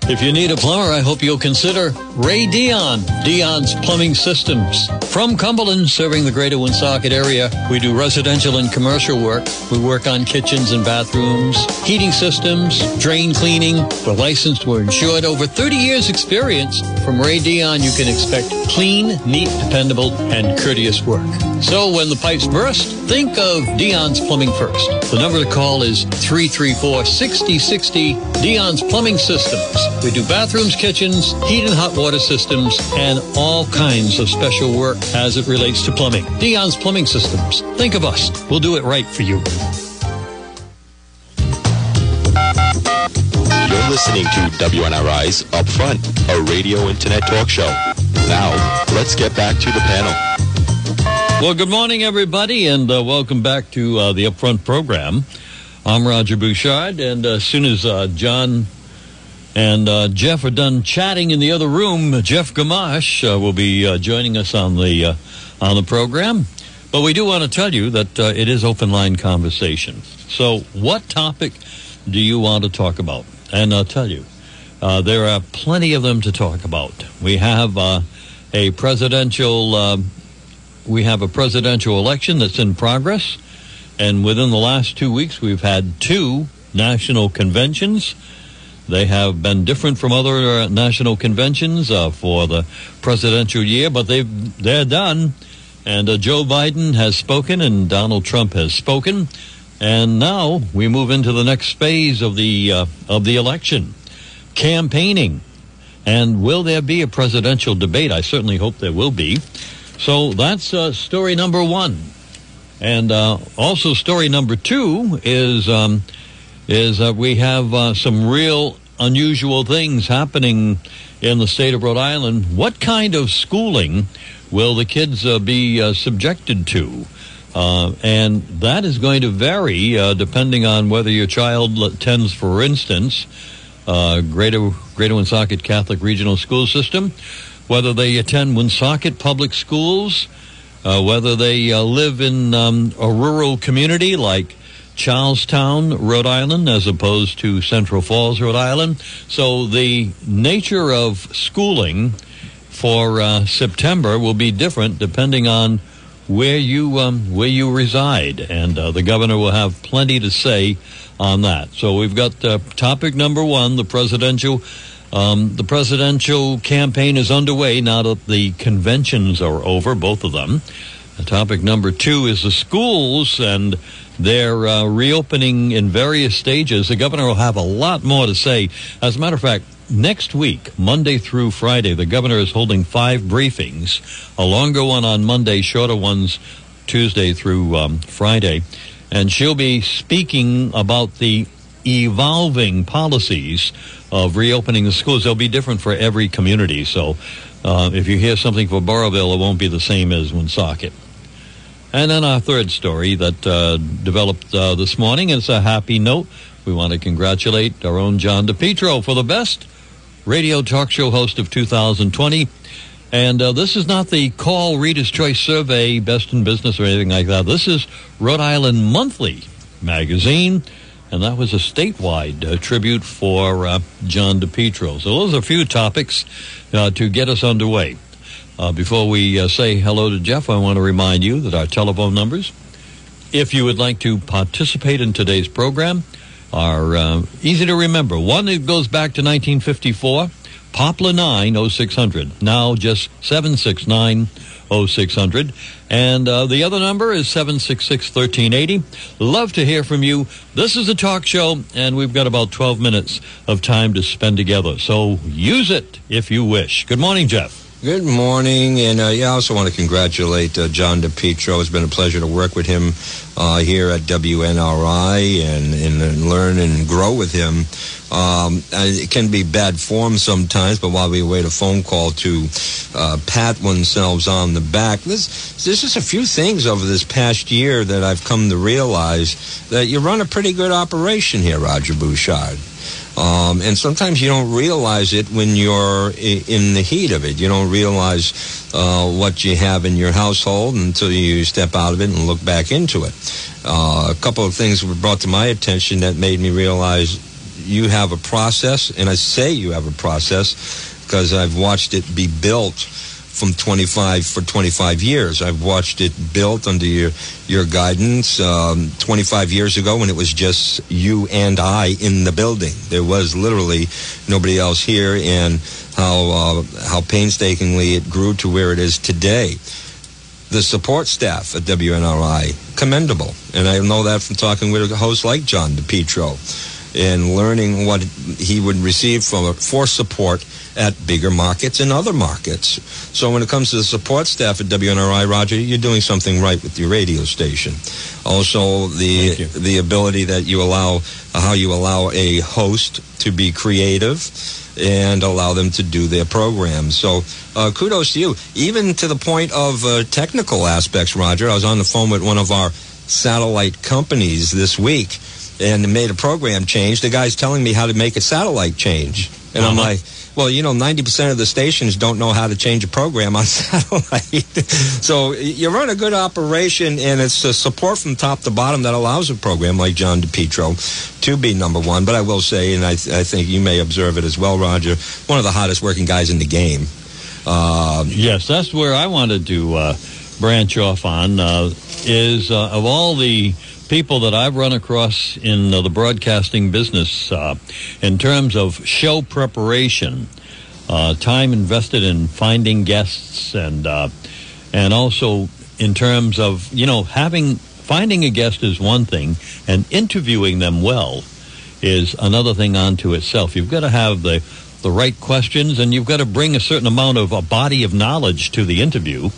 If 0.07 0.20
you 0.20 0.34
need 0.34 0.50
a 0.50 0.57
plumber, 0.57 0.92
I 0.92 1.00
hope 1.00 1.22
you'll 1.22 1.38
consider 1.38 1.94
Ray 2.14 2.46
Dion, 2.46 3.00
Dion's 3.24 3.74
Plumbing 3.76 4.14
Systems. 4.14 4.86
From 5.11 5.34
Cumberland, 5.34 5.88
serving 5.88 6.26
the 6.26 6.30
greater 6.30 6.59
Woonsocket 6.59 7.11
area, 7.11 7.48
we 7.70 7.78
do 7.78 7.98
residential 7.98 8.59
and 8.59 8.70
commercial 8.70 9.18
work. 9.18 9.46
We 9.72 9.78
work 9.78 10.07
on 10.07 10.26
kitchens 10.26 10.72
and 10.72 10.84
bathrooms, 10.84 11.57
heating 11.86 12.12
systems, 12.12 12.82
drain 13.00 13.32
cleaning. 13.32 13.76
We're 14.07 14.12
licensed, 14.12 14.66
we're 14.66 14.82
insured. 14.82 15.24
Over 15.24 15.46
30 15.46 15.74
years 15.74 16.11
experience. 16.11 16.82
From 17.02 17.18
Ray 17.18 17.38
Dion, 17.38 17.82
you 17.82 17.90
can 17.92 18.07
expect 18.07 18.50
clean, 18.68 19.18
neat, 19.24 19.48
dependable, 19.64 20.12
and 20.32 20.59
courteous 20.59 21.00
work. 21.02 21.24
So 21.62 21.90
when 21.90 22.11
the 22.11 22.16
pipes 22.20 22.46
burst, 22.46 22.94
think 23.09 23.38
of 23.38 23.64
Dion's 23.78 24.20
Plumbing 24.20 24.52
first. 24.52 24.86
The 25.11 25.18
number 25.18 25.42
to 25.42 25.50
call 25.50 25.82
is 25.82 26.05
334-6060, 26.05 28.42
Dion's 28.42 28.82
Plumbing 28.82 29.16
Systems. 29.16 29.93
We 30.03 30.11
do 30.11 30.26
bathrooms, 30.26 30.76
kitchens, 30.76 31.32
heat 31.45 31.64
and 31.64 31.72
hot 31.74 31.97
water 31.97 32.18
systems, 32.18 32.78
and 32.95 33.20
all 33.36 33.66
kinds 33.66 34.18
of 34.18 34.28
special 34.28 34.78
work 34.78 34.99
as 35.14 35.36
it 35.36 35.47
relates 35.47 35.84
to 35.86 35.92
plumbing. 35.92 36.24
Dion's 36.38 36.76
Plumbing 36.76 37.07
Systems. 37.07 37.61
Think 37.78 37.95
of 37.95 38.05
us. 38.05 38.30
We'll 38.51 38.61
do 38.61 38.76
it 38.76 38.84
right 38.84 39.07
for 39.07 39.22
you. 39.22 39.36
You're 43.68 43.90
listening 43.90 44.24
to 44.24 44.51
WNRI's 44.59 45.45
Upfront, 45.45 46.01
a 46.28 46.42
radio 46.51 46.88
internet 46.88 47.26
talk 47.26 47.49
show. 47.49 47.68
Now, 48.28 48.53
let's 48.95 49.14
get 49.14 49.34
back 49.36 49.59
to 49.59 49.70
the 49.72 49.80
panel. 49.80 50.12
Well, 51.40 51.55
good 51.55 51.68
morning, 51.68 52.03
everybody, 52.03 52.66
and 52.66 52.90
uh, 52.90 53.03
welcome 53.05 53.42
back 53.42 53.70
to 53.72 53.99
uh, 53.99 54.12
the 54.12 54.24
Upfront 54.24 54.64
program. 54.64 55.24
I'm 55.84 56.07
Roger 56.07 56.36
Bouchard, 56.36 57.01
and 57.01 57.26
uh, 57.26 57.34
as 57.34 57.45
soon 57.45 57.64
as 57.64 57.84
uh, 57.84 58.07
John 58.07 58.66
and 59.55 59.88
uh, 59.88 60.09
Jeff 60.09 60.44
are 60.44 60.50
done 60.50 60.82
chatting 60.82 61.30
in 61.30 61.38
the 61.38 61.52
other 61.52 61.68
room, 61.68 62.20
Jeff 62.22 62.52
Gamache 62.52 63.34
uh, 63.34 63.38
will 63.38 63.52
be 63.52 63.86
uh, 63.86 63.98
joining 63.98 64.36
us 64.36 64.55
on 64.55 64.76
the 64.76 65.05
uh, 65.05 65.14
on 65.61 65.76
the 65.76 65.82
program. 65.82 66.46
But 66.90 67.02
we 67.02 67.12
do 67.12 67.24
want 67.24 67.42
to 67.42 67.50
tell 67.50 67.74
you 67.74 67.90
that 67.90 68.18
uh, 68.18 68.22
it 68.34 68.48
is 68.48 68.64
open 68.64 68.90
line 68.90 69.16
conversation. 69.16 70.02
So, 70.02 70.61
what 70.72 71.09
topic 71.09 71.52
do 72.09 72.18
you 72.18 72.38
want 72.38 72.64
to 72.64 72.70
talk 72.70 72.98
about? 72.98 73.24
And 73.52 73.72
I'll 73.72 73.84
tell 73.84 74.07
you, 74.07 74.24
uh, 74.82 75.00
there 75.00 75.26
are 75.26 75.40
plenty 75.52 75.94
of 75.94 76.02
them 76.02 76.20
to 76.22 76.32
talk 76.32 76.64
about. 76.64 76.92
We 77.22 77.36
have 77.38 77.76
a 77.76 78.70
presidential 78.72 79.74
um 79.74 80.11
we 80.86 81.05
have 81.05 81.22
a 81.22 81.28
presidential 81.28 81.98
election 81.98 82.38
that's 82.38 82.59
in 82.59 82.74
progress, 82.74 83.38
and 83.98 84.24
within 84.24 84.50
the 84.50 84.59
last 84.59 84.98
two 84.98 85.12
weeks, 85.12 85.40
we've 85.40 85.62
had 85.62 86.00
two 86.00 86.46
national 86.74 87.30
conventions. 87.30 88.14
They 88.89 89.07
have 89.07 89.43
been 89.43 89.64
different 89.64 89.99
from 89.99 90.12
other 90.12 90.30
uh, 90.37 90.68
national 90.68 91.16
conventions 91.16 91.91
uh, 91.91 92.11
for 92.11 92.47
the 92.47 92.66
presidential 93.01 93.62
year, 93.62 93.89
but 93.89 94.07
they've 94.07 94.62
they're 94.62 94.85
done. 94.85 95.32
And 95.87 96.09
uh, 96.09 96.18
Joe 96.18 96.45
Biden 96.45 96.95
has 96.95 97.16
spoken, 97.16 97.61
and 97.61 97.89
Donald 97.89 98.24
Trump 98.24 98.53
has 98.53 98.74
spoken, 98.74 99.28
and 99.80 100.18
now 100.18 100.61
we 100.74 100.89
move 100.89 101.11
into 101.11 101.32
the 101.32 101.45
next 101.45 101.72
phase 101.72 102.20
of 102.20 102.37
the 102.37 102.72
uh, 102.72 102.87
of 103.09 103.24
the 103.24 103.37
election, 103.37 103.95
campaigning. 104.55 105.41
And 106.07 106.43
will 106.43 106.62
there 106.62 106.82
be 106.82 107.01
a 107.01 107.07
presidential 107.07 107.74
debate? 107.74 108.12
I 108.12 108.20
certainly 108.20 108.59
hope 108.59 108.76
there 108.76 108.93
will 108.93 109.11
be. 109.11 109.39
So 109.97 110.35
that's 110.35 110.74
uh, 110.74 110.93
story 110.93 111.35
number 111.35 111.64
one, 111.64 111.97
and 112.82 113.11
uh, 113.11 113.39
also 113.57 113.95
story 113.95 114.28
number 114.28 114.57
two 114.57 115.20
is. 115.22 115.70
Um, 115.70 116.03
is 116.69 116.99
that 116.99 117.17
we 117.17 117.37
have 117.37 117.75
uh, 117.75 117.95
some 117.95 118.29
real 118.29 118.79
unusual 118.99 119.65
things 119.65 120.09
happening 120.09 120.79
in 121.21 121.39
the 121.39 121.47
state 121.47 121.75
of 121.75 121.83
Rhode 121.83 121.97
Island. 121.97 122.57
What 122.57 122.81
kind 122.81 123.15
of 123.15 123.31
schooling 123.31 124.07
will 124.51 124.75
the 124.75 124.85
kids 124.85 125.27
uh, 125.27 125.39
be 125.39 125.83
uh, 125.83 125.93
subjected 125.93 126.67
to? 126.69 127.07
Uh, 127.55 127.93
and 128.03 128.43
that 128.61 128.85
is 128.85 128.99
going 128.99 129.21
to 129.23 129.29
vary 129.29 129.99
uh, 129.99 130.15
depending 130.15 130.67
on 130.67 130.89
whether 130.89 131.11
your 131.11 131.27
child 131.27 131.79
attends, 131.79 132.33
for 132.33 132.62
instance, 132.62 133.27
uh, 133.87 134.21
Greater 134.23 134.71
Greater 134.95 135.15
Woonsocket 135.15 135.62
Catholic 135.62 136.01
Regional 136.01 136.37
School 136.37 136.67
System, 136.67 137.12
whether 137.69 137.93
they 137.93 138.17
attend 138.17 138.57
Woonsocket 138.57 139.19
Public 139.19 139.53
Schools, 139.53 140.29
whether 140.83 141.37
they 141.37 141.75
live 141.75 142.21
in 142.21 142.55
um, 142.55 142.93
a 142.99 143.11
rural 143.11 143.57
community 143.57 144.17
like 144.17 144.57
Charlestown, 144.95 146.07
Rhode 146.07 146.26
Island, 146.26 146.68
as 146.68 146.86
opposed 146.86 147.38
to 147.40 147.61
Central 147.62 148.01
Falls, 148.01 148.40
Rhode 148.40 148.55
Island. 148.55 149.01
So 149.28 149.66
the 149.66 150.11
nature 150.26 150.92
of 150.92 151.18
schooling 151.34 152.11
for 152.68 153.20
uh, 153.20 153.47
September 153.47 154.18
will 154.18 154.34
be 154.34 154.51
different 154.51 154.99
depending 154.99 155.47
on 155.47 155.80
where 156.26 156.57
you 156.57 156.99
um, 156.99 157.34
where 157.34 157.49
you 157.49 157.74
reside, 157.74 158.40
and 158.40 158.78
uh, 158.78 158.90
the 158.90 159.03
governor 159.03 159.36
will 159.36 159.51
have 159.51 159.82
plenty 159.82 160.20
to 160.20 160.30
say 160.30 160.76
on 161.20 161.42
that. 161.42 161.70
So 161.72 161.99
we've 161.99 162.14
got 162.14 162.45
uh, 162.45 162.59
topic 162.76 163.14
number 163.14 163.45
one: 163.45 163.76
the 163.76 163.84
presidential. 163.84 164.62
Um, 165.12 165.55
the 165.55 165.62
presidential 165.62 166.59
campaign 166.59 167.16
is 167.16 167.30
underway 167.30 167.80
now 167.80 168.03
that 168.03 168.26
the 168.26 168.51
conventions 168.53 169.40
are 169.40 169.64
over, 169.64 169.95
both 169.95 170.24
of 170.24 170.32
them. 170.32 170.61
topic 171.24 171.62
number 171.62 171.92
two 171.92 172.26
is 172.26 172.42
the 172.42 172.51
schools 172.51 173.38
and 173.38 173.76
they're 174.19 174.67
uh, 174.67 174.85
reopening 174.85 175.73
in 175.73 175.89
various 175.89 176.37
stages. 176.37 176.89
The 176.89 176.97
governor 176.97 177.27
will 177.27 177.35
have 177.35 177.57
a 177.57 177.62
lot 177.62 178.05
more 178.05 178.27
to 178.27 178.35
say. 178.35 178.69
As 179.03 179.17
a 179.17 179.19
matter 179.19 179.35
of 179.35 179.41
fact, 179.41 179.65
next 179.91 180.35
week, 180.35 180.79
Monday 180.79 181.19
through 181.19 181.51
Friday, 181.51 181.95
the 181.95 182.07
governor 182.07 182.39
is 182.39 182.53
holding 182.53 182.85
five 182.85 183.23
briefings 183.23 184.01
a 184.39 184.45
longer 184.45 184.85
one 184.85 185.05
on 185.05 185.25
Monday, 185.25 185.62
shorter 185.62 185.97
ones 185.97 186.39
Tuesday 186.87 187.33
through 187.33 187.77
um, 187.77 187.99
Friday. 187.99 188.62
And 189.11 189.31
she'll 189.31 189.55
be 189.55 189.81
speaking 189.81 190.73
about 190.75 191.15
the 191.19 191.47
evolving 191.87 192.85
policies 192.85 193.73
of 194.11 194.37
reopening 194.37 194.85
the 194.85 194.93
schools. 194.93 195.25
They'll 195.25 195.35
be 195.35 195.49
different 195.49 195.81
for 195.81 195.93
every 195.93 196.29
community. 196.29 196.85
So 196.85 197.17
uh, 197.65 197.91
if 197.93 198.09
you 198.09 198.19
hear 198.19 198.37
something 198.37 198.69
for 198.69 198.81
Burrillville, 198.81 199.35
it 199.35 199.39
won't 199.39 199.59
be 199.59 199.69
the 199.69 199.81
same 199.81 200.12
as 200.12 200.33
Woonsocket. 200.33 200.93
And 201.95 202.11
then 202.11 202.24
our 202.24 202.40
third 202.40 202.72
story 202.72 203.14
that 203.14 203.47
uh, 203.47 203.76
developed 203.76 204.53
uh, 204.53 204.74
this 204.74 204.99
morning 204.99 205.30
is 205.30 205.49
a 205.49 205.61
happy 205.61 206.01
note. 206.01 206.26
We 206.64 206.72
want 206.72 206.92
to 206.92 206.99
congratulate 206.99 207.84
our 207.84 207.99
own 207.99 208.18
John 208.18 208.49
DePietro 208.49 209.05
for 209.05 209.14
the 209.14 209.22
best 209.22 209.68
radio 210.26 210.61
talk 210.61 210.90
show 210.90 211.12
host 211.12 211.38
of 211.38 211.51
2020. 211.51 212.49
And 213.12 213.40
uh, 213.40 213.53
this 213.53 213.76
is 213.76 213.86
not 213.86 214.09
the 214.09 214.30
Call 214.30 214.78
Reader's 214.78 215.09
Choice 215.09 215.38
Survey, 215.38 216.01
Best 216.01 216.32
in 216.32 216.42
Business, 216.42 216.80
or 216.80 216.82
anything 216.82 217.11
like 217.11 217.28
that. 217.28 217.47
This 217.47 217.68
is 217.68 217.86
Rhode 218.18 218.40
Island 218.40 218.86
Monthly 218.86 219.45
magazine, 219.80 220.64
and 221.12 221.22
that 221.22 221.36
was 221.36 221.55
a 221.55 221.59
statewide 221.59 222.45
uh, 222.45 222.57
tribute 222.57 223.05
for 223.05 223.68
uh, 223.68 223.78
John 224.05 224.40
DePietro. 224.40 225.01
So 225.01 225.11
those 225.11 225.32
are 225.32 225.38
a 225.38 225.42
few 225.42 225.64
topics 225.64 226.24
uh, 226.72 226.90
to 226.90 227.09
get 227.09 227.28
us 227.28 227.45
underway. 227.45 227.99
Uh, 228.57 228.70
before 228.70 229.09
we 229.09 229.40
uh, 229.40 229.48
say 229.48 229.80
hello 229.80 230.11
to 230.11 230.20
Jeff, 230.20 230.48
I 230.48 230.57
want 230.59 230.76
to 230.76 230.80
remind 230.80 231.24
you 231.24 231.40
that 231.40 231.55
our 231.55 231.66
telephone 231.66 232.14
numbers, 232.14 232.52
if 233.32 233.52
you 233.52 233.64
would 233.64 233.78
like 233.78 233.98
to 234.00 234.18
participate 234.18 235.00
in 235.00 235.12
today's 235.12 235.48
program, 235.48 236.05
are 236.52 236.96
uh, 236.96 237.22
easy 237.42 237.66
to 237.66 237.74
remember. 237.74 238.16
One 238.16 238.44
that 238.44 238.64
goes 238.64 238.86
back 238.86 239.14
to 239.14 239.22
1954, 239.22 240.30
Poplar 240.72 241.12
9 241.12 241.68
0600, 241.68 242.42
now 242.42 242.76
just 242.76 243.11
769 243.24 244.26
0600. 244.86 245.52
And 245.90 246.28
uh, 246.28 246.46
the 246.46 246.62
other 246.62 246.78
number 246.78 247.12
is 247.12 247.26
766 247.26 248.14
1380. 248.14 248.84
Love 249.18 249.52
to 249.55 249.64
hear 249.64 249.82
from 249.82 250.05
you. 250.05 250.28
This 250.55 250.76
is 250.76 250.88
a 250.88 250.94
talk 250.94 251.26
show, 251.26 251.64
and 251.74 251.96
we've 251.96 252.14
got 252.14 252.28
about 252.28 252.52
12 252.52 252.78
minutes 252.78 253.20
of 253.48 253.62
time 253.62 253.94
to 253.94 254.02
spend 254.05 254.36
together. 254.36 254.78
So 254.78 255.18
use 255.24 255.72
it 255.72 255.98
if 256.09 256.30
you 256.30 256.44
wish. 256.44 256.86
Good 256.86 257.00
morning, 257.00 257.26
Jeff. 257.26 257.64
Good 257.85 258.03
morning, 258.03 258.80
and 258.80 258.99
uh, 258.99 259.09
yeah, 259.09 259.26
I 259.26 259.35
also 259.35 259.55
want 259.55 259.68
to 259.68 259.76
congratulate 259.76 260.57
uh, 260.57 260.68
John 260.68 261.03
DePietro. 261.03 261.61
It's 261.61 261.68
been 261.68 261.85
a 261.85 261.87
pleasure 261.87 262.18
to 262.18 262.26
work 262.26 262.57
with 262.57 262.64
him 262.64 262.95
uh, 263.37 263.59
here 263.59 263.91
at 263.91 264.01
WNRI 264.01 265.43
and, 265.43 265.74
and, 265.74 266.01
and, 266.01 266.30
learn 266.30 266.59
and 266.59 266.89
grow 266.89 267.12
with 267.12 267.30
him. 267.30 267.66
Um, 268.11 268.62
it 268.72 269.11
can 269.11 269.30
be 269.30 269.43
bad 269.43 269.78
form 269.78 270.16
sometimes, 270.16 270.78
but 270.78 270.93
while 270.93 271.11
we 271.11 271.22
wait 271.22 271.45
a 271.45 271.51
phone 271.51 271.82
call 271.82 272.12
to 272.12 272.47
uh, 272.95 273.18
pat 273.26 273.61
oneself 273.61 274.26
on 274.28 274.55
the 274.55 274.62
back, 274.62 275.01
there's, 275.01 275.26
there's 275.62 275.82
just 275.82 275.97
a 275.97 276.01
few 276.01 276.24
things 276.24 276.66
over 276.66 276.87
this 276.87 277.05
past 277.05 277.51
year 277.51 277.85
that 277.85 278.03
I've 278.03 278.24
come 278.24 278.49
to 278.49 278.57
realize 278.57 279.68
that 279.68 279.89
you 279.89 280.01
run 280.01 280.22
a 280.22 280.24
pretty 280.24 280.55
good 280.55 280.72
operation 280.72 281.43
here, 281.43 281.59
Roger 281.59 281.93
Bouchard. 281.93 282.59
Um, 283.17 283.62
and 283.62 283.79
sometimes 283.79 284.21
you 284.21 284.29
don't 284.29 284.53
realize 284.53 285.12
it 285.12 285.27
when 285.29 285.51
you're 285.51 286.11
in 286.11 286.75
the 286.75 286.83
heat 286.83 287.12
of 287.12 287.25
it. 287.25 287.41
You 287.41 287.49
don't 287.49 287.71
realize 287.71 288.33
uh, 288.75 289.09
what 289.09 289.45
you 289.45 289.55
have 289.57 289.85
in 289.85 289.97
your 289.97 290.11
household 290.11 290.75
until 290.75 291.12
you 291.12 291.45
step 291.45 291.75
out 291.77 291.93
of 291.93 292.01
it 292.01 292.11
and 292.11 292.27
look 292.27 292.45
back 292.45 292.73
into 292.73 293.05
it. 293.05 293.15
Uh, 293.65 294.12
a 294.17 294.21
couple 294.21 294.45
of 294.45 294.55
things 294.55 294.85
were 294.85 294.95
brought 294.97 295.21
to 295.21 295.29
my 295.29 295.47
attention 295.47 296.01
that 296.01 296.17
made 296.17 296.41
me 296.41 296.51
realize 296.51 297.21
you 297.67 297.89
have 297.89 298.12
a 298.12 298.17
process, 298.17 298.91
and 298.99 299.09
I 299.09 299.15
say 299.15 299.53
you 299.53 299.71
have 299.71 299.87
a 299.87 299.93
process 299.93 300.93
because 301.05 301.33
I've 301.33 301.57
watched 301.57 301.95
it 301.95 302.05
be 302.15 302.27
built 302.27 302.75
from 303.35 303.53
25 303.53 304.24
for 304.24 304.43
25 304.43 305.03
years. 305.03 305.43
I've 305.43 305.62
watched 305.62 306.01
it 306.01 306.12
built 306.32 306.66
under 306.68 306.87
your 306.87 307.11
your 307.49 307.64
guidance. 307.64 308.41
Um, 308.41 308.91
25 309.01 309.51
years 309.51 309.76
ago, 309.76 309.97
when 309.97 310.09
it 310.09 310.16
was 310.16 310.32
just 310.32 310.80
you 310.89 311.26
and 311.32 311.59
I 311.59 311.95
in 312.01 312.24
the 312.24 312.32
building, 312.32 312.72
there 312.89 313.03
was 313.03 313.35
literally 313.35 313.89
nobody 314.28 314.59
else 314.59 314.80
here, 314.80 315.18
and 315.20 315.61
how 315.97 316.30
uh, 316.30 316.62
how 316.89 317.01
painstakingly 317.01 317.97
it 317.97 318.09
grew 318.09 318.35
to 318.35 318.49
where 318.49 318.72
it 318.72 318.78
is 318.78 318.99
today. 318.99 319.57
The 320.51 320.62
support 320.62 321.09
staff 321.09 321.57
at 321.57 321.62
WNRI 321.62 322.76
commendable, 322.76 323.35
and 323.53 323.66
I 323.66 323.80
know 323.80 324.05
that 324.05 324.22
from 324.22 324.37
talking 324.37 324.70
with 324.70 324.93
a 324.93 324.97
host 324.97 325.24
like 325.24 325.45
John 325.45 325.70
DePietro. 325.70 326.74
And 326.95 327.34
learning 327.34 327.86
what 327.86 328.03
he 328.03 328.61
would 328.61 328.76
receive 328.76 329.24
from 329.24 329.53
for 329.55 329.86
support 329.86 330.45
at 330.76 330.95
bigger 331.07 331.30
markets 331.30 331.80
and 331.80 331.92
other 331.92 332.12
markets. 332.12 332.82
So 333.16 333.32
when 333.32 333.42
it 333.42 333.49
comes 333.49 333.70
to 333.70 333.76
the 333.76 333.84
support 333.84 334.26
staff 334.26 334.61
at 334.61 334.66
WNRI, 334.66 335.28
Roger, 335.28 335.57
you're 335.57 335.78
doing 335.78 336.01
something 336.01 336.40
right 336.40 336.61
with 336.62 336.78
your 336.78 336.88
radio 336.88 337.24
station. 337.24 337.74
Also, 338.24 338.88
the 338.88 339.45
the 339.59 339.78
ability 339.78 340.24
that 340.24 340.45
you 340.45 340.62
allow, 340.62 341.01
how 341.32 341.53
you 341.53 341.72
allow 341.72 342.11
a 342.11 342.40
host 342.40 343.01
to 343.20 343.30
be 343.30 343.53
creative 343.53 344.30
and 344.76 345.22
allow 345.22 345.53
them 345.53 345.70
to 345.70 345.82
do 345.82 346.09
their 346.09 346.24
programs. 346.24 346.97
So 346.97 347.22
uh, 347.55 347.70
kudos 347.72 348.14
to 348.14 348.20
you. 348.20 348.34
Even 348.55 348.95
to 348.95 349.07
the 349.07 349.16
point 349.16 349.53
of 349.53 349.84
uh, 349.84 350.03
technical 350.05 350.66
aspects, 350.66 351.14
Roger. 351.14 351.49
I 351.49 351.55
was 351.55 351.64
on 351.64 351.78
the 351.78 351.84
phone 351.84 352.11
with 352.11 352.24
one 352.24 352.38
of 352.38 352.51
our 352.51 352.70
satellite 352.70 353.82
companies 353.82 354.51
this 354.51 354.78
week 354.78 355.18
and 355.61 355.92
made 355.92 356.11
a 356.11 356.14
program 356.14 356.64
change. 356.64 357.00
The 357.00 357.11
guy's 357.11 357.36
telling 357.36 357.62
me 357.62 357.72
how 357.72 357.86
to 357.86 357.94
make 357.94 358.16
a 358.16 358.20
satellite 358.20 358.76
change. 358.76 359.30
And 359.55 359.64
uh-huh. 359.64 359.70
I'm 359.70 359.76
like, 359.76 360.00
well, 360.36 360.50
you 360.50 360.64
know, 360.64 360.72
90% 360.72 361.30
of 361.30 361.38
the 361.38 361.46
stations 361.46 361.96
don't 361.96 362.18
know 362.18 362.32
how 362.32 362.48
to 362.48 362.57
change 362.57 362.82
a 362.82 362.88
program 362.88 363.36
on 363.36 363.44
satellite. 363.44 364.24
so 365.02 365.32
you 365.32 365.70
run 365.70 365.90
a 365.90 365.94
good 365.94 366.12
operation, 366.12 366.98
and 366.98 367.20
it's 367.20 367.44
a 367.44 367.55
support 367.55 367.98
from 367.98 368.16
top 368.16 368.40
to 368.40 368.50
bottom 368.50 368.82
that 368.82 368.94
allows 368.94 369.30
a 369.30 369.34
program 369.34 369.76
like 369.78 369.94
John 369.94 370.20
DePietro 370.20 371.20
to 371.22 371.36
be 371.36 371.55
number 371.55 371.80
one. 371.80 372.05
But 372.05 372.16
I 372.16 372.22
will 372.22 372.40
say, 372.40 372.74
and 372.74 372.84
I, 372.84 372.96
th- 372.96 373.14
I 373.14 373.22
think 373.22 373.48
you 373.48 373.61
may 373.61 373.78
observe 373.78 374.18
it 374.18 374.24
as 374.24 374.36
well, 374.36 374.59
Roger, 374.59 374.96
one 375.26 375.38
of 375.38 375.44
the 375.44 375.52
hottest 375.52 375.82
working 375.82 376.05
guys 376.05 376.30
in 376.30 376.38
the 376.38 376.46
game. 376.46 376.86
Uh, 377.46 378.05
yes, 378.09 378.48
that's 378.48 378.72
where 378.74 378.94
I 378.94 379.07
wanted 379.07 379.46
to 379.48 379.74
uh, 379.74 379.96
branch 380.40 380.76
off 380.78 381.05
on, 381.05 381.38
uh, 381.38 381.70
is 382.07 382.50
uh, 382.50 382.70
of 382.70 382.84
all 382.84 383.14
the 383.14 383.55
people 383.95 384.18
that 384.18 384.34
I've 384.34 384.57
run 384.57 384.72
across 384.72 385.36
in 385.36 385.72
uh, 385.72 385.80
the 385.80 385.88
broadcasting 385.88 386.72
business 386.72 387.30
uh, 387.30 387.55
in 388.03 388.18
terms 388.18 388.57
of 388.57 388.84
show 388.84 389.22
preparation, 389.22 390.26
uh, 390.88 391.14
time 391.14 391.53
invested 391.53 392.03
in 392.03 392.26
finding 392.26 392.82
guests, 392.82 393.55
and 393.55 393.86
uh, 393.86 394.09
and 394.72 394.92
also 394.92 395.49
in 395.78 395.95
terms 395.95 396.40
of 396.40 396.72
you 396.72 396.86
know 396.86 397.05
having 397.05 397.55
finding 397.55 398.24
a 398.24 398.30
guest 398.30 398.64
is 398.64 398.80
one 398.80 399.05
thing, 399.05 399.36
and 399.68 399.84
interviewing 399.92 400.59
them 400.59 400.82
well 400.82 401.22
is 401.80 402.16
another 402.18 402.53
thing 402.53 402.74
unto 402.74 403.14
itself. 403.14 403.55
You've 403.55 403.70
got 403.70 403.80
to 403.80 403.90
have 403.90 404.22
the 404.22 404.42
the 404.82 404.90
right 404.90 405.18
questions, 405.20 405.78
and 405.78 405.95
you've 405.95 406.05
got 406.05 406.16
to 406.16 406.26
bring 406.26 406.57
a 406.57 406.61
certain 406.61 406.88
amount 406.88 407.16
of 407.18 407.30
a 407.30 407.42
body 407.42 407.84
of 407.84 407.95
knowledge 407.95 408.51
to 408.51 408.64
the 408.64 408.82
interview. 408.82 409.30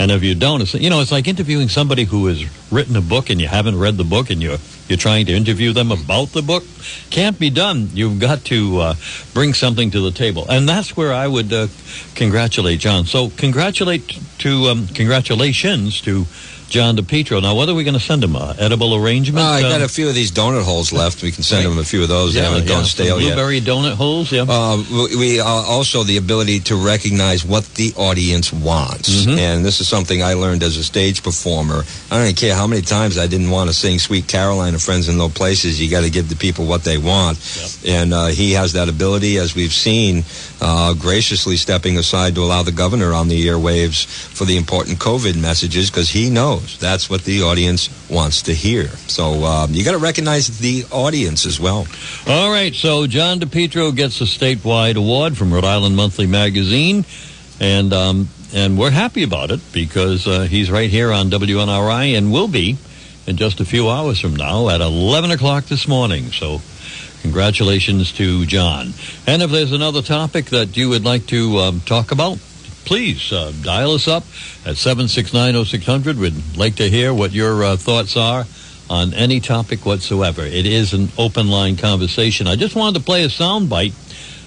And 0.00 0.10
if 0.10 0.22
you 0.22 0.34
don't, 0.34 0.62
it's, 0.62 0.72
you 0.72 0.88
know, 0.88 1.02
it's 1.02 1.12
like 1.12 1.28
interviewing 1.28 1.68
somebody 1.68 2.04
who 2.04 2.24
has 2.28 2.42
written 2.72 2.96
a 2.96 3.02
book 3.02 3.28
and 3.28 3.38
you 3.38 3.48
haven't 3.48 3.78
read 3.78 3.98
the 3.98 4.04
book 4.04 4.30
and 4.30 4.40
you're 4.40 4.56
you're 4.88 4.96
trying 4.96 5.26
to 5.26 5.34
interview 5.34 5.74
them 5.74 5.92
about 5.92 6.28
the 6.28 6.40
book. 6.40 6.64
Can't 7.10 7.38
be 7.38 7.50
done. 7.50 7.90
You've 7.92 8.18
got 8.18 8.42
to 8.46 8.78
uh, 8.78 8.94
bring 9.34 9.52
something 9.52 9.90
to 9.90 10.00
the 10.00 10.10
table, 10.10 10.46
and 10.48 10.66
that's 10.66 10.96
where 10.96 11.12
I 11.12 11.28
would 11.28 11.52
uh, 11.52 11.66
congratulate 12.14 12.80
John. 12.80 13.04
So 13.04 13.28
congratulate 13.28 14.18
to 14.38 14.68
um, 14.70 14.86
congratulations 14.86 16.00
to 16.00 16.24
John 16.70 16.96
DePietro. 16.96 17.42
Now, 17.42 17.56
what 17.56 17.68
are 17.68 17.74
we 17.74 17.82
going 17.82 17.94
to 17.94 18.00
send 18.00 18.22
him? 18.22 18.36
Uh, 18.36 18.54
edible 18.56 18.94
arrangement? 18.94 19.44
Uh, 19.44 19.50
I 19.50 19.60
got 19.62 19.80
um, 19.80 19.82
a 19.82 19.88
few 19.88 20.08
of 20.08 20.14
these 20.14 20.30
donut 20.30 20.62
holes 20.62 20.92
left. 20.92 21.20
We 21.20 21.32
can 21.32 21.42
send 21.42 21.66
right. 21.66 21.72
him 21.72 21.78
a 21.78 21.84
few 21.84 22.00
of 22.00 22.08
those. 22.08 22.32
Yeah, 22.32 22.42
they 22.42 22.48
haven't 22.48 22.68
yeah. 22.68 22.74
gone 22.74 22.84
stale 22.84 23.18
blueberry 23.18 23.56
yet. 23.56 23.64
donut 23.64 23.94
holes, 23.94 24.30
yeah. 24.30 24.46
Uh, 24.48 24.82
we 25.18 25.40
uh, 25.40 25.44
also 25.44 26.04
the 26.04 26.16
ability 26.16 26.60
to 26.60 26.76
recognize 26.76 27.44
what 27.44 27.64
the 27.74 27.92
audience 27.96 28.52
wants. 28.52 29.26
Mm-hmm. 29.26 29.38
And 29.38 29.64
this 29.64 29.80
is 29.80 29.88
something 29.88 30.22
I 30.22 30.34
learned 30.34 30.62
as 30.62 30.76
a 30.76 30.84
stage 30.84 31.24
performer. 31.24 31.82
I 32.08 32.24
don't 32.24 32.36
care 32.36 32.54
how 32.54 32.68
many 32.68 32.82
times 32.82 33.18
I 33.18 33.26
didn't 33.26 33.50
want 33.50 33.68
to 33.68 33.74
sing 33.74 33.98
Sweet 33.98 34.28
Caroline 34.28 34.76
of 34.76 34.82
Friends 34.82 35.08
in 35.08 35.18
Low 35.18 35.28
Places. 35.28 35.82
You 35.82 35.90
got 35.90 36.04
to 36.04 36.10
give 36.10 36.28
the 36.28 36.36
people 36.36 36.66
what 36.66 36.84
they 36.84 36.98
want. 36.98 37.36
And 37.84 38.14
uh, 38.14 38.26
he 38.26 38.52
has 38.52 38.74
that 38.74 38.88
ability, 38.88 39.38
as 39.38 39.56
we've 39.56 39.72
seen, 39.72 40.22
uh, 40.60 40.94
graciously 40.94 41.56
stepping 41.56 41.98
aside 41.98 42.36
to 42.36 42.42
allow 42.42 42.62
the 42.62 42.70
governor 42.70 43.12
on 43.12 43.26
the 43.26 43.48
airwaves 43.48 44.06
for 44.06 44.44
the 44.44 44.56
important 44.56 44.98
COVID 45.00 45.36
messages 45.40 45.90
because 45.90 46.10
he 46.10 46.30
knows 46.30 46.59
that's 46.78 47.10
what 47.10 47.24
the 47.24 47.42
audience 47.42 47.88
wants 48.08 48.42
to 48.42 48.54
hear. 48.54 48.86
So 48.86 49.44
um, 49.44 49.72
you 49.72 49.84
got 49.84 49.92
to 49.92 49.98
recognize 49.98 50.58
the 50.58 50.84
audience 50.90 51.46
as 51.46 51.58
well. 51.60 51.86
All 52.26 52.50
right. 52.50 52.74
So 52.74 53.06
John 53.06 53.40
DePietro 53.40 53.94
gets 53.94 54.20
a 54.20 54.24
statewide 54.24 54.96
award 54.96 55.36
from 55.36 55.52
Rhode 55.52 55.64
Island 55.64 55.96
Monthly 55.96 56.26
Magazine, 56.26 57.04
and 57.60 57.92
um, 57.92 58.28
and 58.54 58.78
we're 58.78 58.90
happy 58.90 59.22
about 59.22 59.50
it 59.50 59.60
because 59.72 60.26
uh, 60.26 60.42
he's 60.42 60.70
right 60.70 60.90
here 60.90 61.12
on 61.12 61.30
WNRI 61.30 62.16
and 62.16 62.32
will 62.32 62.48
be 62.48 62.76
in 63.26 63.36
just 63.36 63.60
a 63.60 63.64
few 63.64 63.88
hours 63.88 64.20
from 64.20 64.34
now 64.34 64.68
at 64.68 64.80
11 64.80 65.30
o'clock 65.30 65.66
this 65.66 65.86
morning. 65.86 66.24
So 66.32 66.60
Congratulations 67.22 68.12
to 68.12 68.46
John. 68.46 68.92
And 69.26 69.42
if 69.42 69.50
there's 69.50 69.72
another 69.72 70.02
topic 70.02 70.46
that 70.46 70.76
you 70.76 70.88
would 70.88 71.04
like 71.04 71.26
to 71.26 71.58
um, 71.58 71.80
talk 71.80 72.12
about, 72.12 72.38
please 72.90 73.32
uh, 73.32 73.52
dial 73.62 73.92
us 73.92 74.08
up 74.08 74.24
at 74.66 74.74
7690600. 74.74 76.16
We'd 76.16 76.56
like 76.56 76.74
to 76.74 76.90
hear 76.90 77.14
what 77.14 77.30
your 77.30 77.62
uh, 77.62 77.76
thoughts 77.76 78.16
are 78.16 78.44
on 78.90 79.14
any 79.14 79.38
topic 79.38 79.86
whatsoever. 79.86 80.42
It 80.42 80.66
is 80.66 80.92
an 80.92 81.08
open 81.16 81.46
line 81.46 81.76
conversation. 81.76 82.48
I 82.48 82.56
just 82.56 82.74
wanted 82.74 82.98
to 82.98 83.04
play 83.04 83.22
a 83.22 83.28
soundbite 83.28 83.92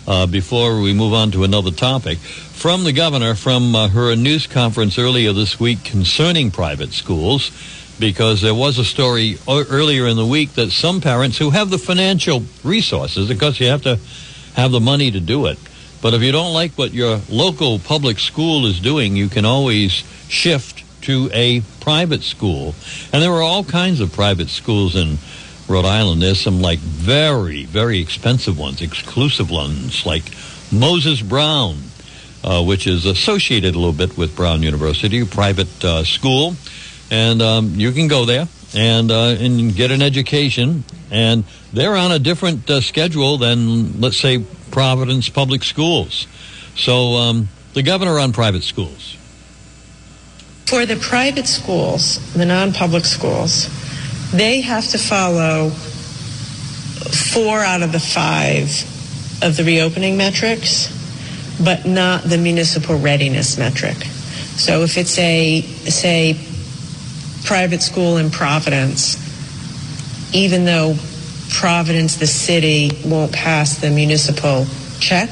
uh, 0.10 0.28
before 0.28 0.82
we 0.82 0.92
move 0.94 1.14
on 1.14 1.32
to 1.32 1.46
another 1.46 1.72
topic 1.72 2.18
from 2.18 2.84
the 2.84 2.92
governor 2.92 3.34
from 3.34 3.78
uh, 3.78 3.88
her 3.88 4.14
news 4.14 4.46
conference 4.46 5.00
earlier 5.00 5.32
this 5.32 5.58
week 5.58 5.86
concerning 5.86 6.52
private 6.52 6.92
schools 6.92 7.50
because 7.98 8.42
there 8.42 8.54
was 8.54 8.78
a 8.78 8.84
story 8.84 9.38
earlier 9.48 10.06
in 10.06 10.18
the 10.18 10.26
week 10.26 10.52
that 10.56 10.72
some 10.72 11.00
parents 11.00 11.38
who 11.38 11.52
have 11.52 11.70
the 11.70 11.78
financial 11.78 12.44
resources, 12.66 13.30
because 13.30 13.62
you 13.62 13.68
have 13.68 13.84
to 13.84 13.98
have 14.56 14.74
the 14.74 14.82
money 14.82 15.12
to 15.12 15.22
do 15.22 15.46
it, 15.46 15.58
but 16.04 16.14
if 16.14 16.22
you 16.22 16.34
don't 16.34 16.54
like 16.54 16.74
what 16.74 16.94
your 16.94 17.22
local 17.30 17.80
public 17.80 18.20
school 18.20 18.66
is 18.66 18.82
doing, 18.82 19.16
you 19.16 19.30
can 19.30 19.46
always 19.46 20.04
shift 20.28 20.84
to 21.04 21.30
a 21.32 21.62
private 21.80 22.24
school. 22.24 22.76
And 23.14 23.24
there 23.24 23.32
are 23.32 23.42
all 23.42 23.64
kinds 23.64 24.02
of 24.02 24.12
private 24.12 24.50
schools 24.50 24.98
in 24.98 25.18
Rhode 25.70 25.86
Island. 25.86 26.22
There's 26.22 26.42
some 26.42 26.62
like 26.62 26.80
very, 26.80 27.64
very 27.64 28.00
expensive 28.00 28.60
ones, 28.60 28.82
exclusive 28.82 29.50
ones 29.50 30.06
like 30.06 30.24
Moses 30.74 31.22
Brown, 31.22 31.78
uh, 32.44 32.62
which 32.62 32.86
is 32.86 33.06
associated 33.06 33.74
a 33.74 33.80
little 33.80 33.94
bit 33.94 34.18
with 34.18 34.36
Brown 34.36 34.62
University, 34.62 35.22
a 35.22 35.26
private 35.26 35.86
uh, 35.86 36.04
school 36.04 36.58
and 37.14 37.44
um, 37.44 37.76
you 37.76 37.92
can 37.92 38.08
go 38.08 38.26
there 38.26 38.48
and 38.76 39.12
uh, 39.12 39.36
and 39.40 39.76
get 39.76 39.92
an 39.92 40.02
education. 40.02 40.84
And 41.12 41.44
they're 41.72 41.96
on 41.96 42.12
a 42.12 42.18
different 42.18 42.68
uh, 42.70 42.82
schedule 42.82 43.38
than, 43.38 44.02
let's 44.02 44.18
say, 44.18 44.44
Providence 44.74 45.30
Public 45.30 45.64
Schools. 45.64 46.26
So 46.76 47.16
um, 47.16 47.48
the 47.74 47.84
governor 47.84 48.18
on 48.18 48.34
private 48.34 48.64
schools. 48.64 49.16
For 50.66 50.88
the 50.88 50.96
private 50.96 51.46
schools, 51.46 52.34
the 52.34 52.46
non-public 52.46 53.06
schools, 53.06 53.70
they 54.32 54.62
have 54.62 54.88
to 54.90 54.98
follow 54.98 55.70
four 55.70 57.60
out 57.60 57.84
of 57.84 57.92
the 57.92 58.00
five 58.00 58.66
of 59.44 59.58
the 59.58 59.64
reopening 59.64 60.18
metrics, 60.18 60.90
but 61.64 61.86
not 61.86 62.24
the 62.24 62.40
municipal 62.40 62.98
readiness 62.98 63.60
metric. 63.60 63.98
So 64.58 64.82
if 64.82 64.98
it's 64.98 65.20
a, 65.20 65.62
say, 65.62 66.36
private 67.46 67.84
school 67.84 68.18
in 68.18 68.32
Providence, 68.32 69.18
even 70.34 70.66
though 70.66 70.96
Providence, 71.54 72.18
the 72.18 72.28
city, 72.28 72.92
won't 73.06 73.32
pass 73.32 73.78
the 73.78 73.90
municipal 73.90 74.66
check, 75.00 75.30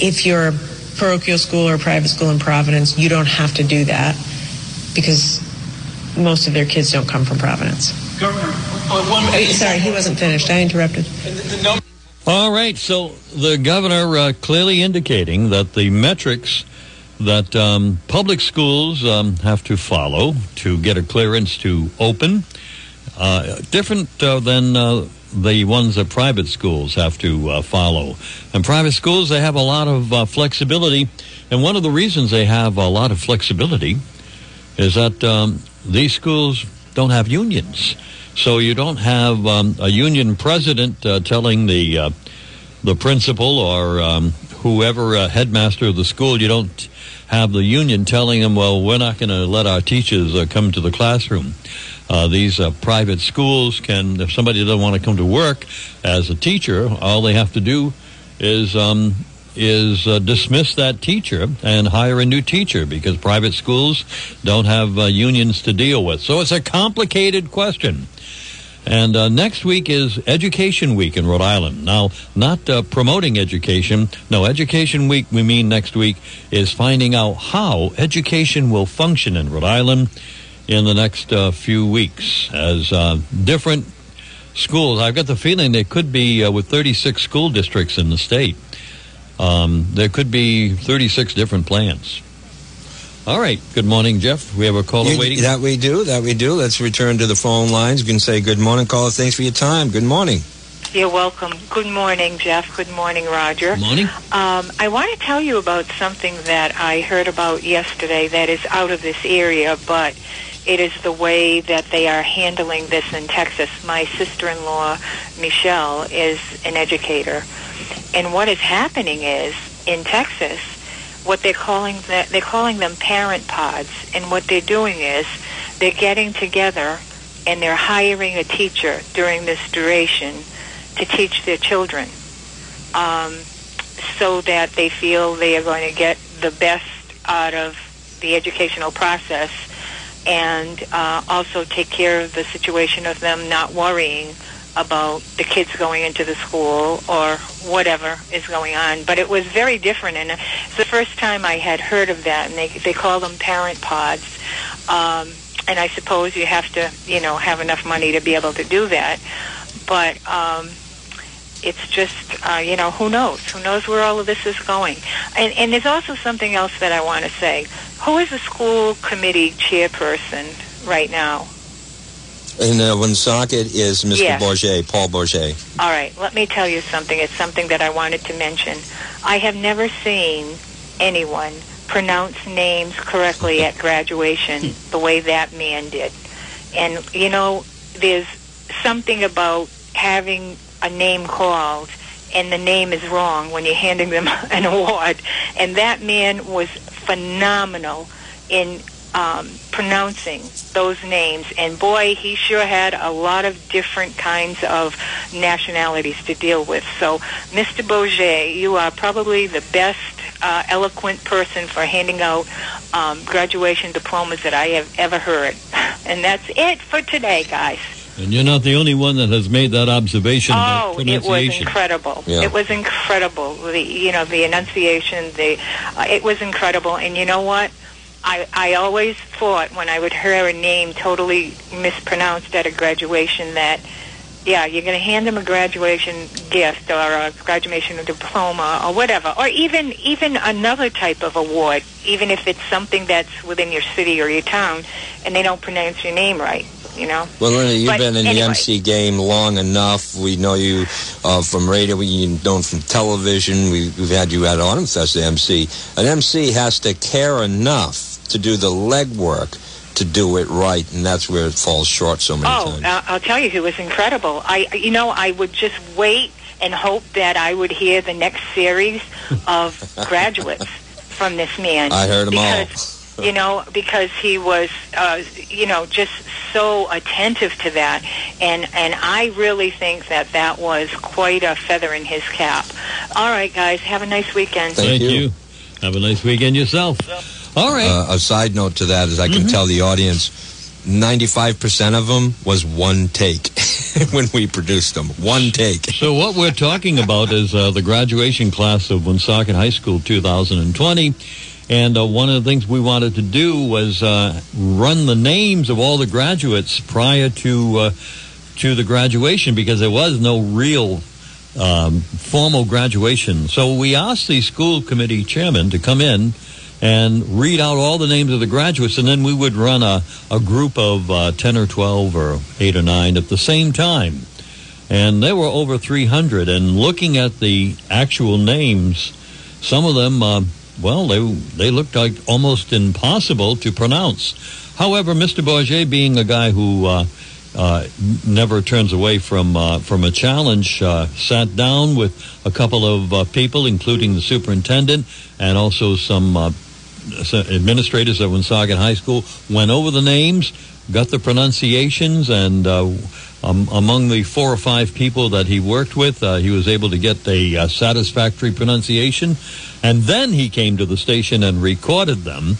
if 0.00 0.26
you're 0.26 0.48
a 0.48 0.52
parochial 0.96 1.38
school 1.38 1.68
or 1.68 1.74
a 1.74 1.78
private 1.78 2.08
school 2.08 2.30
in 2.30 2.38
Providence, 2.38 2.98
you 2.98 3.08
don't 3.08 3.26
have 3.26 3.54
to 3.54 3.62
do 3.62 3.84
that 3.84 4.16
because 4.94 5.40
most 6.16 6.46
of 6.46 6.54
their 6.54 6.66
kids 6.66 6.92
don't 6.92 7.08
come 7.08 7.24
from 7.24 7.38
Providence. 7.38 7.92
Governor, 8.18 8.52
uh, 8.90 9.44
sorry, 9.46 9.78
he 9.78 9.90
wasn't 9.90 10.18
finished. 10.18 10.50
I 10.50 10.62
interrupted. 10.62 11.06
All 12.26 12.52
right, 12.52 12.76
so 12.76 13.08
the 13.34 13.58
governor 13.58 14.16
uh, 14.16 14.32
clearly 14.40 14.82
indicating 14.82 15.50
that 15.50 15.74
the 15.74 15.90
metrics 15.90 16.64
that 17.20 17.54
um, 17.54 17.98
public 18.08 18.40
schools 18.40 19.04
um, 19.04 19.36
have 19.36 19.62
to 19.64 19.76
follow 19.76 20.34
to 20.56 20.78
get 20.78 20.96
a 20.96 21.02
clearance 21.02 21.58
to 21.58 21.90
open, 22.00 22.44
uh, 23.16 23.56
different 23.70 24.22
uh, 24.22 24.40
than 24.40 24.76
uh, 24.76 25.06
the 25.34 25.64
ones 25.64 25.96
that 25.96 26.08
private 26.08 26.46
schools 26.46 26.94
have 26.94 27.18
to 27.18 27.50
uh, 27.50 27.62
follow. 27.62 28.16
And 28.52 28.64
private 28.64 28.92
schools, 28.92 29.28
they 29.28 29.40
have 29.40 29.54
a 29.54 29.62
lot 29.62 29.88
of 29.88 30.12
uh, 30.12 30.24
flexibility. 30.24 31.08
And 31.50 31.62
one 31.62 31.76
of 31.76 31.82
the 31.82 31.90
reasons 31.90 32.30
they 32.30 32.44
have 32.44 32.76
a 32.76 32.88
lot 32.88 33.10
of 33.10 33.20
flexibility 33.20 33.96
is 34.76 34.94
that 34.94 35.22
um, 35.22 35.60
these 35.84 36.12
schools 36.12 36.64
don't 36.94 37.10
have 37.10 37.28
unions. 37.28 37.96
So 38.36 38.58
you 38.58 38.74
don't 38.74 38.96
have 38.96 39.46
um, 39.46 39.76
a 39.80 39.88
union 39.88 40.36
president 40.36 41.04
uh, 41.06 41.20
telling 41.20 41.66
the 41.66 42.12
the 42.82 42.94
principal 42.94 43.60
or 43.60 44.02
um, 44.02 44.32
whoever 44.58 45.28
headmaster 45.28 45.86
of 45.86 45.96
the 45.96 46.04
school 46.04 46.40
you 46.42 46.48
don't 46.48 46.88
have 47.34 47.52
the 47.52 47.62
union 47.62 48.04
telling 48.04 48.40
them, 48.40 48.54
well, 48.54 48.82
we're 48.82 48.98
not 48.98 49.18
going 49.18 49.28
to 49.28 49.44
let 49.46 49.66
our 49.66 49.80
teachers 49.80 50.34
uh, 50.34 50.46
come 50.48 50.72
to 50.72 50.80
the 50.80 50.90
classroom. 50.90 51.54
Uh, 52.08 52.28
these 52.28 52.60
uh, 52.60 52.70
private 52.80 53.20
schools 53.20 53.80
can, 53.80 54.20
if 54.20 54.32
somebody 54.32 54.64
doesn't 54.64 54.80
want 54.80 54.94
to 54.94 55.02
come 55.02 55.16
to 55.16 55.24
work 55.24 55.66
as 56.04 56.30
a 56.30 56.34
teacher, 56.34 56.88
all 57.00 57.22
they 57.22 57.34
have 57.34 57.52
to 57.52 57.60
do 57.60 57.92
is 58.38 58.76
um, 58.76 59.14
is 59.56 60.06
uh, 60.06 60.18
dismiss 60.18 60.74
that 60.74 61.00
teacher 61.00 61.48
and 61.62 61.88
hire 61.88 62.20
a 62.20 62.24
new 62.24 62.42
teacher 62.42 62.86
because 62.86 63.16
private 63.16 63.54
schools 63.54 64.04
don't 64.42 64.64
have 64.64 64.98
uh, 64.98 65.04
unions 65.04 65.62
to 65.62 65.72
deal 65.72 66.04
with. 66.04 66.20
So 66.20 66.40
it's 66.40 66.52
a 66.52 66.60
complicated 66.60 67.50
question. 67.50 68.06
And 68.86 69.16
uh, 69.16 69.28
next 69.28 69.64
week 69.64 69.88
is 69.88 70.20
Education 70.26 70.94
Week 70.94 71.16
in 71.16 71.26
Rhode 71.26 71.40
Island. 71.40 71.84
Now, 71.84 72.10
not 72.36 72.68
uh, 72.68 72.82
promoting 72.82 73.38
education. 73.38 74.08
No, 74.30 74.44
Education 74.44 75.08
Week, 75.08 75.26
we 75.32 75.42
mean 75.42 75.68
next 75.68 75.96
week, 75.96 76.16
is 76.50 76.70
finding 76.70 77.14
out 77.14 77.34
how 77.34 77.92
education 77.96 78.70
will 78.70 78.86
function 78.86 79.36
in 79.36 79.50
Rhode 79.50 79.64
Island 79.64 80.10
in 80.68 80.84
the 80.84 80.94
next 80.94 81.32
uh, 81.32 81.50
few 81.50 81.86
weeks 81.86 82.52
as 82.52 82.92
uh, 82.92 83.18
different 83.44 83.86
schools. 84.54 85.00
I've 85.00 85.14
got 85.14 85.26
the 85.26 85.36
feeling 85.36 85.72
there 85.72 85.84
could 85.84 86.12
be, 86.12 86.44
uh, 86.44 86.50
with 86.50 86.66
36 86.66 87.20
school 87.22 87.48
districts 87.48 87.96
in 87.98 88.10
the 88.10 88.18
state, 88.18 88.56
um, 89.38 89.86
there 89.94 90.08
could 90.08 90.30
be 90.30 90.74
36 90.74 91.34
different 91.34 91.66
plans. 91.66 92.22
All 93.26 93.40
right. 93.40 93.58
Good 93.74 93.86
morning, 93.86 94.20
Jeff. 94.20 94.54
We 94.54 94.66
have 94.66 94.74
a 94.74 94.82
caller 94.82 95.12
You- 95.12 95.18
waiting. 95.18 95.40
That 95.42 95.60
we 95.60 95.78
do. 95.78 96.04
That 96.04 96.22
we 96.22 96.34
do. 96.34 96.52
Let's 96.52 96.78
return 96.78 97.16
to 97.18 97.26
the 97.26 97.34
phone 97.34 97.70
lines. 97.70 98.00
You 98.02 98.06
can 98.06 98.20
say 98.20 98.40
good 98.42 98.58
morning, 98.58 98.86
caller. 98.86 99.10
Thanks 99.10 99.34
for 99.36 99.42
your 99.42 99.52
time. 99.52 99.88
Good 99.88 100.02
morning. 100.02 100.42
You're 100.92 101.08
welcome. 101.08 101.54
Good 101.70 101.86
morning, 101.86 102.36
Jeff. 102.38 102.76
Good 102.76 102.90
morning, 102.90 103.24
Roger. 103.24 103.70
Good 103.76 103.80
morning. 103.80 104.06
Um, 104.30 104.70
I 104.78 104.88
want 104.88 105.10
to 105.18 105.26
tell 105.26 105.40
you 105.40 105.56
about 105.56 105.86
something 105.98 106.34
that 106.44 106.78
I 106.78 107.00
heard 107.00 107.26
about 107.26 107.62
yesterday 107.64 108.28
that 108.28 108.50
is 108.50 108.60
out 108.70 108.90
of 108.90 109.00
this 109.00 109.16
area, 109.24 109.78
but 109.86 110.14
it 110.66 110.78
is 110.78 110.92
the 111.02 111.10
way 111.10 111.60
that 111.60 111.86
they 111.90 112.06
are 112.08 112.22
handling 112.22 112.86
this 112.88 113.10
in 113.14 113.26
Texas. 113.26 113.70
My 113.86 114.04
sister-in-law, 114.04 114.98
Michelle, 115.40 116.02
is 116.10 116.38
an 116.66 116.76
educator. 116.76 117.42
And 118.12 118.34
what 118.34 118.48
is 118.48 118.58
happening 118.60 119.22
is, 119.22 119.54
in 119.86 120.04
Texas, 120.04 120.60
what 121.24 121.42
they're 121.42 121.52
calling 121.52 121.96
the, 122.02 122.26
they're 122.30 122.40
calling 122.40 122.78
them 122.78 122.96
parent 122.96 123.46
pods, 123.48 123.90
and 124.14 124.30
what 124.30 124.44
they're 124.48 124.60
doing 124.60 125.00
is 125.00 125.26
they're 125.80 125.90
getting 125.90 126.32
together 126.32 127.00
and 127.46 127.62
they're 127.62 127.76
hiring 127.76 128.36
a 128.36 128.44
teacher 128.44 129.02
during 129.12 129.44
this 129.44 129.58
duration 129.72 130.44
to 130.96 131.04
teach 131.04 131.44
their 131.44 131.58
children, 131.58 132.08
um, 132.94 133.40
so 134.18 134.40
that 134.42 134.72
they 134.74 134.88
feel 134.88 135.34
they 135.34 135.56
are 135.56 135.62
going 135.62 135.88
to 135.88 135.94
get 135.94 136.16
the 136.40 136.50
best 136.50 136.84
out 137.26 137.54
of 137.54 137.76
the 138.20 138.34
educational 138.34 138.90
process, 138.90 139.50
and 140.26 140.86
uh, 140.92 141.22
also 141.28 141.64
take 141.64 141.90
care 141.90 142.20
of 142.22 142.32
the 142.32 142.44
situation 142.44 143.04
of 143.06 143.20
them 143.20 143.48
not 143.48 143.74
worrying 143.74 144.34
about 144.76 145.22
the 145.36 145.44
kids 145.44 145.70
going 145.76 146.02
into 146.02 146.24
the 146.24 146.34
school 146.34 147.00
or 147.08 147.36
whatever 147.62 148.18
is 148.32 148.44
going 148.46 148.74
on. 148.74 149.04
But 149.04 149.18
it 149.18 149.28
was 149.28 149.44
very 149.46 149.78
different, 149.78 150.16
and 150.16 150.36
the 150.76 150.84
first 150.84 151.18
time 151.18 151.44
I 151.44 151.54
had 151.58 151.80
heard 151.80 152.10
of 152.10 152.24
that. 152.24 152.48
And 152.48 152.58
they 152.58 152.68
they 152.68 152.92
call 152.92 153.20
them 153.20 153.36
parent 153.38 153.80
pods. 153.80 154.24
Um, 154.88 155.32
and 155.66 155.78
I 155.78 155.88
suppose 155.88 156.36
you 156.36 156.46
have 156.46 156.70
to, 156.72 156.92
you 157.06 157.20
know, 157.20 157.36
have 157.36 157.60
enough 157.60 157.84
money 157.86 158.12
to 158.12 158.20
be 158.20 158.34
able 158.34 158.52
to 158.52 158.64
do 158.64 158.88
that. 158.88 159.18
But 159.86 160.16
um, 160.26 160.68
it's 161.62 161.86
just, 161.88 162.14
uh, 162.46 162.58
you 162.58 162.76
know, 162.76 162.90
who 162.90 163.08
knows? 163.08 163.40
Who 163.50 163.62
knows 163.62 163.88
where 163.88 164.02
all 164.02 164.20
of 164.20 164.26
this 164.26 164.44
is 164.44 164.58
going? 164.60 164.98
And, 165.36 165.52
and 165.54 165.72
there's 165.72 165.86
also 165.86 166.14
something 166.14 166.54
else 166.54 166.78
that 166.80 166.92
I 166.92 167.02
want 167.02 167.24
to 167.24 167.30
say. 167.30 167.66
Who 168.02 168.18
is 168.18 168.30
the 168.30 168.38
school 168.38 168.96
committee 168.96 169.52
chairperson 169.52 170.52
right 170.86 171.10
now? 171.10 171.48
In 172.60 172.80
uh, 172.80 172.96
Woonsocket 172.96 173.74
is 173.74 174.04
Mr. 174.04 174.18
Yes. 174.20 174.42
Bourget, 174.42 174.88
Paul 174.88 175.08
Bourget. 175.08 175.56
All 175.80 175.90
right, 175.90 176.16
let 176.18 176.34
me 176.34 176.46
tell 176.46 176.68
you 176.68 176.82
something. 176.82 177.18
It's 177.18 177.34
something 177.34 177.68
that 177.68 177.82
I 177.82 177.90
wanted 177.90 178.24
to 178.26 178.38
mention. 178.38 178.78
I 179.24 179.38
have 179.38 179.56
never 179.56 179.88
seen 179.88 180.56
anyone 181.00 181.52
pronounce 181.88 182.46
names 182.46 182.94
correctly 182.94 183.64
at 183.64 183.76
graduation 183.78 184.72
the 184.90 184.98
way 184.98 185.20
that 185.20 185.52
man 185.52 185.90
did. 185.90 186.12
And, 186.76 187.04
you 187.12 187.28
know, 187.28 187.64
there's 187.94 188.26
something 188.82 189.24
about 189.24 189.68
having 189.94 190.56
a 190.80 190.90
name 190.90 191.26
called 191.26 191.88
and 192.34 192.52
the 192.52 192.58
name 192.58 192.92
is 192.92 193.06
wrong 193.08 193.50
when 193.52 193.64
you're 193.64 193.74
handing 193.74 194.10
them 194.10 194.28
an 194.50 194.64
award. 194.64 195.22
And 195.58 195.76
that 195.76 196.02
man 196.02 196.46
was 196.46 196.68
phenomenal 196.68 198.08
in 198.48 198.80
um, 199.14 199.48
pronouncing 199.70 200.42
those 200.74 201.02
names. 201.04 201.46
And 201.56 201.78
boy, 201.78 202.14
he 202.16 202.34
sure 202.34 202.66
had 202.66 202.94
a 202.94 203.10
lot 203.10 203.44
of 203.44 203.68
different 203.68 204.18
kinds 204.18 204.62
of 204.64 204.96
nationalities 205.32 206.22
to 206.24 206.34
deal 206.34 206.64
with. 206.64 206.84
So, 206.98 207.18
Mr. 207.50 207.86
Bourget, 207.86 208.54
you 208.56 208.76
are 208.76 208.90
probably 208.90 209.46
the 209.46 209.62
best 209.72 209.98
uh, 210.42 210.64
eloquent 210.68 211.24
person 211.24 211.68
for 211.68 211.84
handing 211.86 212.20
out 212.20 212.46
um, 212.92 213.24
graduation 213.24 213.92
diplomas 213.92 214.42
that 214.42 214.52
I 214.52 214.66
have 214.78 214.92
ever 214.98 215.18
heard. 215.18 215.56
And 216.06 216.22
that's 216.22 216.44
it 216.50 216.82
for 216.82 217.00
today, 217.00 217.44
guys. 217.44 217.78
And 218.18 218.32
you're 218.32 218.44
not 218.44 218.62
the 218.62 218.74
only 218.76 218.94
one 218.94 219.16
that 219.16 219.30
has 219.30 219.48
made 219.48 219.72
that 219.72 219.88
observation 219.88 220.54
about 220.54 220.96
Oh, 220.96 221.00
it 221.00 221.24
was 221.24 221.58
incredible. 221.58 222.22
Yeah. 222.26 222.42
It 222.42 222.52
was 222.52 222.68
incredible. 222.68 223.54
The 223.54 223.80
you 223.80 224.12
know 224.12 224.24
the 224.24 224.44
enunciation, 224.44 225.32
the 225.32 225.58
uh, 225.96 226.04
it 226.08 226.22
was 226.22 226.42
incredible. 226.42 226.96
And 226.96 227.16
you 227.16 227.24
know 227.24 227.40
what? 227.40 227.72
I 228.24 228.48
I 228.52 228.74
always 228.74 229.16
thought 229.16 229.74
when 229.76 229.88
I 229.88 229.98
would 229.98 230.12
hear 230.12 230.46
a 230.46 230.52
name 230.52 230.94
totally 230.94 231.54
mispronounced 231.72 232.54
at 232.54 232.66
a 232.66 232.70
graduation 232.72 233.54
that 233.54 233.80
yeah, 234.44 234.66
you're 234.66 234.82
going 234.82 234.98
to 234.98 235.02
hand 235.02 235.26
them 235.26 235.38
a 235.38 235.42
graduation 235.42 236.28
gift 236.50 236.90
or 236.90 236.94
a 236.94 237.32
graduation 237.44 238.02
diploma 238.04 238.82
or 238.84 238.94
whatever, 238.94 239.34
or 239.38 239.46
even 239.48 239.92
even 239.92 240.36
another 240.36 240.90
type 240.90 241.22
of 241.22 241.36
award, 241.36 241.82
even 242.04 242.30
if 242.30 242.46
it's 242.46 242.62
something 242.64 243.06
that's 243.06 243.42
within 243.42 243.72
your 243.72 243.80
city 243.80 244.20
or 244.20 244.28
your 244.28 244.42
town, 244.42 244.82
and 245.24 245.34
they 245.34 245.42
don't 245.42 245.60
pronounce 245.60 246.04
your 246.04 246.14
name 246.14 246.38
right. 246.38 246.66
You 246.94 247.08
know. 247.08 247.26
Well, 247.40 247.50
Linda, 247.50 247.74
you've 247.74 247.88
But 247.88 247.98
been 247.98 248.14
in 248.16 248.24
the. 248.24 248.40
MC 248.40 248.78
game 248.78 249.18
long 249.18 249.58
enough. 249.58 250.14
We 250.14 250.36
know 250.36 250.54
you 250.54 250.82
uh, 251.24 251.42
from 251.42 251.68
radio. 251.68 251.96
We 251.96 252.38
know 252.44 252.62
from 252.62 252.80
television. 252.80 253.72
We, 253.72 253.92
we've 253.98 254.10
had 254.10 254.30
you 254.30 254.46
at 254.46 254.60
Autumn 254.60 254.86
Fest 254.86 255.16
MC. 255.16 255.68
An 255.96 256.06
MC 256.06 256.52
has 256.52 256.78
to 256.80 256.94
care 256.94 257.42
enough 257.42 258.13
to 258.28 258.38
do 258.38 258.56
the 258.56 258.70
legwork 258.70 259.58
to 259.94 260.04
do 260.04 260.36
it 260.38 260.48
right, 260.48 260.90
and 260.92 261.06
that's 261.06 261.28
where 261.28 261.46
it 261.46 261.54
falls 261.54 261.86
short 261.86 262.20
so 262.20 262.36
many 262.36 262.52
Oh, 262.52 262.72
times. 262.72 262.84
uh, 262.84 263.02
I'll 263.06 263.20
tell 263.20 263.38
you, 263.38 263.48
he 263.48 263.60
was 263.60 263.78
incredible. 263.78 264.42
I, 264.44 264.66
you 264.74 264.90
know, 264.90 265.10
I 265.10 265.30
would 265.30 265.52
just 265.52 265.76
wait 265.96 266.32
and 266.60 266.74
hope 266.74 267.04
that 267.12 267.36
I 267.36 267.54
would 267.54 267.70
hear 267.70 268.00
the 268.00 268.14
next 268.14 268.42
series 268.54 269.00
of 269.46 269.78
graduates 270.08 270.64
from 270.66 271.36
this 271.36 271.56
man. 271.58 271.92
I 271.92 272.08
heard 272.08 272.26
'em 272.26 272.36
all. 272.38 272.64
because, 272.64 272.90
You 273.22 273.30
know, 273.32 273.62
because 273.72 274.10
he 274.20 274.38
was, 274.38 274.68
uh, 274.96 275.22
you 275.48 275.66
know, 275.66 275.86
just 275.86 276.10
so 276.52 276.90
attentive 276.90 277.54
to 277.62 277.70
that, 277.70 278.02
and 278.40 278.66
and 278.74 278.94
I 279.00 279.26
really 279.36 279.70
think 279.70 280.08
that 280.08 280.32
that 280.32 280.58
was 280.58 280.90
quite 280.90 281.44
a 281.44 281.54
feather 281.54 281.92
in 281.94 282.04
his 282.04 282.24
cap. 282.30 282.66
All 283.14 283.30
right, 283.30 283.54
guys, 283.54 283.78
have 283.82 284.02
a 284.02 284.06
nice 284.06 284.34
weekend. 284.34 284.74
Thank 284.74 284.88
Thank 284.88 285.02
you. 285.02 285.08
you. 285.10 285.32
Have 285.82 285.94
a 285.94 286.00
nice 286.00 286.24
weekend 286.24 286.56
yourself. 286.56 286.98
All 287.56 287.72
right. 287.72 287.86
Uh, 287.86 288.14
a 288.14 288.18
side 288.18 288.54
note 288.54 288.76
to 288.76 288.86
that 288.86 289.08
is 289.08 289.20
I 289.20 289.28
can 289.28 289.46
tell 289.46 289.66
the 289.66 289.82
audience 289.82 290.30
95% 290.84 291.96
of 291.96 292.06
them 292.06 292.34
was 292.44 292.64
one 292.64 293.08
take 293.08 293.50
when 294.12 294.26
we 294.34 294.46
produced 294.46 294.94
them. 294.94 295.06
One 295.22 295.50
take. 295.50 295.86
So 295.86 296.14
what 296.14 296.36
we're 296.36 296.50
talking 296.50 296.98
about 296.98 297.32
is 297.32 297.54
uh, 297.54 297.70
the 297.70 297.80
graduation 297.80 298.50
class 298.50 298.90
of 298.90 299.06
Woonsocket 299.06 299.54
High 299.54 299.70
School 299.70 300.00
2020. 300.00 301.14
And 301.70 301.96
uh, 301.96 302.04
one 302.04 302.28
of 302.28 302.44
the 302.44 302.50
things 302.50 302.66
we 302.66 302.80
wanted 302.80 303.14
to 303.14 303.22
do 303.22 303.66
was 303.66 304.02
uh, 304.02 304.38
run 304.56 305.06
the 305.06 305.14
names 305.14 305.70
of 305.70 305.78
all 305.78 305.96
the 305.96 306.06
graduates 306.06 306.80
prior 306.80 307.30
to 307.30 307.78
uh, 307.78 307.90
to 308.56 308.74
the 308.74 308.84
graduation 308.84 309.54
because 309.54 309.80
there 309.80 309.90
was 309.90 310.20
no 310.20 310.40
real 310.40 311.00
um, 311.58 312.00
formal 312.00 312.66
graduation. 312.66 313.48
So 313.48 313.74
we 313.74 313.94
asked 313.94 314.28
the 314.28 314.42
school 314.42 314.82
committee 314.82 315.24
chairman 315.24 315.70
to 315.70 315.78
come 315.78 316.00
in 316.00 316.34
and 316.84 317.40
read 317.40 317.60
out 317.60 317.78
all 317.78 317.96
the 317.96 318.06
names 318.06 318.30
of 318.30 318.40
the 318.40 318.46
graduates, 318.46 318.98
and 318.98 319.08
then 319.08 319.22
we 319.22 319.32
would 319.32 319.54
run 319.54 319.82
a, 319.82 320.02
a 320.30 320.38
group 320.38 320.76
of 320.76 321.10
uh, 321.10 321.32
10 321.32 321.56
or 321.56 321.66
12 321.66 322.14
or 322.14 322.38
8 322.60 322.76
or 322.76 322.82
9 322.82 323.16
at 323.16 323.28
the 323.30 323.38
same 323.38 323.72
time. 323.72 324.18
And 324.90 325.22
there 325.22 325.34
were 325.34 325.46
over 325.46 325.78
300 325.78 326.46
and 326.46 326.78
looking 326.78 327.16
at 327.16 327.40
the 327.40 327.74
actual 327.90 328.36
names 328.36 329.14
some 329.64 329.86
of 329.86 329.94
them 329.94 330.22
uh, 330.22 330.42
well 330.82 331.08
they 331.08 331.20
they 331.56 331.70
looked 331.70 331.96
like 331.96 332.12
almost 332.28 332.70
impossible 332.70 333.56
to 333.56 333.72
pronounce. 333.72 334.34
However 334.76 335.14
mr 335.14 335.42
Bourget 335.42 335.88
being 335.88 336.18
a 336.18 336.24
guy 336.24 336.50
who 336.50 336.84
uh, 336.84 337.06
uh, 337.56 337.86
never 338.26 338.60
turns 338.60 338.92
away 338.92 339.18
from 339.18 339.56
uh, 339.56 339.78
from 339.78 340.04
a 340.04 340.10
challenge 340.10 340.82
uh, 340.82 341.06
sat 341.06 341.56
down 341.56 341.96
with 341.96 342.12
a 342.44 342.50
couple 342.50 342.84
of 342.84 343.12
uh, 343.14 343.24
people 343.24 343.64
including 343.64 344.14
the 344.14 344.20
superintendent 344.20 345.06
and 345.38 345.56
also 345.56 345.96
some 345.96 346.36
uh, 346.36 346.50
administrators 347.32 348.20
at 348.20 348.28
Woonsocket 348.28 348.76
High 348.76 348.94
School 348.94 349.24
went 349.50 349.70
over 349.70 349.90
the 349.90 350.02
names, 350.02 350.52
got 350.90 351.08
the 351.08 351.18
pronunciations, 351.18 352.30
and 352.30 352.66
uh, 352.66 352.90
um, 353.42 353.68
among 353.72 354.08
the 354.08 354.22
four 354.22 354.52
or 354.52 354.56
five 354.56 354.94
people 354.94 355.28
that 355.30 355.46
he 355.46 355.60
worked 355.60 355.96
with, 355.96 356.22
uh, 356.22 356.36
he 356.36 356.50
was 356.50 356.66
able 356.66 356.90
to 356.90 356.98
get 356.98 357.26
a 357.28 357.56
uh, 357.56 357.68
satisfactory 357.68 358.52
pronunciation. 358.52 359.36
And 359.82 360.02
then 360.02 360.32
he 360.32 360.48
came 360.48 360.78
to 360.78 360.86
the 360.86 360.96
station 360.96 361.42
and 361.42 361.62
recorded 361.62 362.18
them 362.18 362.56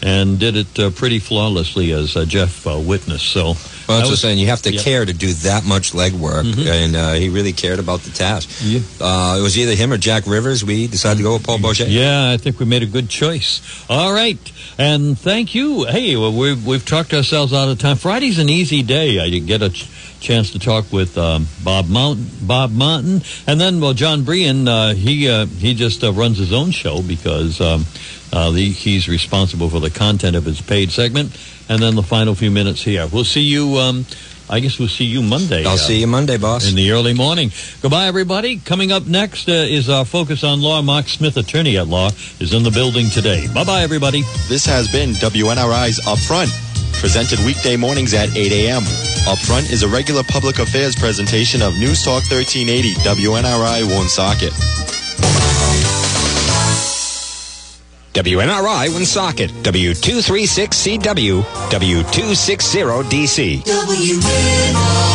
and 0.00 0.38
did 0.38 0.56
it 0.56 0.78
uh, 0.78 0.90
pretty 0.90 1.18
flawlessly, 1.18 1.90
as 1.90 2.16
uh, 2.16 2.24
Jeff 2.24 2.66
uh, 2.66 2.78
witnessed. 2.78 3.26
So, 3.26 3.54
well, 3.88 3.98
that's 3.98 4.10
what 4.10 4.18
saying. 4.18 4.38
You 4.38 4.46
have 4.48 4.62
to 4.62 4.72
yeah. 4.72 4.80
care 4.82 5.04
to 5.04 5.12
do 5.12 5.32
that 5.32 5.64
much 5.64 5.92
legwork, 5.92 6.44
Mhm. 6.44 6.66
and 6.66 6.96
uh, 6.96 7.12
he 7.14 7.28
really 7.28 7.52
cared 7.52 7.78
about 7.78 8.02
the 8.02 8.10
task. 8.10 8.48
Yeah. 8.62 8.80
Uh, 9.00 9.36
it 9.38 9.42
was 9.42 9.56
either 9.58 9.74
him 9.74 9.92
or 9.92 9.96
Jack 9.98 10.26
Rivers. 10.26 10.62
We 10.64 10.86
decided 10.86 11.18
to 11.18 11.22
go 11.22 11.32
with 11.34 11.44
Paul 11.44 11.58
Bourget. 11.58 11.86
Yeah, 11.88 12.30
I 12.30 12.36
think 12.36 12.58
we 12.60 12.66
made 12.66 12.82
a 12.82 12.86
good 12.86 13.08
choice. 13.08 13.60
All 13.88 14.12
right, 14.12 14.38
and 14.76 15.18
thank 15.18 15.54
you. 15.54 15.84
Hey, 15.84 16.16
well, 16.16 16.32
we've 16.32 16.64
we've 16.66 16.84
talked 16.84 17.14
ourselves 17.14 17.52
out 17.52 17.68
of 17.68 17.78
time. 17.78 17.96
Friday's 17.96 18.38
an 18.38 18.48
easy 18.48 18.82
day. 18.82 19.18
I 19.18 19.28
get 19.38 19.62
a 19.62 19.70
ch- 19.70 19.88
chance 20.20 20.50
to 20.52 20.58
talk 20.58 20.92
with 20.92 21.16
um, 21.16 21.46
Bob 21.64 21.88
Mountain, 21.88 22.28
Bob 22.42 22.72
Mountain, 22.72 23.22
and 23.46 23.60
then 23.60 23.80
well, 23.80 23.94
John 23.94 24.24
Brien. 24.24 24.68
Uh, 24.68 24.94
he 24.94 25.28
uh, 25.28 25.46
he 25.46 25.74
just 25.74 26.04
uh, 26.04 26.12
runs 26.12 26.38
his 26.38 26.52
own 26.52 26.70
show 26.72 27.00
because 27.02 27.60
um, 27.60 27.86
uh, 28.32 28.50
the, 28.50 28.70
he's 28.70 29.08
responsible 29.08 29.70
for 29.70 29.80
the 29.80 29.90
content 29.90 30.36
of 30.36 30.44
his 30.44 30.60
paid 30.60 30.90
segment, 30.90 31.32
and 31.68 31.82
then 31.82 31.94
the 31.94 32.02
final 32.02 32.34
few 32.34 32.50
minutes 32.50 32.82
here. 32.82 33.06
We'll 33.06 33.24
see 33.24 33.42
you. 33.42 33.76
Um, 33.78 34.06
I 34.50 34.60
guess 34.60 34.78
we'll 34.78 34.88
see 34.88 35.04
you 35.04 35.22
Monday. 35.22 35.64
I'll 35.66 35.74
uh, 35.74 35.76
see 35.76 36.00
you 36.00 36.06
Monday, 36.06 36.38
boss. 36.38 36.68
in 36.68 36.74
the 36.74 36.90
early 36.92 37.12
morning. 37.12 37.50
Goodbye, 37.82 38.06
everybody. 38.06 38.56
Coming 38.58 38.92
up 38.92 39.06
next 39.06 39.48
uh, 39.48 39.52
is 39.52 39.90
our 39.90 40.06
focus 40.06 40.42
on 40.42 40.62
law. 40.62 40.80
Mark 40.80 41.08
Smith, 41.08 41.36
attorney 41.36 41.76
at 41.76 41.86
law, 41.86 42.08
is 42.40 42.54
in 42.54 42.62
the 42.62 42.70
building 42.70 43.10
today. 43.10 43.46
Bye 43.52 43.64
bye, 43.64 43.82
everybody. 43.82 44.22
This 44.48 44.64
has 44.64 44.90
been 44.90 45.10
WNRI's 45.10 46.00
Upfront, 46.06 46.48
presented 46.98 47.38
weekday 47.44 47.76
mornings 47.76 48.14
at 48.14 48.34
8 48.34 48.50
a.m. 48.52 48.82
Upfront 49.28 49.70
is 49.70 49.82
a 49.82 49.88
regular 49.88 50.22
public 50.24 50.58
affairs 50.58 50.96
presentation 50.96 51.60
of 51.60 51.74
News 51.78 52.02
Talk 52.02 52.24
1380 52.30 52.94
WNRI 53.04 53.86
Woonsocket. 53.86 54.54
WNRI 58.14 58.88
Woonsocket, 58.90 59.50
W236CW, 59.62 61.42
W260DC. 61.70 63.62
WNRI. 63.64 65.07